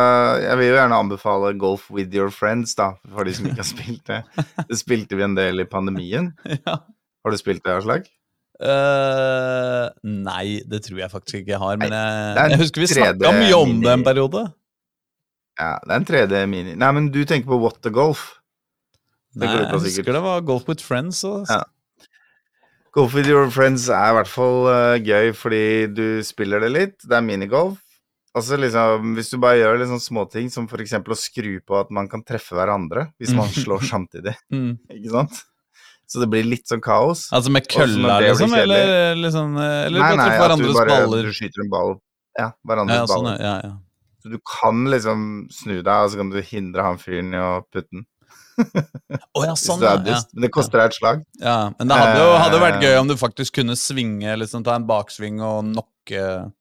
jeg 0.42 0.58
vil 0.58 0.72
jo 0.72 0.78
gjerne 0.80 0.98
anbefale 0.98 1.52
Golf 1.62 1.84
with 1.94 2.10
your 2.18 2.32
friends, 2.34 2.74
da, 2.74 2.88
for 3.14 3.28
de 3.28 3.34
som 3.38 3.46
ikke 3.46 3.62
har 3.62 3.68
spilt 3.70 4.06
det. 4.10 4.24
Det 4.72 4.80
spilte 4.80 5.14
vi 5.20 5.22
en 5.28 5.36
del 5.38 5.62
i 5.62 5.68
pandemien. 5.70 6.32
ja. 6.66 6.80
Har 6.82 7.34
du 7.34 7.38
spilt 7.38 7.62
det, 7.66 7.76
Aslak? 7.78 8.08
Uh, 8.56 9.90
nei, 10.08 10.62
det 10.66 10.80
tror 10.86 11.02
jeg 11.04 11.12
faktisk 11.12 11.42
ikke 11.42 11.54
jeg 11.54 11.62
har. 11.62 11.78
Men 11.82 11.94
jeg, 11.94 12.50
jeg 12.54 12.60
husker 12.64 12.82
vi 12.82 12.88
3D 12.90 12.98
snakka 13.20 13.34
mye 13.38 13.58
om 13.60 13.74
det 13.84 13.92
en 13.94 14.06
periode. 14.08 14.44
Ja, 15.60 15.70
det 15.86 15.92
er 15.94 16.00
en 16.02 16.08
3D 16.10 16.40
mini 16.52 16.74
Nei, 16.76 16.88
men 16.98 17.06
du 17.14 17.22
tenker 17.24 17.48
på 17.48 17.60
What 17.62 17.78
the 17.86 17.92
Golf? 17.96 18.26
Det 19.36 19.48
Nei, 19.50 19.56
jeg 19.68 19.80
husker 19.84 20.16
det 20.16 20.22
var 20.24 20.44
Golf 20.48 20.68
with 20.70 20.84
Friends. 20.84 21.24
Og, 21.28 21.48
Ja. 21.52 21.64
Golf 22.96 23.14
with 23.14 23.28
your 23.28 23.50
friends 23.52 23.90
er 23.92 24.14
i 24.14 24.16
hvert 24.16 24.30
fall 24.32 24.70
uh, 24.72 24.96
gøy 25.04 25.34
fordi 25.36 25.64
du 25.92 26.06
spiller 26.24 26.64
det 26.64 26.70
litt. 26.72 26.96
Det 27.04 27.18
er 27.18 27.26
minigolf. 27.26 27.82
Altså 28.36 28.56
liksom, 28.60 29.14
Hvis 29.16 29.32
du 29.32 29.38
bare 29.40 29.60
gjør 29.60 29.78
litt 29.82 29.90
sånn 29.92 30.04
småting 30.04 30.48
som 30.52 30.68
f.eks. 30.68 30.94
å 31.00 31.18
skru 31.20 31.58
på 31.64 31.76
at 31.80 31.92
man 31.96 32.08
kan 32.12 32.24
treffe 32.24 32.56
hverandre 32.56 33.10
hvis 33.20 33.36
man 33.36 33.52
slår 33.52 33.84
samtidig. 33.92 34.36
Mm. 34.56 34.78
Ikke 34.92 35.12
sant? 35.12 35.44
Så 36.08 36.22
det 36.22 36.28
blir 36.32 36.46
litt 36.48 36.68
sånn 36.70 36.84
kaos. 36.86 37.26
Altså 37.36 37.52
med 37.52 37.68
kølla, 37.68 38.20
liksom? 38.24 38.54
Eller, 38.56 39.16
liksom, 39.18 39.56
eller 39.58 40.04
nei, 40.04 40.12
nei, 40.20 40.28
at 40.38 40.60
du 40.62 40.68
bare 40.70 40.92
baller? 40.92 41.26
du 41.26 41.34
skyter 41.34 41.64
en 41.66 41.72
ball 41.74 41.96
Ja, 42.38 42.52
hverandres 42.68 43.00
Ja, 43.02 43.08
sånn, 43.10 43.26
baller. 43.26 43.42
ja, 43.42 43.56
ja. 43.66 43.74
Så 44.22 44.32
du 44.34 44.38
kan 44.48 44.84
liksom 44.90 45.24
snu 45.54 45.80
deg, 45.80 45.90
og 45.96 46.12
så 46.14 46.20
kan 46.22 46.30
du 46.34 46.38
hindre 46.46 46.86
han 46.86 47.02
fyren 47.02 47.34
i 47.34 47.42
å 47.42 47.50
putte 47.66 47.90
den. 47.92 48.06
Å 49.36 49.44
ja, 49.46 49.56
sånn, 49.60 49.82
ja. 49.84 49.96
Men 50.00 50.44
det 50.46 50.52
koster 50.54 50.80
deg 50.80 50.92
et 50.94 50.98
slag. 51.00 51.24
ja. 51.42 51.58
Men 51.80 51.90
det 51.92 51.98
hadde 52.02 52.22
jo 52.22 52.30
hadde 52.40 52.62
vært 52.64 52.78
Eh. 52.80 52.86
gøy 52.90 53.00
om 53.02 53.08
du 53.12 53.16
faktisk 53.20 53.58
kunne 53.60 53.76
svinge, 53.80 54.38
liksom 54.40 54.64
ta 54.64 54.76
en 54.80 54.88
baksving 54.88 55.42
og 55.44 55.64
knocke 55.74 56.52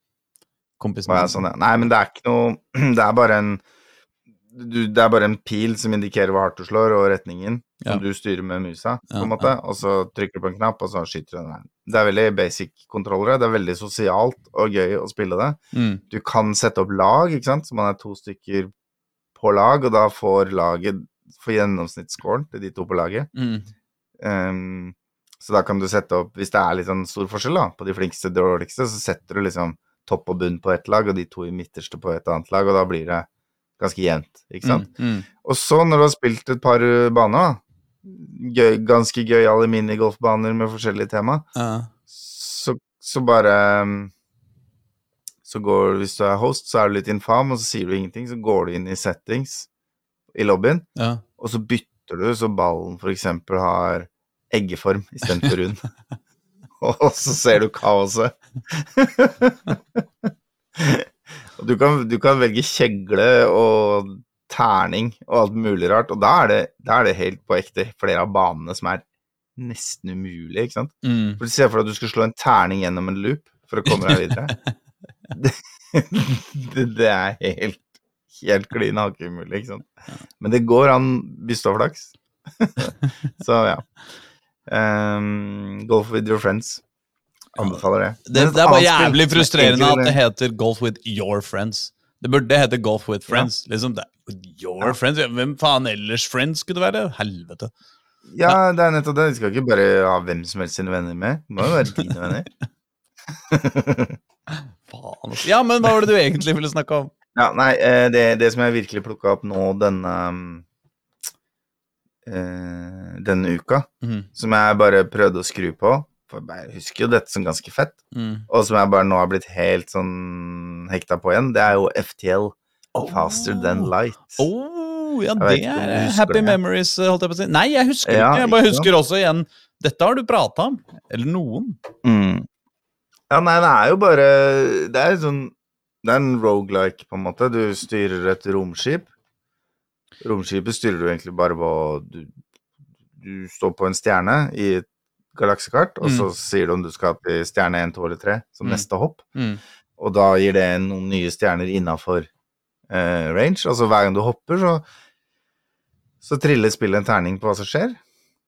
kompisen 0.83 1.13
din. 1.15 1.21
ja, 1.23 1.29
sånn, 1.31 1.45
ja. 1.49 1.55
Nei, 1.57 1.77
men 1.81 1.89
det 1.93 1.97
er 2.01 2.11
ikke 2.11 2.27
noe 2.29 2.57
Det 2.99 3.05
er 3.07 3.13
bare 3.17 3.39
en 3.43 3.55
du, 4.55 4.85
Det 4.87 5.03
er 5.03 5.09
bare 5.11 5.27
en 5.27 5.37
pil 5.43 5.73
som 5.81 5.95
indikerer 5.97 6.31
hvor 6.31 6.45
hardt 6.47 6.61
du 6.61 6.65
slår, 6.69 6.93
og 6.95 7.09
retningen, 7.11 7.57
som 7.83 7.99
du 7.99 8.13
styrer 8.15 8.45
med 8.47 8.63
musa, 8.63 9.01
på 9.11 9.25
en 9.25 9.33
måte. 9.33 9.51
Og 9.67 9.75
så 9.75 9.95
trykker 10.15 10.39
du 10.39 10.45
på 10.45 10.51
en 10.53 10.59
knapp, 10.61 10.79
og 10.87 10.93
så 10.93 11.03
skyter 11.11 11.33
du 11.33 11.39
den 11.41 11.49
veien. 11.51 11.65
Det 11.91 11.99
er 11.99 12.07
veldig 12.07 12.27
basic 12.39 12.71
kontrollere. 12.87 13.35
Det 13.43 13.49
er 13.49 13.55
veldig 13.57 13.75
sosialt 13.81 14.39
og 14.55 14.71
gøy 14.79 14.95
å 15.01 15.09
spille 15.11 15.35
det. 15.41 15.49
Mm. 15.75 15.97
Du 16.09 16.21
kan 16.23 16.55
sette 16.55 16.79
opp 16.85 16.95
lag, 16.95 17.35
ikke 17.35 17.49
sant, 17.51 17.67
så 17.67 17.75
man 17.75 17.91
er 17.91 17.99
to 17.99 18.15
stykker 18.15 18.71
på 19.41 19.55
lag, 19.59 19.89
og 19.91 19.93
da 19.97 20.05
får 20.09 20.55
laget 20.55 21.03
får 21.43 21.59
gjennomsnittsscoren 21.59 22.47
til 22.51 22.63
de 22.63 22.71
to 22.75 22.87
på 22.89 22.99
laget. 22.99 23.31
Mm. 23.37 23.59
Um, 24.25 24.93
så 25.45 25.53
da 25.53 25.65
kan 25.67 25.81
du 25.81 25.89
sette 25.91 26.17
opp, 26.17 26.33
hvis 26.39 26.53
det 26.55 26.61
er 26.61 26.79
litt 26.79 26.89
sånn 26.89 27.05
stor 27.09 27.27
forskjell 27.29 27.59
da, 27.59 27.67
på 27.77 27.85
de 27.85 27.95
flinkeste 27.97 28.31
og 28.31 28.39
dårligste, 28.39 28.87
så 28.89 29.01
setter 29.03 29.37
du 29.37 29.45
liksom 29.45 29.75
topp 30.09 30.31
og 30.33 30.39
bunn 30.41 30.57
på 30.63 30.73
ett 30.73 30.89
lag, 30.93 31.09
og 31.09 31.17
de 31.19 31.27
to 31.29 31.45
i 31.49 31.53
midterste 31.53 32.01
på 32.01 32.15
et 32.15 32.29
annet 32.33 32.49
lag, 32.55 32.69
og 32.69 32.79
da 32.79 32.85
blir 32.89 33.05
det 33.09 33.21
ganske 33.81 34.01
jevnt, 34.01 34.45
ikke 34.55 34.71
sant? 34.71 34.89
Mm. 34.97 35.19
Mm. 35.19 35.21
Og 35.45 35.59
så, 35.59 35.83
når 35.85 36.01
du 36.01 36.05
har 36.07 36.15
spilt 36.15 36.55
et 36.55 36.63
par 36.65 36.85
uh, 36.85 37.11
baner, 37.13 37.59
da, 37.59 37.61
gøy, 38.57 38.79
ganske 38.89 39.25
gøyale 39.25 39.69
minigolfbaner 39.73 40.57
med 40.57 40.73
forskjellige 40.73 41.13
tema, 41.17 41.41
uh. 41.59 41.85
så, 42.09 42.77
så 43.01 43.25
bare 43.25 43.55
Så 45.45 45.61
går 45.61 46.01
Hvis 46.01 46.17
du 46.17 46.25
er 46.25 46.41
host, 46.41 46.67
så 46.71 46.81
er 46.81 46.89
du 46.89 46.97
litt 46.97 47.09
infam, 47.09 47.53
og 47.53 47.61
så 47.61 47.65
sier 47.69 47.87
du 47.87 47.95
ingenting, 47.95 48.27
så 48.27 48.37
går 48.41 48.67
du 48.67 48.73
inn 48.75 48.89
i 48.89 48.97
settings 48.99 49.69
i 50.35 50.43
lobbyen, 50.43 50.81
ja. 50.99 51.19
Og 51.41 51.51
så 51.53 51.61
bytter 51.61 52.21
du 52.21 52.29
så 52.37 52.51
ballen 52.53 52.99
eksempel 53.11 53.59
har 53.61 54.07
eggeform 54.55 55.05
istedenfor 55.15 55.63
rund. 55.63 55.83
og 56.91 57.11
så 57.17 57.35
ser 57.35 57.65
du 57.65 57.71
kaoset. 57.75 58.37
Du, 61.65 61.77
kan, 61.79 62.03
du 62.11 62.17
kan 62.21 62.41
velge 62.43 62.65
kjegle 62.67 63.47
og 63.47 64.09
terning 64.53 65.13
og 65.29 65.37
alt 65.39 65.59
mulig 65.67 65.89
rart, 65.91 66.11
og 66.13 66.21
da 66.23 66.33
er 66.43 66.51
det, 66.51 66.61
da 66.83 66.99
er 66.99 67.09
det 67.09 67.19
helt 67.19 67.41
på 67.47 67.57
ekte 67.57 67.87
flere 68.01 68.25
av 68.25 68.33
banene 68.35 68.75
som 68.77 68.91
er 68.91 69.05
nesten 69.63 70.15
umulig, 70.15 70.67
ikke 70.67 70.81
sant? 70.81 70.93
Mm. 71.07 71.37
For 71.39 71.51
Se 71.51 71.69
for 71.69 71.81
deg 71.81 71.87
at 71.87 71.93
du 71.93 71.99
skal 71.99 72.11
slå 72.11 72.27
en 72.27 72.37
terning 72.39 72.83
gjennom 72.83 73.11
en 73.13 73.21
loop 73.25 73.45
for 73.71 73.81
å 73.81 73.87
komme 73.87 74.11
deg 74.11 74.27
videre. 74.27 74.75
det, 75.45 75.55
det, 76.75 76.87
det 76.99 77.11
er 77.11 77.39
helt 77.63 77.81
helt 78.43 78.69
klin 78.73 79.01
hakeumulig, 79.01 79.63
ikke 79.63 79.73
sant. 79.75 80.19
Men 80.43 80.55
det 80.55 80.65
går 80.69 80.93
an 80.95 81.11
hvis 81.49 81.63
du 81.65 81.71
har 81.71 81.79
flaks. 81.81 82.09
Så 83.47 83.61
ja. 83.71 83.79
Um, 84.73 85.85
golf 85.89 86.11
with 86.13 86.29
your 86.29 86.41
friends. 86.41 86.81
Anbefaler 87.61 88.01
det. 88.01 88.13
Det, 88.27 88.47
det 88.55 88.63
er 88.63 88.71
bare 88.71 88.83
jævlig 88.83 89.29
er 89.29 89.31
frustrerende 89.31 89.91
at 89.95 90.01
det 90.09 90.15
heter 90.17 90.55
Golf 90.59 90.81
with 90.83 90.99
your 91.07 91.41
friends. 91.45 91.93
Det 92.25 92.31
burde 92.33 92.59
hete 92.59 92.79
Golf 92.83 93.09
with 93.09 93.27
friends. 93.27 93.65
Liksom 93.71 93.95
det. 93.95 94.05
Your 94.63 94.95
friends? 94.97 95.21
Hvem 95.21 95.59
faen 95.61 95.87
ellers 95.87 96.25
friends 96.29 96.65
skulle 96.65 96.81
det 96.81 96.95
være? 96.95 97.13
Helvete. 97.19 97.69
Ja, 98.41 98.73
det 98.73 98.81
er 98.81 98.95
nettopp 98.95 99.19
det. 99.19 99.27
De 99.29 99.39
skal 99.39 99.53
ikke 99.53 99.67
bare 99.69 99.89
ha 100.09 100.17
hvem 100.25 100.41
som 100.49 100.65
helst 100.65 100.81
sine 100.81 100.91
venner 100.91 101.15
med. 101.15 101.45
Det 101.45 101.59
må 101.59 101.67
jo 101.69 101.77
være 101.77 101.93
dine 101.99 102.17
venner. 102.25 102.49
Faen. 104.91 105.31
altså. 105.31 105.45
Ja, 105.49 105.61
men 105.63 105.85
hva 105.85 105.93
var 105.95 106.05
det 106.07 106.15
du 106.15 106.19
egentlig 106.19 106.57
ville 106.57 106.73
snakke 106.73 107.05
om? 107.05 107.13
Ja, 107.37 107.49
nei, 107.57 107.73
eh, 107.83 108.09
det, 108.15 108.25
det 108.39 108.53
som 108.55 108.63
jeg 108.63 108.77
virkelig 108.77 109.03
plukka 109.03 109.33
opp 109.35 109.43
nå 109.47 109.73
denne 109.81 110.15
eh, 112.27 113.15
denne 113.27 113.55
uka, 113.59 113.83
mm. 114.05 114.21
som 114.37 114.55
jeg 114.57 114.77
bare 114.81 115.05
prøvde 115.11 115.43
å 115.43 115.47
skru 115.47 115.71
på, 115.77 115.97
For 116.31 116.41
jeg 116.49 116.71
husker 116.79 117.05
jo 117.05 117.09
dette 117.13 117.31
som 117.31 117.45
ganske 117.45 117.71
fett, 117.71 117.93
Mm. 118.17 118.47
og 118.49 118.65
som 118.67 118.79
jeg 118.79 118.91
bare 118.91 119.05
nå 119.07 119.19
har 119.19 119.27
blitt 119.29 119.45
helt 119.55 119.91
sånn 119.93 120.89
hekta 120.91 121.19
på 121.21 121.31
igjen, 121.35 121.53
det 121.55 121.61
er 121.63 121.75
jo 121.79 121.89
FTL. 121.95 122.47
Faster 123.11 123.55
Than 123.59 123.83
Light. 123.91 124.15
Oh, 124.39 125.19
ja, 125.23 125.35
det 125.35 125.57
ikke 125.59 125.73
er 125.83 126.11
happy 126.15 126.37
det. 126.39 126.45
memories, 126.47 126.93
eh, 126.99 127.09
holdt 127.11 127.23
jeg 127.27 127.31
på 127.33 127.35
å 127.35 127.39
si. 127.43 127.47
Nei, 127.51 127.65
jeg 127.75 127.87
husker 127.89 128.13
Ja, 128.15 128.29
ikke. 128.31 128.41
Jeg 128.45 128.51
bare 128.53 128.67
husker 128.69 128.93
også 128.95 129.17
igjen 129.19 129.41
Dette 129.83 130.05
har 130.07 130.15
du 130.15 130.23
prata 130.25 130.69
om. 130.71 130.77
Eller 131.11 131.27
noen. 131.27 131.73
Mm. 132.07 132.47
Ja, 133.31 133.41
nei, 133.41 133.57
det 133.61 133.71
er 133.75 133.89
jo 133.91 133.97
bare 133.99 134.27
Det 134.95 135.03
er 135.03 135.17
sånn 135.19 135.41
Det 136.05 136.13
er 136.13 136.21
en 136.21 136.35
rogelike, 136.43 137.07
på 137.09 137.17
en 137.17 137.25
måte. 137.25 137.49
Du 137.53 137.61
styrer 137.79 138.27
et 138.35 138.47
romskip. 138.53 139.07
Romskipet 140.29 140.77
styrer 140.77 140.99
du 141.01 141.07
egentlig 141.09 141.33
bare 141.37 141.57
på 141.59 141.71
du, 142.05 142.27
du 143.25 143.47
står 143.51 143.73
på 143.79 143.87
en 143.89 143.97
stjerne 143.97 144.37
i 144.53 144.67
et 144.83 144.89
galaksekart, 145.41 145.97
og 145.99 146.13
så 146.15 146.29
sier 146.37 146.69
du 146.69 146.75
om 146.77 146.83
du 146.85 146.91
skal 146.95 147.17
til 147.25 147.41
stjerne 147.49 147.81
1, 147.89 147.95
2 147.97 148.05
eller 148.07 148.21
3 148.21 148.37
som 148.55 148.69
Mm. 148.69 148.71
neste 148.77 148.97
hopp. 149.01 149.23
Mm. 149.35 149.57
Og 149.99 150.13
da 150.15 150.29
gir 150.39 150.53
det 150.55 150.69
noen 150.85 151.09
nye 151.11 151.31
stjerner 151.33 151.67
innafor 151.73 152.21
eh, 152.91 153.27
range. 153.35 153.65
Altså 153.67 153.89
hver 153.89 154.05
gang 154.05 154.15
du 154.15 154.21
hopper, 154.23 154.61
så, 154.61 154.75
så 156.21 156.39
triller 156.39 156.71
spillet 156.71 157.01
en 157.01 157.09
terning 157.09 157.41
på 157.41 157.49
hva 157.49 157.57
som 157.57 157.67
skjer. 157.67 157.97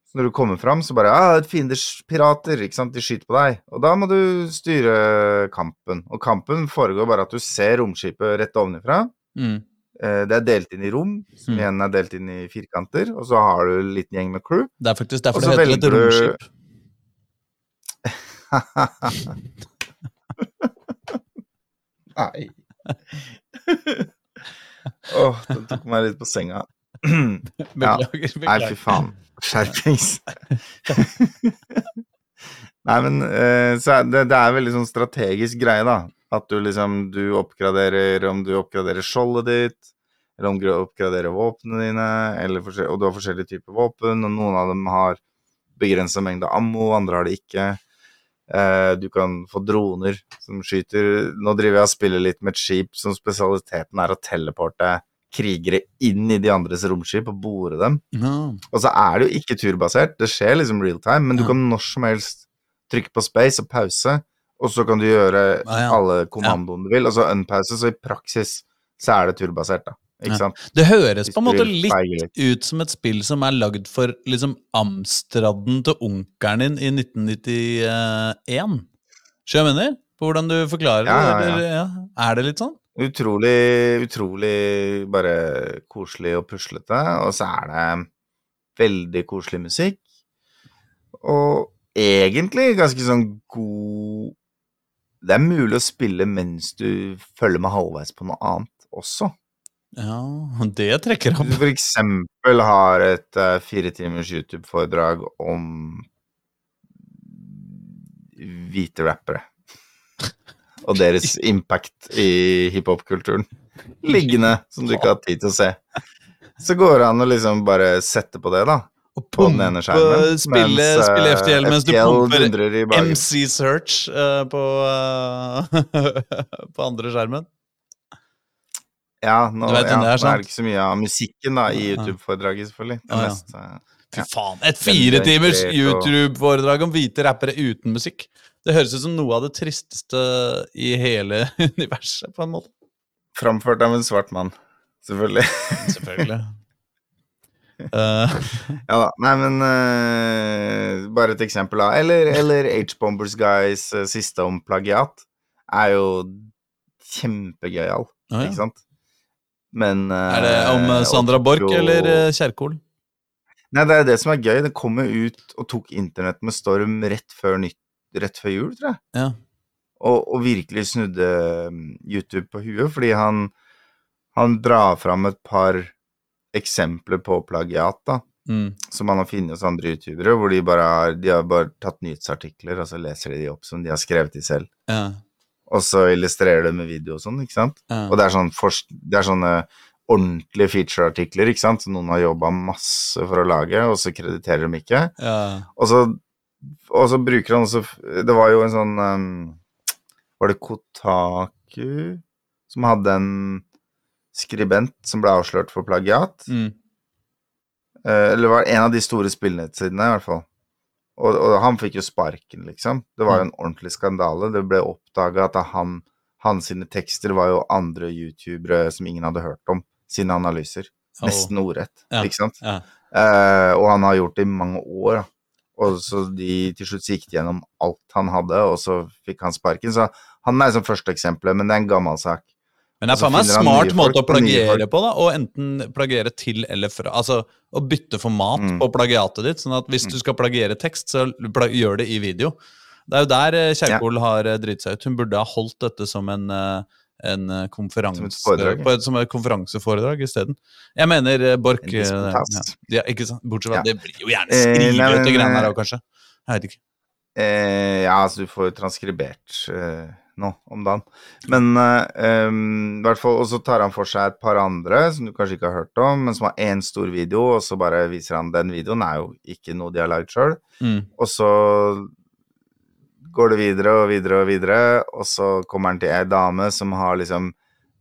Så 0.06 0.18
når 0.20 0.24
du 0.28 0.32
kommer 0.36 0.56
fram, 0.60 0.82
så 0.86 0.94
bare 0.94 1.10
ah, 1.10 1.32
det 1.40 1.48
fienders 1.50 1.82
pirater, 2.06 2.60
ikke 2.62 2.76
sant, 2.78 2.92
de 2.94 3.02
skyter 3.02 3.26
på 3.26 3.34
deg. 3.36 3.56
Og 3.74 3.78
da 3.82 3.90
må 3.98 4.06
du 4.10 4.18
styre 4.54 4.94
kampen. 5.54 6.04
Og 6.14 6.18
kampen 6.22 6.68
foregår 6.70 7.06
bare 7.10 7.22
at 7.26 7.32
du 7.34 7.38
ser 7.42 7.74
romskipet 7.82 8.36
rett 8.40 8.56
ovenifra. 8.60 8.98
Mm. 9.36 9.56
Eh, 9.96 10.22
det 10.30 10.34
er 10.38 10.44
delt 10.46 10.70
inn 10.76 10.84
i 10.86 10.92
rom, 10.94 11.12
som 11.34 11.54
Mm. 11.54 11.58
igjen 11.58 11.82
er 11.82 11.88
delt 11.96 12.12
inn 12.14 12.28
i 12.30 12.46
firkanter. 12.52 13.06
Og 13.16 13.24
så 13.26 13.34
har 13.40 13.60
du 13.66 13.72
en 13.80 13.94
liten 13.96 14.14
gjeng 14.18 14.30
med 14.36 14.42
crew. 14.46 14.64
Det 14.78 14.90
er 14.92 14.96
faktisk 15.02 15.22
derfor 15.26 15.40
det 15.40 15.48
heter 15.58 15.74
et 15.74 15.92
romskip. 15.92 16.40
Nei. 22.16 22.48
Åh, 25.16 25.36
den 25.50 25.64
tok 25.68 25.84
meg 25.90 26.04
litt 26.06 26.18
på 26.20 26.26
senga. 26.28 26.62
Beklager. 27.74 28.36
Nei, 28.42 28.58
fy 28.70 28.76
faen. 28.80 29.12
Skjerpings. 29.44 30.16
Nei, 32.86 32.98
men 33.02 33.22
eh, 33.26 33.74
så 33.82 34.02
det, 34.06 34.26
det 34.30 34.38
er 34.38 34.54
veldig 34.56 34.72
sånn 34.76 34.88
strategisk 34.88 35.58
greie, 35.62 35.84
da. 35.86 36.04
At 36.34 36.48
du 36.50 36.58
liksom 36.62 37.10
du 37.14 37.24
oppgraderer 37.38 38.24
om 38.30 38.42
du 38.46 38.52
oppgraderer 38.58 39.06
skjoldet 39.06 39.50
ditt, 39.50 39.92
eller 40.38 40.52
om 40.52 40.60
du 40.60 40.68
oppgraderer 40.72 41.34
våpnene 41.34 41.88
dine, 41.88 42.10
eller 42.42 42.86
og 42.86 43.00
du 43.00 43.08
har 43.08 43.16
forskjellige 43.16 43.56
typer 43.56 43.76
våpen, 43.76 44.24
og 44.26 44.34
noen 44.34 44.58
av 44.58 44.70
dem 44.72 44.86
har 44.90 45.18
begrensa 45.80 46.22
mengde 46.24 46.50
ammo, 46.52 46.92
andre 46.96 47.18
har 47.18 47.28
det 47.28 47.36
ikke. 47.40 47.66
Eh, 48.54 48.92
du 49.00 49.08
kan 49.12 49.42
få 49.50 49.62
droner 49.66 50.18
som 50.38 50.60
skyter 50.62 51.32
Nå 51.34 51.56
driver 51.58 51.80
jeg 51.80 51.88
og 51.88 51.90
spiller 51.90 52.22
litt 52.22 52.36
med 52.46 52.54
et 52.54 52.60
skip 52.60 52.92
som 52.94 53.10
spesialiteten 53.16 53.98
er 53.98 54.14
å 54.14 54.18
teleporte 54.22 54.92
krigere 55.34 55.80
inn 56.00 56.30
i 56.30 56.38
de 56.38 56.48
andres 56.52 56.84
romskip 56.88 57.26
og 57.28 57.40
bore 57.42 57.76
dem. 57.80 58.00
No. 58.12 58.54
Og 58.72 58.80
så 58.80 58.92
er 58.94 59.18
det 59.20 59.28
jo 59.30 59.40
ikke 59.40 59.56
turbasert, 59.60 60.16
det 60.18 60.28
skjer 60.30 60.56
liksom 60.60 60.80
real 60.82 60.98
time, 61.02 61.26
men 61.28 61.36
du 61.36 61.42
Ja. 61.42 61.48
kan 61.48 61.68
når 61.70 61.80
som 61.82 62.02
helst 62.04 62.46
trykke 62.92 63.10
på 63.12 63.22
space 63.22 63.60
og 63.60 63.68
pause, 63.68 64.22
og 64.62 64.70
så 64.70 64.86
kan 64.86 64.98
du 64.98 65.04
gjøre 65.04 65.62
Ah, 65.66 65.80
ja. 65.80 65.90
alle 65.92 66.26
kommandoene 66.26 66.84
du 66.84 66.94
vil, 66.94 67.06
og 67.06 67.12
så 67.12 67.26
unpause, 67.30 67.76
så 67.76 67.88
i 67.88 67.96
praksis 68.00 68.62
så 69.02 69.12
er 69.22 69.26
det 69.32 69.36
turbasert, 69.42 69.84
da. 69.84 69.92
Ikke 70.24 70.38
Ja. 70.40 70.48
Det 70.74 70.86
høres 70.86 71.28
på 71.28 71.38
en 71.42 71.44
måte 71.44 71.66
litt 71.66 71.92
feige 71.92 72.20
litt. 72.22 72.38
ut 72.38 72.64
som 72.64 72.80
et 72.80 72.88
spill 72.88 73.22
som 73.22 73.42
er 73.42 73.50
lagd 73.52 73.86
for 73.86 74.14
liksom 74.26 74.56
Amstraden 74.72 75.82
til 75.84 75.94
onkelen 76.00 76.58
din 76.78 76.78
i 76.78 76.90
1991. 77.02 78.86
Skjønner 79.46 79.66
jeg 79.66 79.74
mener? 79.76 79.96
På 80.18 80.30
hvordan 80.30 80.48
du 80.48 80.56
forklarer 80.72 81.04
det? 81.04 81.48
Eller, 81.50 81.66
ja. 81.68 81.86
Er 82.16 82.34
det 82.38 82.44
litt 82.46 82.58
sånn? 82.62 82.74
Utrolig, 82.96 84.00
utrolig 84.06 85.04
bare 85.12 85.32
koselig 85.92 86.32
og 86.38 86.46
puslete, 86.48 87.00
og 87.20 87.34
så 87.36 87.48
er 87.58 87.72
det 87.72 87.86
veldig 88.80 89.22
koselig 89.28 89.60
musikk. 89.66 89.98
Og 91.28 91.72
egentlig 91.96 92.76
ganske 92.76 93.04
sånn 93.04 93.24
god 93.48 94.34
Det 95.26 95.34
er 95.34 95.42
mulig 95.42 95.78
å 95.78 95.82
spille 95.82 96.26
mens 96.28 96.74
du 96.78 97.16
følger 97.40 97.58
med 97.58 97.72
halvveis 97.72 98.12
på 98.14 98.28
noe 98.28 98.36
annet 98.46 98.84
også. 98.94 99.30
Ja, 99.96 100.20
det 100.76 101.00
trekker 101.02 101.32
Hvis 101.32 101.40
opp. 101.40 101.48
du 101.48 101.56
for 101.56 101.70
eksempel 101.72 102.62
har 102.62 103.02
et 103.02 103.40
uh, 103.40 103.56
fire 103.64 103.90
timers 103.96 104.30
YouTube-foredrag 104.30 105.24
om 105.42 105.64
hvite 108.36 109.06
rappere 109.08 109.40
og 110.86 110.98
deres 110.98 111.36
impact 111.42 112.10
i 112.16 112.70
hiphop-kulturen 112.74 113.46
liggende, 114.06 114.56
som 114.72 114.86
du 114.86 114.94
ikke 114.96 115.12
har 115.14 115.22
tid 115.24 115.42
til 115.42 115.50
å 115.50 115.56
se. 115.56 115.70
Så 116.62 116.76
går 116.78 117.00
det 117.02 117.08
an 117.10 117.20
å 117.20 117.26
liksom 117.28 117.64
bare 117.66 117.96
sette 118.04 118.40
på 118.42 118.52
det, 118.54 118.64
da. 118.68 118.80
Og 119.16 119.24
På 119.32 119.46
den 119.48 119.60
ene 119.64 119.80
skjermen. 119.80 120.36
spille, 120.38 120.68
mens, 120.76 121.00
eh, 121.00 121.04
spille 121.08 121.36
FTL 121.38 121.68
mens 121.70 121.84
du 121.88 121.92
pumper. 121.96 122.96
MC 123.00 123.46
Search 123.48 124.08
uh, 124.12 124.44
på, 124.52 124.60
uh, 124.84 125.64
på 126.76 126.84
andre 126.84 127.12
skjermen. 127.14 127.46
Ja, 129.24 129.48
nå, 129.50 129.70
vet 129.72 129.88
ja, 129.88 129.96
nå 129.98 130.10
er 130.12 130.20
det 130.20 130.44
ikke 130.44 130.58
så 130.58 130.64
mye 130.66 130.82
av 130.84 130.98
musikken 131.00 131.56
da 131.58 131.70
i 131.72 131.86
YouTube-foredraget, 131.94 132.68
selvfølgelig. 132.70 132.98
Det 133.02 133.14
er 133.14 133.16
Ah, 133.16 133.22
ja. 133.24 133.30
mest, 133.32 133.54
uh, 133.56 133.94
Fy 134.16 134.24
faen, 134.30 134.60
et 134.68 134.78
fire 134.80 135.20
timers 135.24 135.62
YouTube-foredrag 135.66 136.84
om 136.86 136.92
hvite 136.94 137.24
rappere 137.26 137.56
uten 137.56 137.96
musikk. 137.96 138.28
Det 138.66 138.74
høres 138.74 138.96
ut 138.96 139.04
som 139.04 139.14
noe 139.14 139.36
av 139.36 139.44
det 139.46 139.52
tristeste 139.54 140.20
i 140.74 140.96
hele 140.98 141.44
universet, 141.76 142.32
på 142.34 142.42
en 142.42 142.54
måte. 142.56 142.72
framført 143.38 143.82
av 143.84 143.94
en 143.94 144.04
svart 144.04 144.32
mann, 144.34 144.50
selvfølgelig. 145.06 145.44
Selvfølgelig. 145.94 146.40
uh. 147.92 148.32
Ja 148.90 148.96
da. 149.02 149.10
Nei, 149.22 149.34
men 149.42 149.60
uh, 149.60 151.06
bare 151.14 151.36
et 151.36 151.44
eksempel, 151.46 151.84
da. 151.84 151.92
Eller, 152.00 152.32
eller 152.32 152.70
H-Bombers 152.72 153.36
Guys 153.38 153.90
uh, 153.94 154.06
siste 154.08 154.42
om 154.42 154.58
plagiat 154.64 155.26
er 155.76 155.92
jo 155.94 156.08
kjempegøyal, 157.12 158.08
ah, 158.08 158.34
ja. 158.40 158.48
ikke 158.48 158.58
sant? 158.64 158.82
Men 159.76 160.08
Er 160.10 160.42
det 160.42 160.56
om 160.72 160.90
Sandra 161.04 161.36
og 161.36 161.44
Borch 161.44 161.60
tok 161.60 161.74
eller 161.76 162.30
Kjerkol? 162.32 162.78
Nei, 163.76 163.84
det 163.84 163.96
er 163.98 164.06
det 164.08 164.14
som 164.22 164.32
er 164.32 164.40
gøy. 164.40 164.60
Det 164.64 164.72
kom 164.78 164.96
jo 165.02 165.26
ut 165.26 165.56
og 165.58 165.66
tok 165.68 165.90
internett 165.92 166.38
med 166.46 166.54
storm 166.56 167.02
rett 167.04 167.34
før, 167.36 167.58
nytt, 167.60 167.76
rett 168.14 168.38
før 168.38 168.54
jul, 168.54 168.70
tror 168.78 168.92
jeg. 168.92 169.00
Ja. 169.18 169.26
Og, 170.06 170.22
og 170.36 170.44
virkelig 170.44 170.86
snudde 170.92 171.26
mm, 171.72 171.90
YouTube 172.04 172.48
på 172.52 172.62
huet, 172.64 172.92
fordi 172.92 173.14
han, 173.16 173.46
han 174.36 174.58
drar 174.64 174.98
fram 175.00 175.28
et 175.30 175.38
par 175.46 175.80
eksempler 176.56 177.20
på 177.24 177.42
plagiat, 177.48 178.00
da. 178.08 178.20
Mm. 178.46 178.76
som 178.94 179.08
man 179.10 179.18
har 179.18 179.26
funnet 179.26 179.56
hos 179.56 179.64
andre 179.66 179.96
youtubere, 179.96 180.36
hvor 180.38 180.52
de 180.52 180.60
bare 180.62 180.82
har, 180.86 181.14
de 181.18 181.32
har 181.34 181.46
bare 181.50 181.72
tatt 181.82 181.96
nyhetsartikler, 182.06 182.78
og 182.78 182.86
så 182.86 183.00
leser 183.02 183.34
de 183.34 183.40
de 183.40 183.48
opp 183.50 183.66
som 183.66 183.80
de 183.82 183.90
har 183.90 183.98
skrevet 183.98 184.36
de 184.36 184.42
selv. 184.46 184.68
Ja. 184.86 185.08
Og 185.74 185.82
så 185.82 186.04
illustrerer 186.12 186.68
de 186.68 186.70
med 186.78 186.86
video 186.86 187.16
og 187.16 187.24
sånn, 187.24 187.40
ikke 187.42 187.56
sant. 187.56 187.82
Ja. 187.90 188.04
Og 188.06 188.14
det 188.18 188.28
er, 188.28 188.36
sånn 188.36 188.52
det 189.02 189.18
er 189.18 189.26
sånne 189.26 189.52
ordentlige 190.06 190.70
feature-artikler, 190.76 191.50
ikke 191.50 191.64
sant, 191.64 191.82
som 191.82 191.96
noen 191.96 192.12
har 192.14 192.22
jobba 192.22 192.52
masse 192.54 193.26
for 193.26 193.42
å 193.42 193.48
lage, 193.50 193.82
og 193.90 193.98
så 193.98 194.14
krediterer 194.14 194.70
de 194.70 194.82
ikke. 194.84 195.02
ja. 195.18 195.40
Og 195.74 195.90
så, 195.90 196.04
og 196.90 197.08
så 197.10 197.18
bruker 197.18 197.56
han 197.56 197.66
også 197.66 197.82
Det 198.26 198.34
var 198.36 198.50
jo 198.52 198.62
en 198.64 198.72
sånn 198.72 198.94
um, 198.98 199.28
Var 200.40 200.52
det 200.52 200.58
Kotaku 200.62 202.18
som 202.70 202.86
hadde 202.88 203.14
en 203.14 203.30
skribent 204.36 204.94
som 205.06 205.22
ble 205.24 205.32
avslørt 205.32 205.70
for 205.72 205.86
plagiat? 205.86 206.44
Mm. 206.50 206.74
Uh, 208.06 208.32
eller 208.34 208.52
var 208.52 208.68
en 208.68 208.82
av 208.84 208.92
de 208.92 209.00
store 209.00 209.30
spillnettsidene, 209.32 210.08
i 210.10 210.12
hvert 210.12 210.26
fall. 210.26 210.42
Og, 211.16 211.38
og 211.40 211.54
han 211.62 211.78
fikk 211.80 211.96
jo 211.96 212.04
sparken, 212.04 212.66
liksom. 212.68 213.00
Det 213.16 213.24
var 213.24 213.40
jo 213.40 213.46
en 213.46 213.54
ordentlig 213.56 213.94
skandale. 213.94 214.50
Det 214.52 214.60
ble 214.68 214.82
oppdaga 214.84 215.46
at 215.46 215.56
han, 215.72 216.02
hans 216.44 216.68
tekster 216.92 217.32
var 217.38 217.54
jo 217.54 217.62
andre 217.72 218.10
youtubere 218.12 218.90
som 218.92 219.08
ingen 219.08 219.24
hadde 219.24 219.46
hørt 219.46 219.72
om, 219.72 219.80
sine 220.10 220.36
analyser. 220.36 220.90
Oh. 221.22 221.30
Nesten 221.30 221.62
ordrett, 221.62 222.04
Ja. 222.12 222.20
ikke 222.26 222.36
sant? 222.42 222.60
Ja. 222.60 222.82
Uh, 223.08 223.72
og 223.78 223.88
han 223.94 224.04
har 224.04 224.18
gjort 224.18 224.36
det 224.36 224.44
i 224.44 224.52
mange 224.58 224.82
år. 224.84 225.22
da. 225.22 225.24
Og 225.76 225.98
så 226.00 226.24
de 226.32 226.72
til 226.76 226.88
slutt 226.88 227.08
gikk 227.10 227.26
de 227.28 227.36
gjennom 227.36 227.60
alt 227.84 228.16
han 228.16 228.30
hadde, 228.32 228.60
og 228.70 228.78
så 228.80 229.02
fikk 229.28 229.44
han 229.44 229.52
sparken. 229.52 229.92
Så 229.92 230.08
han 230.48 230.62
er 230.62 230.72
som 230.72 230.86
første 230.86 231.12
eksempelet, 231.12 231.58
men 231.58 231.68
det 231.68 231.76
er 231.76 231.82
en 231.84 231.90
gammel 231.90 232.20
sak. 232.20 232.44
Men 232.96 233.10
det 233.10 233.16
er 233.18 233.20
faen 233.20 233.34
meg 233.34 233.44
en 233.44 233.60
smart 233.60 233.92
måte 233.98 234.22
å 234.22 234.24
plagiere 234.24 234.86
på, 234.88 235.00
da. 235.04 235.10
Og 235.20 235.28
enten 235.34 235.92
plagiere 235.92 236.32
til 236.32 236.64
eller 236.72 236.88
fra. 236.92 237.12
Altså 237.12 237.42
å 237.44 237.82
bytte 237.84 238.20
format 238.22 238.62
Mm. 238.64 238.78
på 238.80 238.88
plagiatet 238.94 239.44
ditt. 239.44 239.60
Sånn 239.60 239.76
at 239.76 239.88
hvis 239.92 240.08
du 240.08 240.16
skal 240.18 240.34
plagiere 240.34 240.78
tekst, 240.80 241.12
så 241.12 241.26
gjør 241.28 241.98
det 241.98 242.08
i 242.08 242.18
video. 242.18 242.56
Det 243.06 243.18
er 243.18 243.26
jo 243.26 243.30
der 243.30 243.74
Kjerkol 243.74 244.14
ja. 244.14 244.20
har 244.20 244.42
dritt 244.44 244.62
driti 244.62 244.82
seg 244.82 244.96
ut. 244.96 245.04
Hun 245.04 245.16
burde 245.16 245.36
ha 245.36 245.44
holdt 245.44 245.78
dette 245.78 246.06
som 246.08 246.28
en, 246.28 246.50
eh, 246.50 246.82
en 247.32 247.50
eh, 247.50 247.66
konferanse 247.72 248.30
Som 248.34 248.58
et 248.60 248.82
på 248.84 248.96
Som 249.04 249.16
et 249.20 249.30
konferanseforedrag 249.32 250.22
isteden. 250.26 250.56
Jeg 250.96 251.10
mener 251.10 251.46
eh, 251.52 251.56
Borch 251.60 251.86
eh, 251.92 252.02
ja, 252.02 252.42
ja, 252.98 253.06
ikke 253.12 253.26
sant? 253.28 253.42
Bortsett 253.44 253.72
fra 253.74 253.82
Ja. 253.82 253.86
det 253.86 253.96
blir 254.02 254.20
jo 254.22 254.30
gjerne 254.32 254.60
skrevet 254.62 255.22
eh, 255.22 255.32
greiene 255.32 255.56
her 255.58 255.70
òg, 255.70 255.76
kanskje. 255.80 256.00
Jeg 256.46 256.54
vet 256.60 256.68
ikke. 256.70 256.80
Eh, 257.36 258.04
ja, 258.06 258.14
altså 258.22 258.44
du 258.44 258.48
får 258.48 258.70
jo 258.70 258.76
transkribert 258.78 259.56
eh, 259.68 260.06
nå 260.40 260.50
om 260.72 260.84
dagen. 260.84 261.02
Men 261.52 261.68
eh, 261.80 262.46
um, 262.48 263.00
i 263.00 263.04
hvert 263.04 263.20
fall, 263.20 263.38
Og 263.42 263.48
så 263.50 263.60
tar 263.64 263.84
han 263.84 263.92
for 263.92 264.08
seg 264.08 264.30
et 264.34 264.38
par 264.40 264.56
andre 264.60 265.02
som 265.12 265.28
du 265.28 265.32
kanskje 265.36 265.58
ikke 265.58 265.68
har 265.70 265.82
hørt 265.84 266.00
om, 266.04 266.26
men 266.28 266.36
som 266.36 266.48
har 266.48 266.56
én 266.60 266.80
stor 266.84 267.08
video, 267.12 267.42
og 267.56 267.64
så 267.64 267.76
bare 267.80 268.06
viser 268.12 268.38
han 268.38 268.52
den 268.54 268.72
videoen. 268.72 269.04
er 269.04 269.20
jo 269.20 269.30
ikke 269.56 269.76
noe 269.76 269.92
de 269.92 270.00
har 270.00 270.08
lagd 270.12 270.32
sjøl. 270.32 270.56
Mm. 270.80 271.02
Og 271.18 271.28
så 271.28 271.50
går 273.36 273.52
det 273.52 273.58
videre 273.60 273.92
og 274.00 274.08
videre 274.10 274.40
og 274.42 274.48
videre, 274.48 274.80
og 275.12 275.26
så 275.28 275.50
kommer 275.68 275.92
han 275.92 276.00
til 276.02 276.12
ei 276.14 276.24
dame 276.28 276.70
som 276.74 276.94
har 276.96 277.18
liksom 277.20 277.50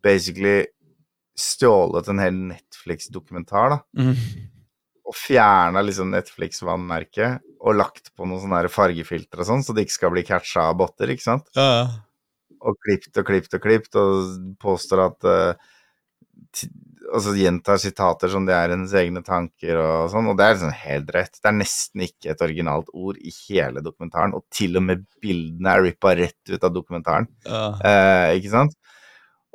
basically 0.05 0.63
stjålet 1.35 2.07
en 2.11 2.21
hel 2.23 2.37
Netflix-dokumentar, 2.53 3.75
da. 3.75 3.79
Mm. 3.99 4.15
Og 5.05 5.17
fjerna 5.19 5.83
liksom 5.83 6.13
Netflix-vannmerket 6.13 7.43
og 7.65 7.77
lagt 7.77 8.13
på 8.15 8.27
noen 8.29 8.41
sånne 8.45 8.71
fargefiltre 8.71 9.43
og 9.43 9.49
sånn, 9.49 9.63
så 9.65 9.75
det 9.75 9.85
ikke 9.85 9.97
skal 9.97 10.13
bli 10.15 10.23
catcha 10.25 10.69
av 10.71 10.79
botter, 10.79 11.11
ikke 11.11 11.27
sant? 11.27 11.49
Ja, 11.57 11.67
ja. 11.81 11.85
og 12.65 12.79
klipt 12.81 13.19
og 13.19 13.27
klipt 13.27 13.53
og 13.57 13.65
klipt, 13.65 13.99
og 13.99 14.55
påstår 14.63 15.03
at 15.09 15.29
ti- 16.55 16.71
Altså 17.13 17.35
gjentar 17.37 17.77
sitater 17.77 18.29
som 18.33 18.45
det 18.47 18.55
er 18.57 18.69
hennes 18.73 18.93
egne 18.97 19.21
tanker 19.23 19.77
og 19.77 20.09
sånn, 20.09 20.25
og 20.31 20.37
det 20.39 20.45
er 20.45 20.53
liksom 20.55 20.71
helt 20.73 21.09
rett. 21.13 21.35
Det 21.37 21.49
er 21.51 21.57
nesten 21.59 22.01
ikke 22.07 22.31
et 22.33 22.41
originalt 22.41 22.87
ord 22.97 23.17
i 23.21 23.29
hele 23.49 23.81
dokumentaren, 23.85 24.33
og 24.33 24.41
til 24.49 24.75
og 24.79 24.83
med 24.87 25.03
bildene 25.21 25.69
er 25.75 25.83
rippa 25.85 26.15
rett 26.17 26.49
ut 26.49 26.63
av 26.65 26.73
dokumentaren. 26.73 27.27
ja. 27.45 27.67
Eh, 27.85 28.35
ikke 28.39 28.49
sant? 28.55 28.73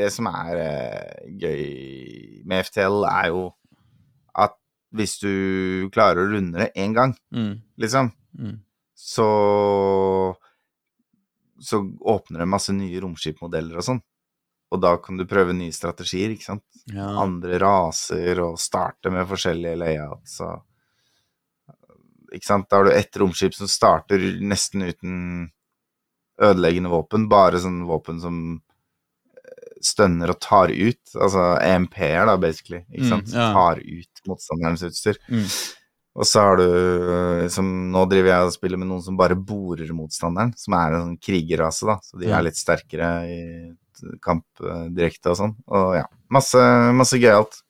Det 0.00 0.06
som 0.14 0.26
er 0.30 0.54
uh, 0.56 1.30
gøy 1.42 2.42
med 2.46 2.62
FTL, 2.64 3.00
er 3.10 3.26
jo 3.32 3.40
at 4.38 4.52
hvis 4.94 5.16
du 5.20 5.88
klarer 5.92 6.22
å 6.22 6.28
runde 6.30 6.56
det 6.62 6.68
én 6.78 6.94
gang, 6.94 7.14
Mm, 7.34 7.56
liksom, 7.78 8.12
mm. 8.38 8.54
Så 9.00 9.26
så 11.60 11.80
åpner 12.00 12.40
det 12.40 12.48
masse 12.48 12.72
nye 12.72 13.00
romskipmodeller 13.02 13.76
og 13.80 13.84
sånn. 13.84 13.98
Og 14.72 14.80
da 14.80 14.94
kan 15.02 15.18
du 15.18 15.26
prøve 15.28 15.52
nye 15.52 15.74
strategier, 15.74 16.32
ikke 16.32 16.46
sant. 16.46 16.62
Ja. 16.88 17.04
Andre 17.20 17.58
raser, 17.60 18.38
og 18.40 18.56
starte 18.62 19.10
med 19.12 19.26
forskjellige 19.28 19.76
layouts 19.82 20.38
og 20.46 20.62
ikke 22.32 22.46
sant? 22.46 22.68
Da 22.70 22.78
har 22.78 22.86
du 22.88 22.92
ett 22.94 23.18
romskip 23.20 23.56
som 23.58 23.68
starter 23.68 24.22
nesten 24.40 24.86
uten 24.86 25.16
ødeleggende 26.40 26.92
våpen, 26.94 27.26
bare 27.28 27.58
sånn 27.60 27.82
våpen 27.88 28.20
som 28.22 28.36
eh, 29.34 29.74
stønner 29.84 30.32
og 30.32 30.38
tar 30.40 30.70
ut. 30.72 31.02
Altså 31.18 31.44
EMP-er, 31.60 32.24
da, 32.30 32.38
basically. 32.40 32.84
Ikke 32.88 33.04
Mm, 33.04 33.10
sant? 33.10 33.34
Mm, 33.34 33.36
ja. 33.42 33.50
tar 33.58 33.82
ut 33.84 34.22
motstanderens 34.30 34.86
utstyr. 34.88 35.18
Mm. 35.28 35.44
Og 36.18 36.26
så 36.26 36.42
har 36.42 36.58
du 36.58 36.66
eh, 36.66 37.46
som 37.54 37.66
Nå 37.92 38.02
driver 38.10 38.32
jeg 38.32 38.48
og 38.48 38.54
spiller 38.56 38.80
med 38.80 38.90
noen 38.90 39.04
som 39.04 39.18
bare 39.18 39.38
borer 39.38 39.92
motstanderen, 39.94 40.52
som 40.58 40.74
er 40.78 40.96
en 40.96 41.04
sånn 41.04 41.20
krigerrase, 41.22 41.86
da. 41.86 41.98
Så 42.02 42.18
de 42.20 42.32
er 42.32 42.46
litt 42.46 42.58
sterkere 42.58 43.10
i 43.30 43.40
kamp 44.24 44.46
eh, 44.64 44.86
direkte 44.96 45.32
og 45.32 45.38
sånn. 45.38 45.56
Og 45.70 45.98
ja, 46.00 46.06
masse, 46.32 46.62
masse 46.96 47.20
gøyalt. 47.20 47.62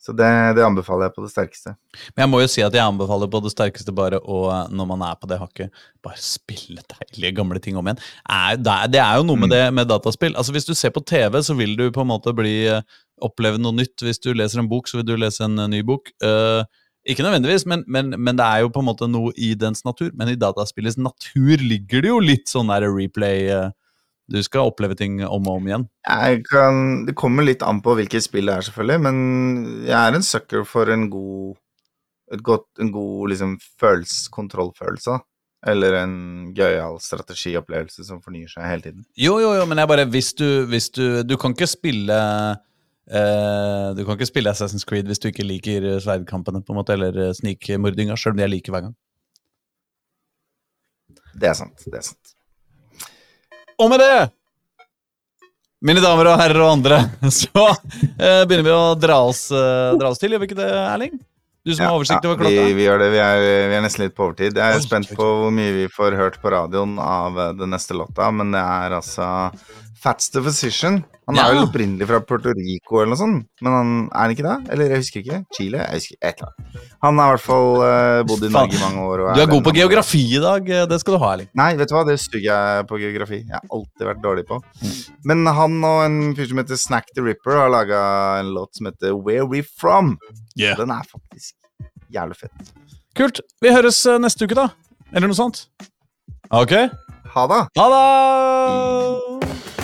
Så 0.00 0.14
det, 0.16 0.26
det 0.56 0.62
anbefaler 0.64 1.06
jeg 1.06 1.14
på 1.18 1.22
det 1.26 1.30
sterkeste. 1.30 1.74
Men 2.14 2.22
jeg 2.24 2.30
må 2.32 2.38
jo 2.40 2.48
si 2.48 2.62
at 2.64 2.72
jeg 2.72 2.88
anbefaler 2.88 3.28
på 3.30 3.42
det 3.44 3.50
sterkeste 3.52 3.92
bare 3.92 4.16
å, 4.24 4.38
når 4.72 4.86
man 4.88 5.04
er 5.04 5.18
på 5.20 5.28
det 5.28 5.36
hakket, 5.42 5.82
bare 6.00 6.22
spille 6.24 6.80
deilige 6.94 7.36
gamle 7.36 7.60
ting 7.60 7.76
om 7.76 7.90
igjen. 7.90 8.00
Er, 8.24 8.56
det, 8.56 8.72
er, 8.72 8.94
det 8.94 9.02
er 9.04 9.20
jo 9.20 9.26
noe 9.28 9.42
med 9.42 9.52
det 9.52 9.66
med 9.76 9.90
dataspill. 9.92 10.32
Altså 10.40 10.56
Hvis 10.56 10.68
du 10.70 10.72
ser 10.72 10.94
på 10.96 11.04
TV, 11.04 11.36
så 11.44 11.58
vil 11.58 11.76
du 11.76 11.90
på 11.92 12.00
en 12.00 12.10
måte 12.14 12.32
bli 12.36 12.54
eh, 12.72 12.80
oppleve 13.20 13.60
noe 13.60 13.76
nytt. 13.76 13.98
Hvis 14.06 14.22
du 14.24 14.32
leser 14.32 14.62
en 14.62 14.70
bok, 14.72 14.88
så 14.88 15.02
vil 15.02 15.10
du 15.10 15.18
lese 15.20 15.44
en 15.44 15.66
ny 15.68 15.82
bok. 15.84 16.08
Eh, 16.24 16.64
ikke 17.08 17.24
nødvendigvis, 17.24 17.64
men, 17.66 17.84
men, 17.88 18.12
men 18.20 18.36
det 18.36 18.44
er 18.44 18.64
jo 18.64 18.72
på 18.72 18.82
en 18.82 18.88
måte 18.90 19.08
noe 19.08 19.32
i 19.40 19.54
dens 19.58 19.84
natur. 19.86 20.10
Men 20.16 20.28
i 20.28 20.38
dataspillets 20.38 20.98
natur 21.00 21.62
ligger 21.62 22.04
det 22.04 22.12
jo 22.12 22.18
litt 22.20 22.50
sånn 22.50 22.72
der 22.72 22.88
replay 22.92 23.48
eh, 23.48 23.70
Du 24.30 24.38
skal 24.44 24.68
oppleve 24.68 24.94
ting 24.98 25.18
om 25.24 25.48
og 25.48 25.56
om 25.56 25.70
igjen. 25.70 25.88
Kan, 26.50 27.06
det 27.08 27.16
kommer 27.18 27.46
litt 27.46 27.64
an 27.66 27.80
på 27.82 27.96
hvilket 27.98 28.28
spill 28.28 28.50
det 28.50 28.58
er, 28.58 28.68
selvfølgelig, 28.68 29.00
men 29.08 29.16
jeg 29.88 29.96
er 29.96 30.18
en 30.18 30.26
sucker 30.26 30.62
for 30.68 30.92
en 30.92 31.08
god, 31.10 31.56
godt, 32.46 32.68
en 32.84 32.92
god 32.94 33.32
liksom, 33.32 33.56
følelse, 33.80 34.30
kontrollfølelse. 34.36 35.16
da. 35.16 35.24
Eller 35.72 35.98
en 35.98 36.14
gøyal 36.56 36.94
strategiopplevelse 37.04 38.06
som 38.06 38.22
fornyer 38.24 38.48
seg 38.48 38.64
hele 38.64 38.84
tiden. 38.86 39.02
Jo, 39.18 39.34
jo, 39.42 39.50
jo, 39.58 39.66
men 39.68 39.80
jeg 39.82 39.90
bare 39.90 40.06
Hvis 40.08 40.32
du, 40.32 40.64
hvis 40.70 40.88
du 40.88 41.20
Du 41.20 41.36
kan 41.36 41.52
ikke 41.52 41.68
spille 41.68 42.16
eh, 43.10 43.86
Du 43.96 44.02
kan 44.04 44.16
ikke 44.16 44.28
spille 44.28 44.52
Assassin's 44.52 44.86
Creed 44.86 45.08
hvis 45.10 45.22
du 45.22 45.28
ikke 45.30 45.46
liker 45.46 45.86
eh, 45.94 46.00
sverdkampene, 46.02 46.62
på 46.64 46.74
en 46.74 46.80
måte, 46.80 46.96
eller 46.96 47.16
eh, 47.26 47.32
snikmordinga, 47.36 48.18
sjøl 48.18 48.34
om 48.34 48.42
de 48.42 48.46
er 48.46 48.52
like 48.52 48.72
hver 48.72 48.88
gang. 48.88 48.98
Det 51.40 51.48
er 51.50 51.56
sant. 51.58 51.86
det 51.86 51.98
er 52.00 52.06
sant. 52.10 52.36
Og 53.80 53.88
med 53.88 54.02
det, 54.02 54.28
mine 55.80 56.02
damer 56.04 56.28
og 56.28 56.40
herrer 56.42 56.60
og 56.60 56.74
andre, 56.74 57.00
så 57.40 57.64
uh, 57.64 58.42
begynner 58.44 58.66
vi 58.66 58.72
å 58.74 58.94
dra 59.00 59.22
oss, 59.24 59.46
uh, 59.54 59.96
dra 59.96 60.10
oss 60.12 60.20
til. 60.20 60.34
Gjør 60.34 60.42
vi 60.42 60.50
ikke 60.50 60.58
det, 60.58 60.68
Erling? 60.68 61.14
Du 61.64 61.72
som 61.72 61.86
har 61.86 61.96
oversikt 61.96 62.24
over 62.28 62.40
klokka? 62.40 62.52
Ja, 62.56 62.66
vi 62.76 62.84
gjør 62.84 63.00
det. 63.00 63.08
Vi 63.14 63.20
er, 63.20 63.42
vi 63.70 63.76
er 63.78 63.82
nesten 63.84 64.04
litt 64.04 64.16
på 64.16 64.26
overtid. 64.26 64.56
Jeg 64.56 64.76
er 64.76 64.80
Oi, 64.80 64.84
spent 64.84 65.08
på 65.16 65.24
hvor 65.24 65.52
mye 65.52 65.72
vi 65.76 65.86
får 65.92 66.16
hørt 66.16 66.38
på 66.40 66.52
radioen 66.52 66.96
av 67.00 67.40
den 67.56 67.72
neste 67.72 67.96
låta, 67.96 68.28
men 68.32 68.52
det 68.52 68.60
er 68.60 68.96
altså 68.96 69.28
Fats 70.00 70.30
the 70.32 70.40
Physician. 70.40 71.02
Han 71.28 71.36
er 71.36 71.42
Ja. 71.42 71.48
vel 71.52 71.66
opprinnelig 71.68 72.06
fra 72.08 72.18
Puerto 72.24 72.50
Rico 72.56 72.96
eller 73.02 73.10
noe 73.12 73.18
sånt, 73.20 73.44
men 73.60 73.72
han 73.72 73.90
er 74.08 74.18
han 74.22 74.30
ikke 74.32 74.46
det? 74.46 74.54
Eller 74.72 74.88
jeg 74.94 75.00
husker 75.02 75.20
ikke. 75.20 75.38
Chile? 75.54 75.78
Jeg 75.84 76.00
husker 76.00 76.16
et 76.22 76.40
eller 76.40 76.48
annet. 76.48 76.88
Han 77.04 77.18
har 77.20 77.26
i 77.28 77.34
hvert 77.36 77.44
fall 77.44 77.68
uh, 77.84 78.22
bodd 78.30 78.46
i 78.48 78.50
Norge 78.54 78.74
i 78.74 78.80
mange 78.80 79.04
år. 79.04 79.22
Du 79.36 79.40
er 79.44 79.50
god 79.52 79.62
på 79.68 79.74
geografi 79.76 80.22
i 80.36 80.40
dag. 80.40 80.70
eh, 80.70 80.86
Det 80.86 81.00
skal 81.02 81.14
du 81.14 81.18
ha, 81.22 81.32
Erling. 81.34 81.48
Nei, 81.54 81.68
vet 81.76 81.88
du 81.88 81.94
hva, 81.94 82.04
det 82.08 82.16
suger 82.18 82.48
jeg 82.48 82.86
på 82.88 82.98
geografi. 82.98 83.42
Jeg 83.44 83.52
har 83.52 83.60
alltid 83.70 84.06
vært 84.08 84.22
dårlig 84.24 84.46
på. 84.48 84.58
Mm. 84.80 84.96
Men 85.24 85.46
han 85.60 85.84
og 85.84 86.00
en 86.06 86.18
fyr 86.34 86.48
som 86.48 86.58
heter 86.64 86.76
Snack 86.80 87.12
the 87.14 87.22
Ripper, 87.22 87.60
har 87.60 87.68
laga 87.70 88.00
en 88.40 88.54
låt 88.56 88.74
som 88.80 88.86
heter 88.90 89.12
Where 89.22 89.44
We 89.46 89.62
From. 89.62 90.16
Den 90.56 90.90
er 90.90 91.04
faktisk 91.12 91.54
jævlig 92.10 92.36
fett. 92.40 92.72
Kult. 93.14 93.40
Vi 93.60 93.68
høres 93.68 94.00
eh, 94.06 94.18
neste 94.18 94.48
uke, 94.48 94.54
da. 94.56 94.70
Eller 95.12 95.28
noe 95.28 95.36
sånt. 95.36 95.66
Ok. 96.50 96.72
Ha 97.36 97.46
det! 97.46 97.62
Ha 97.78 97.86
det! 97.94 99.79